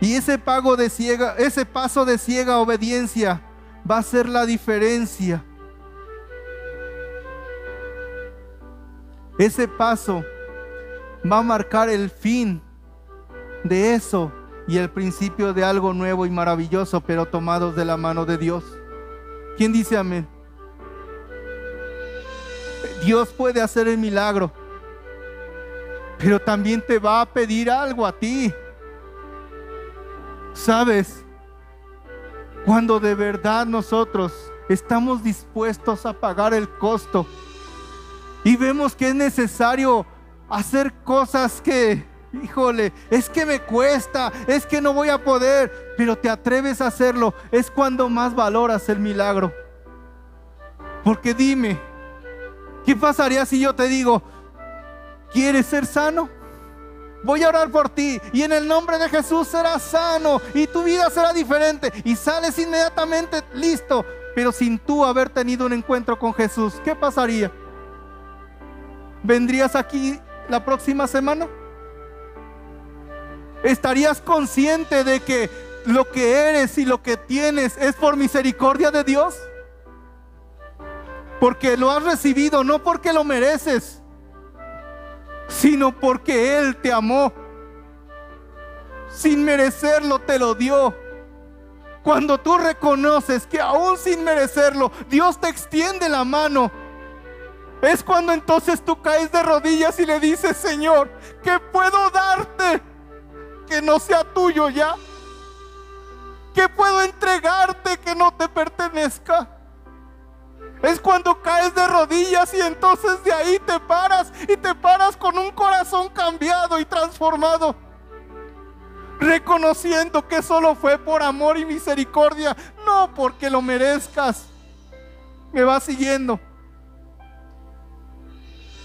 Y 0.00 0.16
ese 0.16 0.36
pago 0.36 0.76
de 0.76 0.90
ciega, 0.90 1.36
ese 1.38 1.64
paso 1.64 2.04
de 2.04 2.18
ciega 2.18 2.58
obediencia 2.58 3.40
va 3.88 3.98
a 3.98 4.02
ser 4.02 4.28
la 4.28 4.44
diferencia. 4.44 5.42
Ese 9.38 9.66
paso 9.66 10.24
va 11.30 11.38
a 11.38 11.42
marcar 11.42 11.88
el 11.88 12.08
fin 12.10 12.62
de 13.64 13.94
eso 13.94 14.30
y 14.68 14.78
el 14.78 14.90
principio 14.90 15.52
de 15.52 15.64
algo 15.64 15.92
nuevo 15.92 16.24
y 16.24 16.30
maravilloso, 16.30 17.00
pero 17.00 17.26
tomados 17.26 17.74
de 17.74 17.84
la 17.84 17.96
mano 17.96 18.24
de 18.24 18.38
Dios. 18.38 18.64
¿Quién 19.56 19.72
dice 19.72 19.96
amén? 19.96 20.26
Dios 23.04 23.28
puede 23.30 23.60
hacer 23.60 23.88
el 23.88 23.98
milagro, 23.98 24.52
pero 26.18 26.40
también 26.40 26.80
te 26.80 26.98
va 26.98 27.20
a 27.20 27.26
pedir 27.26 27.70
algo 27.70 28.06
a 28.06 28.12
ti. 28.12 28.52
¿Sabes? 30.52 31.24
Cuando 32.64 33.00
de 33.00 33.14
verdad 33.14 33.66
nosotros 33.66 34.32
estamos 34.68 35.22
dispuestos 35.22 36.06
a 36.06 36.12
pagar 36.12 36.54
el 36.54 36.68
costo 36.68 37.26
y 38.44 38.56
vemos 38.56 38.94
que 38.94 39.08
es 39.08 39.14
necesario 39.14 40.06
hacer 40.48 40.92
cosas 41.02 41.60
que, 41.62 42.04
híjole, 42.42 42.92
es 43.10 43.28
que 43.30 43.46
me 43.46 43.60
cuesta, 43.60 44.30
es 44.46 44.66
que 44.66 44.82
no 44.82 44.92
voy 44.92 45.08
a 45.08 45.24
poder, 45.24 45.94
pero 45.96 46.16
te 46.16 46.28
atreves 46.28 46.80
a 46.80 46.88
hacerlo, 46.88 47.34
es 47.50 47.70
cuando 47.70 48.08
más 48.10 48.34
valoras 48.34 48.88
el 48.90 49.00
milagro. 49.00 49.52
Porque 51.02 51.32
dime, 51.32 51.80
¿qué 52.84 52.94
pasaría 52.94 53.46
si 53.46 53.60
yo 53.60 53.74
te 53.74 53.88
digo, 53.88 54.22
¿quieres 55.32 55.66
ser 55.66 55.86
sano? 55.86 56.28
Voy 57.22 57.42
a 57.42 57.48
orar 57.48 57.70
por 57.70 57.88
ti 57.88 58.20
y 58.34 58.42
en 58.42 58.52
el 58.52 58.68
nombre 58.68 58.98
de 58.98 59.08
Jesús 59.08 59.48
serás 59.48 59.80
sano 59.80 60.42
y 60.52 60.66
tu 60.66 60.82
vida 60.82 61.08
será 61.08 61.32
diferente 61.32 61.90
y 62.04 62.14
sales 62.16 62.58
inmediatamente 62.58 63.42
listo, 63.54 64.04
pero 64.34 64.52
sin 64.52 64.78
tú 64.78 65.02
haber 65.02 65.30
tenido 65.30 65.64
un 65.64 65.72
encuentro 65.72 66.18
con 66.18 66.34
Jesús. 66.34 66.74
¿Qué 66.84 66.94
pasaría? 66.94 67.50
¿Vendrías 69.24 69.74
aquí 69.74 70.20
la 70.48 70.64
próxima 70.64 71.08
semana? 71.08 71.48
¿Estarías 73.64 74.20
consciente 74.20 75.02
de 75.02 75.18
que 75.18 75.50
lo 75.86 76.08
que 76.08 76.34
eres 76.34 76.78
y 76.78 76.84
lo 76.84 77.02
que 77.02 77.16
tienes 77.16 77.76
es 77.76 77.96
por 77.96 78.16
misericordia 78.16 78.92
de 78.92 79.02
Dios? 79.02 79.36
Porque 81.40 81.76
lo 81.76 81.90
has 81.90 82.04
recibido, 82.04 82.62
no 82.62 82.80
porque 82.84 83.12
lo 83.12 83.24
mereces 83.24 84.00
sino 85.48 85.98
porque 85.98 86.58
Él 86.58 86.76
te 86.76 86.92
amó. 86.92 87.32
Sin 89.08 89.44
merecerlo 89.44 90.18
te 90.18 90.38
lo 90.38 90.54
dio. 90.54 90.94
Cuando 92.02 92.38
tú 92.38 92.58
reconoces 92.58 93.46
que 93.46 93.60
aún 93.60 93.96
sin 93.96 94.24
merecerlo, 94.24 94.92
Dios 95.08 95.40
te 95.40 95.48
extiende 95.48 96.08
la 96.08 96.24
mano, 96.24 96.70
es 97.86 98.02
cuando 98.02 98.32
entonces 98.32 98.84
tú 98.84 99.00
caes 99.02 99.30
de 99.32 99.42
rodillas 99.42 99.98
y 99.98 100.06
le 100.06 100.20
dices, 100.20 100.56
Señor, 100.56 101.10
¿qué 101.42 101.58
puedo 101.58 102.10
darte 102.10 102.80
que 103.66 103.82
no 103.82 103.98
sea 103.98 104.24
tuyo 104.24 104.68
ya? 104.70 104.94
¿Qué 106.54 106.68
puedo 106.68 107.02
entregarte 107.02 107.98
que 107.98 108.14
no 108.14 108.32
te 108.32 108.48
pertenezca? 108.48 109.48
Es 110.82 111.00
cuando 111.00 111.40
caes 111.42 111.74
de 111.74 111.86
rodillas 111.88 112.52
y 112.54 112.60
entonces 112.60 113.24
de 113.24 113.32
ahí 113.32 113.58
te 113.66 113.80
paras 113.80 114.32
y 114.42 114.56
te 114.56 114.74
paras 114.74 115.16
con 115.16 115.36
un 115.36 115.50
corazón 115.50 116.08
cambiado 116.10 116.78
y 116.78 116.84
transformado. 116.84 117.74
Reconociendo 119.18 120.28
que 120.28 120.42
solo 120.42 120.74
fue 120.74 120.98
por 120.98 121.22
amor 121.22 121.56
y 121.56 121.64
misericordia, 121.64 122.56
no 122.84 123.12
porque 123.14 123.48
lo 123.48 123.62
merezcas. 123.62 124.46
Me 125.52 125.64
va 125.64 125.80
siguiendo. 125.80 126.38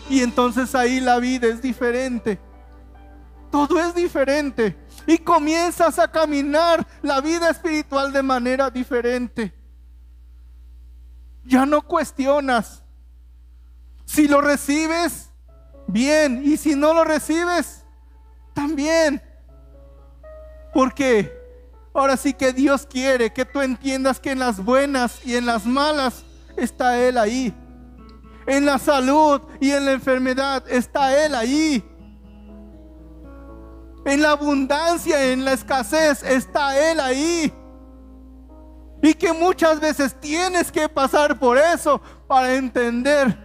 Y 0.10 0.22
entonces 0.22 0.74
ahí 0.74 1.00
la 1.00 1.20
vida 1.20 1.48
es 1.48 1.62
diferente. 1.62 2.40
Todo 3.52 3.80
es 3.80 3.94
diferente. 3.94 4.76
Y 5.06 5.20
comienzas 5.20 6.00
a 6.00 6.10
caminar 6.10 6.86
la 7.02 7.22
vida 7.22 7.50
espiritual 7.50 8.12
de 8.12 8.24
manera 8.24 8.70
diferente. 8.70 9.54
Ya 11.46 11.66
no 11.66 11.82
cuestionas. 11.82 12.84
Si 14.06 14.28
lo 14.28 14.42
recibes, 14.42 15.30
bien. 15.88 16.42
Y 16.44 16.58
si 16.58 16.76
no 16.76 16.94
lo 16.94 17.04
recibes, 17.04 17.84
también. 18.54 19.22
Porque 20.74 21.32
ahora 21.94 22.18
sí 22.18 22.34
que 22.34 22.52
Dios 22.52 22.88
quiere 22.88 23.32
que 23.32 23.46
tú 23.46 23.62
entiendas 23.62 24.20
que 24.20 24.32
en 24.32 24.40
las 24.40 24.64
buenas 24.64 25.24
y 25.24 25.36
en 25.36 25.46
las 25.46 25.66
malas 25.66 26.24
está 26.58 27.00
Él 27.00 27.18
ahí. 27.18 27.56
En 28.50 28.66
la 28.66 28.80
salud 28.80 29.42
y 29.60 29.70
en 29.70 29.86
la 29.86 29.92
enfermedad 29.92 30.64
está 30.68 31.24
Él 31.24 31.36
ahí. 31.36 31.84
En 34.06 34.24
la 34.24 34.32
abundancia, 34.32 35.32
en 35.32 35.46
la 35.46 35.54
escasez 35.54 36.24
está 36.24 36.92
Él 36.92 37.00
ahí. 37.00 37.54
Y 39.04 39.14
que 39.14 39.32
muchas 39.34 39.80
veces 39.80 40.20
tienes 40.20 40.72
que 40.72 40.90
pasar 40.90 41.38
por 41.38 41.60
eso 41.60 42.02
para 42.28 42.56
entender 42.56 43.38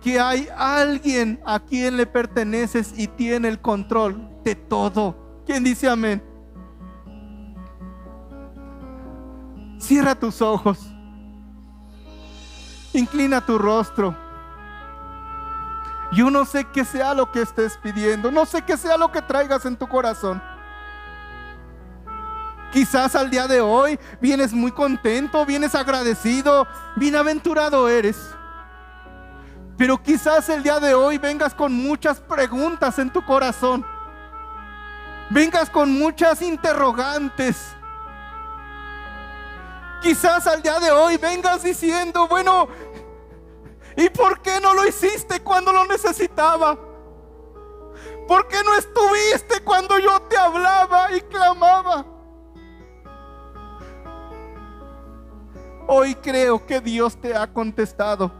que 0.00 0.20
hay 0.20 0.48
alguien 0.56 1.40
a 1.44 1.58
quien 1.58 1.96
le 1.96 2.06
perteneces 2.06 2.94
y 2.96 3.08
tiene 3.08 3.48
el 3.48 3.60
control 3.60 4.30
de 4.44 4.54
todo. 4.54 5.42
¿Quién 5.44 5.64
dice 5.64 5.88
amén? 5.88 6.22
Cierra 9.80 10.14
tus 10.14 10.40
ojos. 10.40 10.95
Inclina 12.96 13.44
tu 13.44 13.58
rostro. 13.58 14.16
Yo 16.12 16.30
no 16.30 16.46
sé 16.46 16.64
qué 16.64 16.84
sea 16.84 17.12
lo 17.12 17.30
que 17.30 17.42
estés 17.42 17.76
pidiendo. 17.76 18.30
No 18.30 18.46
sé 18.46 18.62
qué 18.62 18.76
sea 18.76 18.96
lo 18.96 19.12
que 19.12 19.20
traigas 19.20 19.66
en 19.66 19.76
tu 19.76 19.86
corazón. 19.86 20.42
Quizás 22.72 23.14
al 23.14 23.30
día 23.30 23.46
de 23.46 23.60
hoy 23.60 23.98
vienes 24.20 24.52
muy 24.52 24.70
contento, 24.70 25.44
vienes 25.44 25.74
agradecido, 25.74 26.66
bienaventurado 26.96 27.88
eres. 27.88 28.16
Pero 29.76 30.02
quizás 30.02 30.48
el 30.48 30.62
día 30.62 30.80
de 30.80 30.94
hoy 30.94 31.18
vengas 31.18 31.54
con 31.54 31.72
muchas 31.72 32.18
preguntas 32.20 32.98
en 32.98 33.10
tu 33.10 33.22
corazón. 33.24 33.84
Vengas 35.28 35.68
con 35.68 35.92
muchas 35.92 36.40
interrogantes. 36.40 37.76
Quizás 40.02 40.46
al 40.46 40.62
día 40.62 40.78
de 40.78 40.90
hoy 40.90 41.16
vengas 41.16 41.62
diciendo, 41.62 42.28
bueno, 42.28 42.68
¿y 43.96 44.10
por 44.10 44.40
qué 44.40 44.60
no 44.60 44.74
lo 44.74 44.86
hiciste 44.86 45.40
cuando 45.40 45.72
lo 45.72 45.86
necesitaba? 45.86 46.78
¿Por 48.28 48.48
qué 48.48 48.56
no 48.64 48.74
estuviste 48.74 49.60
cuando 49.64 49.98
yo 49.98 50.20
te 50.22 50.36
hablaba 50.36 51.12
y 51.12 51.20
clamaba? 51.22 52.04
Hoy 55.88 56.14
creo 56.16 56.66
que 56.66 56.80
Dios 56.80 57.16
te 57.16 57.34
ha 57.34 57.46
contestado. 57.46 58.32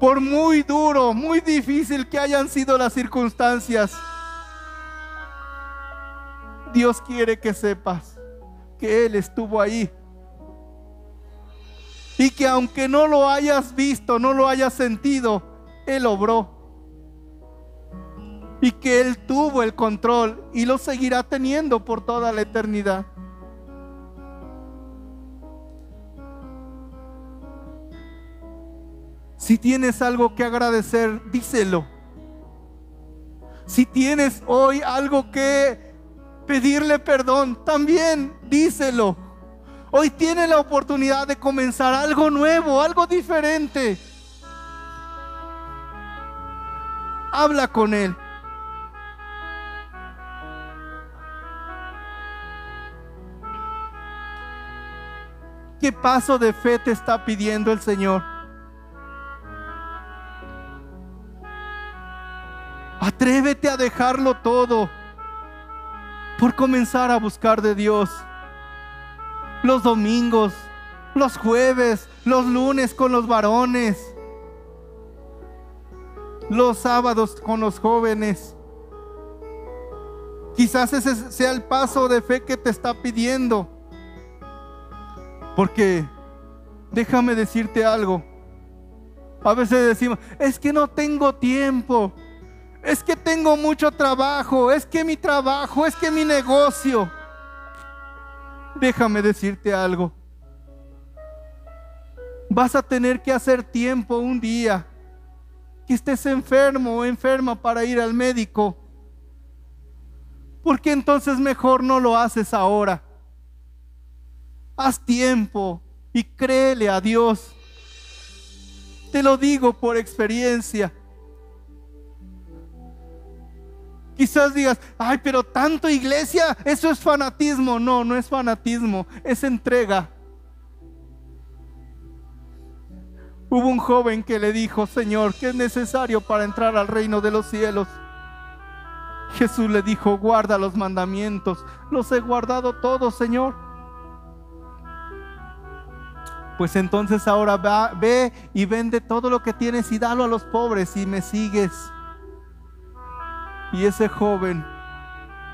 Por 0.00 0.20
muy 0.20 0.64
duro, 0.64 1.14
muy 1.14 1.40
difícil 1.40 2.08
que 2.08 2.18
hayan 2.18 2.48
sido 2.48 2.76
las 2.76 2.92
circunstancias, 2.92 3.96
Dios 6.72 7.00
quiere 7.02 7.38
que 7.38 7.54
sepas 7.54 8.18
que 8.78 9.06
Él 9.06 9.14
estuvo 9.14 9.60
ahí. 9.60 9.88
Y 12.22 12.30
que 12.30 12.46
aunque 12.46 12.86
no 12.86 13.08
lo 13.08 13.28
hayas 13.28 13.74
visto, 13.74 14.20
no 14.20 14.32
lo 14.32 14.46
hayas 14.46 14.72
sentido, 14.74 15.42
Él 15.88 16.06
obró. 16.06 16.48
Y 18.60 18.70
que 18.70 19.00
Él 19.00 19.18
tuvo 19.26 19.64
el 19.64 19.74
control 19.74 20.40
y 20.54 20.64
lo 20.64 20.78
seguirá 20.78 21.24
teniendo 21.24 21.84
por 21.84 22.06
toda 22.06 22.30
la 22.30 22.42
eternidad. 22.42 23.06
Si 29.36 29.58
tienes 29.58 30.00
algo 30.00 30.36
que 30.36 30.44
agradecer, 30.44 31.20
díselo. 31.32 31.84
Si 33.66 33.84
tienes 33.84 34.44
hoy 34.46 34.80
algo 34.80 35.32
que 35.32 35.92
pedirle 36.46 37.00
perdón, 37.00 37.64
también 37.64 38.32
díselo. 38.48 39.31
Hoy 39.94 40.08
tienes 40.08 40.48
la 40.48 40.58
oportunidad 40.58 41.26
de 41.26 41.36
comenzar 41.36 41.92
algo 41.92 42.30
nuevo, 42.30 42.80
algo 42.80 43.06
diferente. 43.06 43.98
Habla 47.30 47.68
con 47.68 47.92
Él. 47.92 48.16
¿Qué 55.78 55.92
paso 55.92 56.38
de 56.38 56.54
fe 56.54 56.78
te 56.78 56.92
está 56.92 57.22
pidiendo 57.26 57.70
el 57.70 57.80
Señor? 57.80 58.22
Atrévete 62.98 63.68
a 63.68 63.76
dejarlo 63.76 64.38
todo 64.38 64.88
por 66.38 66.54
comenzar 66.54 67.10
a 67.10 67.18
buscar 67.18 67.60
de 67.60 67.74
Dios. 67.74 68.08
Los 69.62 69.82
domingos, 69.82 70.52
los 71.14 71.36
jueves, 71.36 72.08
los 72.24 72.46
lunes 72.46 72.94
con 72.94 73.12
los 73.12 73.26
varones, 73.26 73.98
los 76.50 76.78
sábados 76.78 77.40
con 77.40 77.60
los 77.60 77.78
jóvenes. 77.78 78.56
Quizás 80.56 80.92
ese 80.92 81.14
sea 81.30 81.52
el 81.52 81.62
paso 81.62 82.08
de 82.08 82.20
fe 82.20 82.42
que 82.42 82.56
te 82.56 82.70
está 82.70 82.94
pidiendo. 82.94 83.68
Porque 85.56 86.04
déjame 86.90 87.34
decirte 87.34 87.84
algo. 87.84 88.22
A 89.44 89.54
veces 89.54 89.86
decimos, 89.86 90.18
es 90.38 90.58
que 90.58 90.72
no 90.72 90.88
tengo 90.88 91.34
tiempo 91.34 92.12
es 92.82 93.04
que 93.04 93.14
tengo 93.14 93.56
mucho 93.56 93.90
trabajo, 93.92 94.72
es 94.72 94.84
que 94.84 95.04
mi 95.04 95.16
trabajo, 95.16 95.86
es 95.86 95.94
que 95.94 96.10
mi 96.10 96.24
negocio. 96.24 97.10
Déjame 98.80 99.22
decirte 99.22 99.72
algo. 99.72 100.12
Vas 102.48 102.74
a 102.74 102.82
tener 102.82 103.22
que 103.22 103.32
hacer 103.32 103.62
tiempo 103.62 104.18
un 104.18 104.40
día 104.40 104.86
que 105.86 105.94
estés 105.94 106.26
enfermo 106.26 106.98
o 106.98 107.04
enferma 107.04 107.54
para 107.54 107.84
ir 107.84 108.00
al 108.00 108.12
médico. 108.12 108.76
Porque 110.62 110.92
entonces 110.92 111.38
mejor 111.38 111.82
no 111.82 111.98
lo 111.98 112.16
haces 112.16 112.52
ahora. 112.54 113.02
Haz 114.76 115.04
tiempo 115.04 115.80
y 116.12 116.24
créele 116.24 116.88
a 116.88 117.00
Dios. 117.00 117.54
Te 119.10 119.22
lo 119.22 119.36
digo 119.36 119.72
por 119.72 119.96
experiencia. 119.96 120.92
Quizás 124.22 124.54
digas, 124.54 124.78
ay, 124.98 125.18
pero 125.20 125.42
tanto 125.42 125.88
iglesia, 125.88 126.56
eso 126.64 126.88
es 126.88 127.00
fanatismo. 127.00 127.80
No, 127.80 128.04
no 128.04 128.14
es 128.14 128.28
fanatismo, 128.28 129.04
es 129.24 129.42
entrega. 129.42 130.08
Hubo 133.50 133.66
un 133.66 133.78
joven 133.78 134.22
que 134.22 134.38
le 134.38 134.52
dijo, 134.52 134.86
Señor, 134.86 135.34
¿qué 135.34 135.48
es 135.48 135.56
necesario 135.56 136.20
para 136.20 136.44
entrar 136.44 136.76
al 136.76 136.86
reino 136.86 137.20
de 137.20 137.32
los 137.32 137.46
cielos? 137.46 137.88
Jesús 139.32 139.68
le 139.68 139.82
dijo, 139.82 140.16
guarda 140.18 140.56
los 140.56 140.76
mandamientos. 140.76 141.58
Los 141.90 142.12
he 142.12 142.20
guardado 142.20 142.74
todos, 142.76 143.16
Señor. 143.16 143.56
Pues 146.58 146.76
entonces 146.76 147.26
ahora 147.26 147.56
va, 147.56 147.90
ve 147.92 148.32
y 148.54 148.66
vende 148.66 149.00
todo 149.00 149.28
lo 149.28 149.42
que 149.42 149.52
tienes 149.52 149.90
y 149.90 149.98
dalo 149.98 150.22
a 150.22 150.28
los 150.28 150.44
pobres 150.44 150.96
y 150.96 151.06
me 151.06 151.22
sigues. 151.22 151.72
Y 153.72 153.84
ese 153.84 154.08
joven 154.08 154.64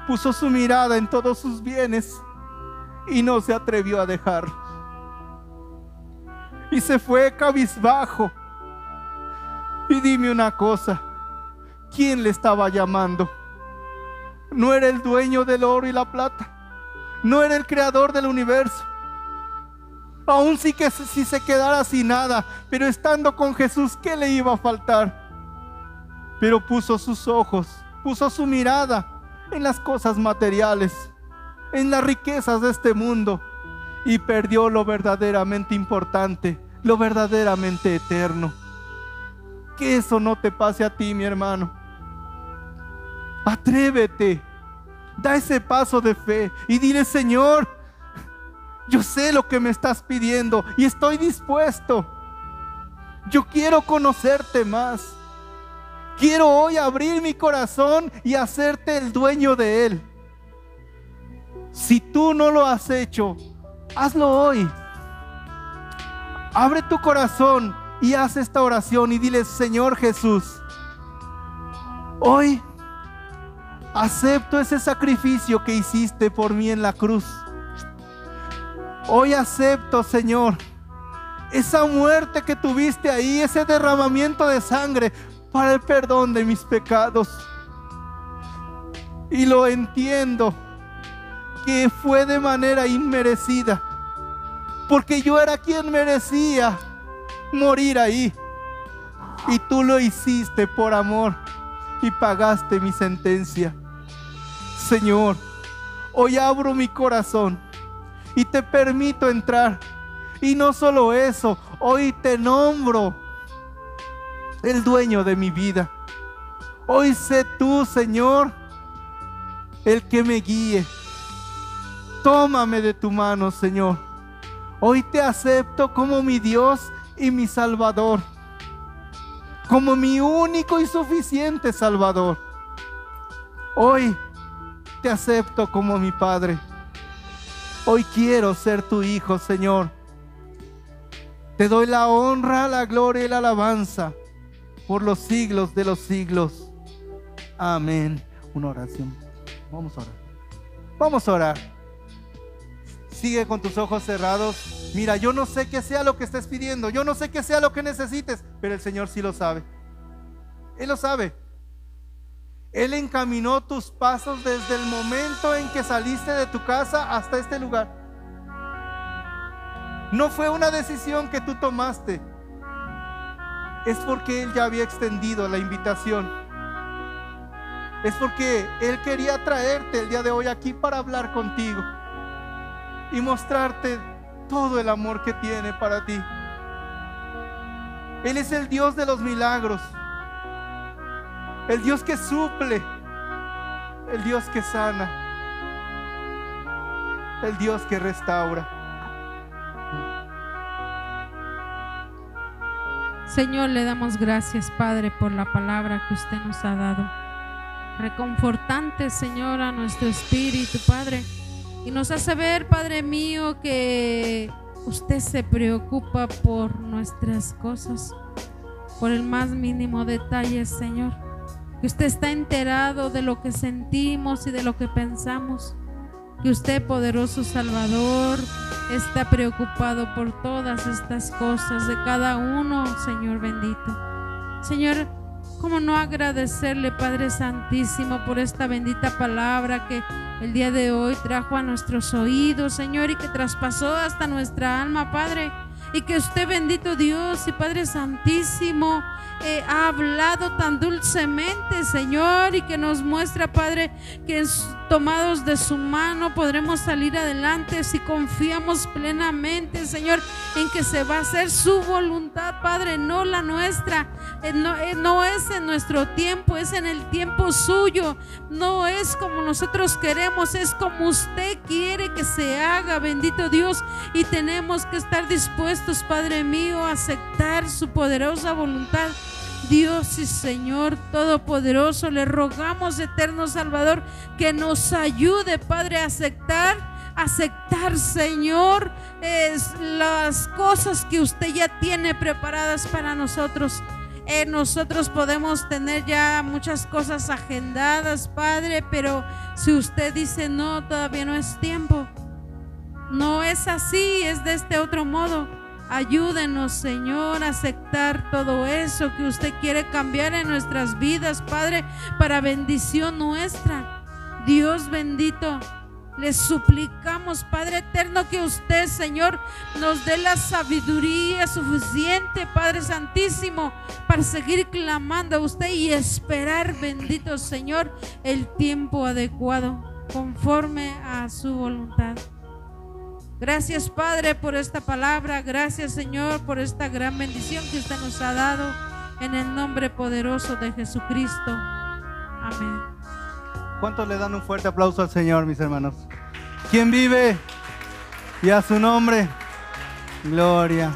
puso 0.07 0.33
su 0.33 0.51
mirada 0.51 0.97
en 0.97 1.07
todos 1.07 1.39
sus 1.39 1.63
bienes 1.63 2.21
y 3.07 3.23
no 3.23 3.41
se 3.41 3.55
atrevió 3.55 4.01
a 4.01 4.07
dejar. 4.07 4.47
Y 6.71 6.81
se 6.81 6.99
fue 6.99 7.35
cabizbajo. 7.37 8.31
Y 9.89 10.01
dime 10.01 10.31
una 10.31 10.51
cosa, 10.51 11.01
¿quién 11.95 12.23
le 12.23 12.31
estaba 12.31 12.69
llamando? 12.69 13.31
No 14.51 14.75
era 14.75 14.89
el 14.89 15.03
dueño 15.03 15.45
del 15.45 15.65
oro 15.65 15.87
y 15.87 15.93
la 15.93 16.11
plata. 16.11 16.55
No 17.23 17.43
era 17.43 17.57
el 17.57 17.67
creador 17.67 18.13
del 18.13 18.27
universo. 18.27 18.85
Aún 20.27 20.59
sí 20.59 20.75
que 20.75 20.91
si 20.91 21.25
se 21.25 21.41
quedara 21.41 21.83
sin 21.85 22.09
nada, 22.09 22.45
pero 22.69 22.87
estando 22.87 23.35
con 23.35 23.55
Jesús, 23.55 23.97
¿qué 24.03 24.15
le 24.15 24.29
iba 24.29 24.53
a 24.53 24.59
faltar? 24.59 25.27
Pero 26.39 26.65
puso 26.65 26.99
sus 26.99 27.27
ojos, 27.27 27.67
puso 28.09 28.31
su 28.31 28.47
mirada 28.47 29.07
en 29.51 29.63
las 29.63 29.79
cosas 29.79 30.17
materiales, 30.17 31.13
en 31.75 31.91
las 31.91 32.03
riquezas 32.03 32.63
de 32.63 32.71
este 32.71 32.95
mundo 32.95 33.39
y 34.07 34.19
perdió 34.19 34.71
lo 34.71 34.83
verdaderamente 34.83 35.75
importante, 35.75 36.59
lo 36.83 36.97
verdaderamente 36.97 37.97
eterno. 37.97 38.51
Que 39.77 39.99
eso 39.99 40.19
no 40.19 40.37
te 40.37 40.51
pase 40.51 40.85
a 40.85 40.97
ti, 40.97 41.13
mi 41.13 41.25
hermano. 41.25 41.71
Atrévete, 43.45 44.41
da 45.19 45.37
ese 45.37 45.61
paso 45.61 46.01
de 46.01 46.15
fe 46.15 46.51
y 46.67 46.79
dile, 46.79 47.05
Señor, 47.05 47.69
yo 48.89 49.03
sé 49.03 49.35
lo 49.35 49.47
que 49.47 49.61
me 49.61 49.69
estás 49.69 50.03
pidiendo 50.03 50.65
y 50.79 50.87
estoy 50.87 51.19
dispuesto. 51.19 52.07
Yo 53.29 53.45
quiero 53.45 53.83
conocerte 53.83 54.65
más. 54.65 55.18
Quiero 56.19 56.49
hoy 56.49 56.77
abrir 56.77 57.23
mi 57.23 57.33
corazón 57.33 58.11
y 58.25 58.35
hacerte 58.35 58.99
el 58.99 59.13
dueño 59.13 59.55
de 59.55 59.87
él. 59.87 60.03
Si 61.71 62.01
tú 62.01 62.35
no 62.35 62.51
lo 62.51 62.67
has 62.67 62.91
hecho, 62.91 63.37
hazlo 63.95 64.29
hoy. 64.29 64.69
Abre 66.53 66.83
tu 66.83 67.01
corazón 67.01 67.75
y 68.01 68.15
haz 68.15 68.37
esta 68.37 68.63
oración 68.63 69.13
y 69.13 69.19
dile, 69.19 69.45
Señor 69.45 69.97
Jesús, 69.97 70.61
hoy 72.19 72.61
acepto 73.95 74.59
ese 74.59 74.81
sacrificio 74.81 75.63
que 75.63 75.75
hiciste 75.75 76.33
por 76.33 76.53
mí 76.53 76.71
en 76.71 76.83
la 76.83 76.93
cruz. 76.93 77.25
Hoy 79.07 79.35
acepto, 79.35 80.03
Señor, 80.03 80.57
esa 81.53 81.87
muerte 81.87 82.43
que 82.43 82.57
tuviste 82.57 83.09
ahí, 83.09 83.41
ese 83.41 83.65
derramamiento 83.65 84.49
de 84.49 84.61
sangre 84.61 85.13
para 85.53 85.75
el 85.75 85.81
perdón 85.81 86.33
de 86.33 86.45
mis 86.45 86.61
pecados. 86.65 87.29
Y 89.31 89.47
lo 89.47 89.67
entiendo 89.67 90.55
que 91.67 91.91
fue 91.91 92.25
de 92.25 92.39
manera 92.39 92.87
inmerecida, 92.87 93.83
porque 94.89 95.21
yo 95.21 95.41
era 95.41 95.59
quien 95.59 95.91
merecía 95.91 96.79
morir 97.53 97.99
ahí. 97.99 98.33
Y 99.49 99.59
tú 99.61 99.85
lo 99.85 100.01
hiciste 100.01 100.67
por 100.67 100.95
amor 100.95 101.35
y 102.03 102.11
pagaste 102.11 102.81
mi 102.81 102.93
sentencia. 102.93 103.75
Señor, 104.77 105.37
hoy 106.13 106.39
abro 106.39 106.75
mi 106.75 106.89
corazón 106.89 107.59
y 108.35 108.45
te 108.45 108.63
permito 108.63 109.29
entrar. 109.29 109.79
Y 110.41 110.55
no 110.55 110.73
solo 110.73 111.13
eso, 111.13 111.59
hoy 111.81 112.13
te 112.23 112.39
nombro 112.39 113.15
el 114.63 114.83
dueño 114.83 115.25
de 115.25 115.37
mi 115.37 115.51
vida. 115.51 115.91
Hoy 116.87 117.15
sé 117.15 117.45
tú, 117.59 117.85
Señor, 117.85 118.53
el 119.85 120.03
que 120.03 120.25
me 120.25 120.37
guíe. 120.37 120.85
Tómame 122.23 122.81
de 122.81 122.95
tu 122.95 123.11
mano, 123.11 123.51
Señor. 123.51 123.99
Hoy 124.81 125.03
te 125.03 125.21
acepto 125.21 125.93
como 125.93 126.23
mi 126.23 126.39
Dios 126.39 126.81
y 127.17 127.31
mi 127.31 127.47
Salvador. 127.47 128.21
Como 129.69 129.95
mi 129.97 130.21
único 130.21 130.81
y 130.81 130.87
suficiente 130.87 131.73
Salvador. 131.73 132.39
Hoy 133.77 134.17
te 135.03 135.11
acepto 135.11 135.71
como 135.71 135.99
mi 135.99 136.11
Padre. 136.11 136.59
Hoy 137.85 138.03
quiero 138.15 138.55
ser 138.55 138.83
tu 138.83 139.03
hijo, 139.03 139.39
Señor. 139.39 139.91
Te 141.57 141.69
doy 141.69 141.87
la 141.87 142.09
honra, 142.09 142.69
la 142.69 142.87
gloria 142.87 143.25
y 143.25 143.29
la 143.29 143.39
alabanza 143.39 144.13
por 144.89 145.03
los 145.03 145.19
siglos 145.19 145.75
de 145.75 145.85
los 145.85 145.99
siglos. 145.99 146.71
Amén. 147.59 148.21
Una 148.55 148.69
oración. 148.69 149.15
Vamos 149.71 149.97
a 149.99 150.01
orar. 150.01 150.15
Vamos 150.99 151.29
a 151.29 151.33
orar. 151.33 151.59
Sigue 153.11 153.47
con 153.47 153.61
tus 153.61 153.77
ojos 153.77 154.03
cerrados. 154.03 154.91
Mira, 154.95 155.17
yo 155.17 155.35
no 155.35 155.45
sé 155.45 155.69
qué 155.69 155.83
sea 155.83 156.03
lo 156.03 156.17
que 156.17 156.25
estés 156.25 156.47
pidiendo. 156.47 156.89
Yo 156.89 157.05
no 157.05 157.15
sé 157.15 157.31
qué 157.31 157.43
sea 157.43 157.61
lo 157.61 157.73
que 157.73 157.83
necesites, 157.83 158.43
pero 158.63 158.73
el 158.75 158.81
Señor 158.81 159.09
sí 159.09 159.21
lo 159.21 159.35
sabe. 159.35 159.63
Él 160.79 160.89
lo 160.89 160.97
sabe. 160.97 161.35
Él 162.73 162.95
encaminó 162.95 163.63
tus 163.63 163.91
pasos 163.91 164.43
desde 164.43 164.75
el 164.75 164.87
momento 164.87 165.55
en 165.55 165.69
que 165.71 165.83
saliste 165.83 166.31
de 166.31 166.47
tu 166.47 166.65
casa 166.65 167.15
hasta 167.15 167.39
este 167.39 167.59
lugar. 167.59 167.95
No 170.13 170.31
fue 170.31 170.49
una 170.49 170.71
decisión 170.71 171.29
que 171.29 171.43
tú 171.43 171.55
tomaste. 171.57 172.23
Es 173.87 173.99
porque 173.99 174.43
Él 174.43 174.53
ya 174.55 174.65
había 174.65 174.85
extendido 174.85 175.49
la 175.49 175.59
invitación. 175.59 176.31
Es 178.05 178.15
porque 178.15 178.69
Él 178.81 179.01
quería 179.03 179.43
traerte 179.45 180.01
el 180.01 180.09
día 180.09 180.23
de 180.23 180.31
hoy 180.31 180.47
aquí 180.47 180.73
para 180.73 180.99
hablar 180.99 181.33
contigo 181.33 181.83
y 183.13 183.21
mostrarte 183.21 183.99
todo 184.49 184.79
el 184.79 184.89
amor 184.89 185.23
que 185.23 185.33
tiene 185.35 185.73
para 185.73 186.05
ti. 186.05 186.23
Él 188.25 188.37
es 188.37 188.53
el 188.53 188.69
Dios 188.69 188.97
de 188.97 189.07
los 189.07 189.21
milagros 189.21 189.81
el 191.69 191.83
Dios 191.83 192.03
que 192.03 192.17
suple, 192.17 192.83
el 194.11 194.25
Dios 194.25 194.45
que 194.45 194.63
sana, 194.63 195.11
el 197.43 197.59
Dios 197.59 197.83
que 197.83 197.99
restaura. 197.99 198.78
Señor, 203.29 203.71
le 203.71 203.85
damos 203.85 204.17
gracias, 204.17 204.71
Padre, 204.79 205.11
por 205.11 205.33
la 205.33 205.53
palabra 205.53 206.03
que 206.09 206.15
usted 206.15 206.39
nos 206.47 206.65
ha 206.65 206.75
dado. 206.75 207.11
Reconfortante, 207.99 209.11
Señor, 209.11 209.61
a 209.61 209.73
nuestro 209.73 210.09
espíritu, 210.09 210.79
Padre. 210.87 211.23
Y 211.85 211.91
nos 211.91 212.11
hace 212.11 212.35
ver, 212.35 212.69
Padre 212.69 213.03
mío, 213.03 213.61
que 213.61 214.51
usted 214.87 215.21
se 215.21 215.43
preocupa 215.45 216.27
por 216.29 216.81
nuestras 216.81 217.55
cosas, 217.55 218.15
por 218.99 219.11
el 219.11 219.23
más 219.23 219.51
mínimo 219.51 220.05
detalle, 220.05 220.65
Señor 220.65 221.29
que 221.81 221.87
usted 221.87 222.07
está 222.07 222.31
enterado 222.31 223.11
de 223.11 223.23
lo 223.23 223.41
que 223.41 223.53
sentimos 223.53 224.47
y 224.47 224.51
de 224.51 224.63
lo 224.63 224.77
que 224.77 224.89
pensamos, 224.89 225.77
que 226.43 226.51
usted, 226.51 226.87
poderoso 226.87 227.43
Salvador, 227.45 228.39
está 228.93 229.29
preocupado 229.29 230.15
por 230.15 230.43
todas 230.43 230.87
estas 230.87 231.31
cosas 231.33 231.87
de 231.89 231.95
cada 232.05 232.37
uno, 232.37 232.87
Señor 233.05 233.41
bendito. 233.41 233.99
Señor, 234.63 235.09
¿cómo 235.61 235.81
no 235.81 235.97
agradecerle, 235.97 236.93
Padre 236.93 237.31
Santísimo, 237.31 238.25
por 238.25 238.39
esta 238.39 238.67
bendita 238.67 239.19
palabra 239.19 239.89
que 239.89 240.03
el 240.41 240.53
día 240.53 240.71
de 240.71 240.93
hoy 240.93 241.17
trajo 241.23 241.57
a 241.57 241.63
nuestros 241.63 242.15
oídos, 242.15 242.73
Señor, 242.73 243.11
y 243.11 243.17
que 243.17 243.29
traspasó 243.29 243.95
hasta 243.95 244.27
nuestra 244.27 244.81
alma, 244.81 245.11
Padre? 245.11 245.53
Y 245.93 246.03
que 246.03 246.19
usted, 246.19 246.47
bendito 246.47 246.97
Dios 246.97 247.49
y 247.49 247.53
Padre 247.53 247.87
Santísimo, 247.87 249.03
ha 249.67 249.89
hablado 249.89 250.57
tan 250.57 250.81
dulcemente, 250.81 251.85
Señor, 251.85 252.55
y 252.55 252.63
que 252.63 252.79
nos 252.79 253.03
muestra, 253.03 253.53
Padre, 253.53 253.91
que 254.27 254.45
tomados 254.89 255.45
de 255.45 255.57
su 255.57 255.77
mano 255.77 256.35
podremos 256.35 256.81
salir 256.81 257.17
adelante 257.17 257.85
si 257.85 257.99
confiamos 257.99 258.87
plenamente, 258.89 259.87
Señor, 259.87 260.21
en 260.57 260.71
que 260.71 260.83
se 260.83 261.05
va 261.05 261.19
a 261.19 261.21
hacer 261.21 261.51
su 261.51 261.83
voluntad, 261.83 262.61
Padre, 262.63 262.99
no 262.99 263.25
la 263.25 263.43
nuestra. 263.43 264.09
Eh, 264.43 264.53
eh, 264.55 264.95
no 264.97 265.25
es 265.25 265.51
en 265.51 265.67
nuestro 265.67 266.09
tiempo, 266.09 266.57
es 266.57 266.73
en 266.73 266.87
el 266.87 267.05
tiempo 267.11 267.53
suyo. 267.53 268.17
No 268.51 268.87
es 268.87 269.17
como 269.17 269.43
nosotros 269.43 269.97
queremos, 269.97 270.55
es 270.55 270.75
como 270.75 271.09
usted 271.09 271.59
quiere 271.67 272.13
que 272.15 272.25
se 272.25 272.59
haga, 272.59 272.99
bendito 272.99 273.49
Dios. 273.49 273.85
Y 274.15 274.25
tenemos 274.25 274.87
que 274.87 274.97
estar 274.97 275.29
dispuestos, 275.29 276.03
Padre 276.05 276.45
mío, 276.45 276.85
a 276.85 276.93
aceptar 276.93 277.69
su 277.69 277.89
poderosa 277.89 278.53
voluntad. 278.53 279.11
Dios 279.69 280.19
y 280.19 280.27
Señor 280.27 280.97
Todopoderoso, 281.13 282.11
le 282.11 282.25
rogamos, 282.25 282.99
eterno 282.99 283.47
Salvador, 283.47 284.03
que 284.39 284.53
nos 284.53 284.93
ayude, 284.93 285.59
Padre, 285.59 285.99
a 285.99 286.07
aceptar, 286.07 286.77
aceptar, 287.15 287.99
Señor, 287.99 288.91
es 289.21 289.75
las 289.81 290.49
cosas 290.49 291.05
que 291.05 291.21
usted 291.21 291.53
ya 291.53 291.81
tiene 291.81 292.15
preparadas 292.15 292.87
para 292.87 293.15
nosotros. 293.15 293.83
Eh, 294.27 294.47
nosotros 294.47 295.09
podemos 295.09 295.69
tener 295.69 296.05
ya 296.07 296.43
muchas 296.43 296.87
cosas 296.87 297.29
agendadas, 297.29 298.29
Padre, 298.29 298.85
pero 298.91 299.25
si 299.55 299.73
usted 299.73 300.15
dice 300.15 300.49
no, 300.49 300.87
todavía 300.87 301.25
no 301.25 301.35
es 301.35 301.59
tiempo. 301.61 302.07
No 303.11 303.43
es 303.43 303.69
así, 303.69 304.23
es 304.23 304.45
de 304.45 304.55
este 304.55 304.79
otro 304.79 305.05
modo. 305.05 305.58
Ayúdenos, 305.91 306.73
Señor, 306.73 307.43
a 307.43 307.49
aceptar 307.49 308.31
todo 308.31 308.67
eso 308.67 309.11
que 309.17 309.27
usted 309.27 309.55
quiere 309.61 309.89
cambiar 309.89 310.35
en 310.35 310.47
nuestras 310.47 310.99
vidas, 310.99 311.43
Padre, 311.43 311.83
para 312.19 312.43
bendición 312.43 313.19
nuestra. 313.19 314.05
Dios 314.47 314.91
bendito, 314.91 315.59
Le 316.19 316.33
suplicamos, 316.33 317.45
Padre 317.45 317.79
eterno, 317.79 318.29
que 318.29 318.43
usted, 318.43 318.87
Señor, 318.89 319.39
nos 319.79 320.05
dé 320.05 320.19
la 320.19 320.37
sabiduría 320.37 321.47
suficiente, 321.47 322.47
Padre 322.53 322.83
Santísimo, 322.83 323.73
para 324.09 324.25
seguir 324.25 324.67
clamando 324.67 325.37
a 325.37 325.41
usted 325.41 325.71
y 325.71 325.93
esperar, 325.93 326.75
bendito 326.81 327.39
Señor, 327.39 327.97
el 328.25 328.49
tiempo 328.57 329.07
adecuado, 329.07 329.81
conforme 330.13 330.93
a 331.05 331.29
su 331.29 331.55
voluntad. 331.55 332.17
Gracias, 333.41 333.89
Padre, 333.89 334.35
por 334.35 334.57
esta 334.57 334.81
palabra. 334.81 335.43
Gracias, 335.43 335.93
Señor, 335.93 336.41
por 336.41 336.59
esta 336.59 336.89
gran 336.89 337.17
bendición 337.19 337.65
que 337.71 337.79
usted 337.79 337.97
nos 338.01 338.21
ha 338.21 338.35
dado 338.35 338.75
en 339.21 339.35
el 339.35 339.55
nombre 339.55 339.91
poderoso 339.91 340.57
de 340.57 340.73
Jesucristo. 340.73 341.51
Amén. 341.51 342.81
¿Cuántos 343.81 344.09
le 344.09 344.19
dan 344.19 344.35
un 344.35 344.43
fuerte 344.43 344.67
aplauso 344.67 345.03
al 345.03 345.11
Señor, 345.11 345.47
mis 345.47 345.61
hermanos? 345.61 345.95
¿Quién 346.71 346.91
vive? 346.91 347.37
Y 348.43 348.51
a 348.51 348.61
su 348.61 348.79
nombre. 348.79 349.29
Gloria. 350.25 350.93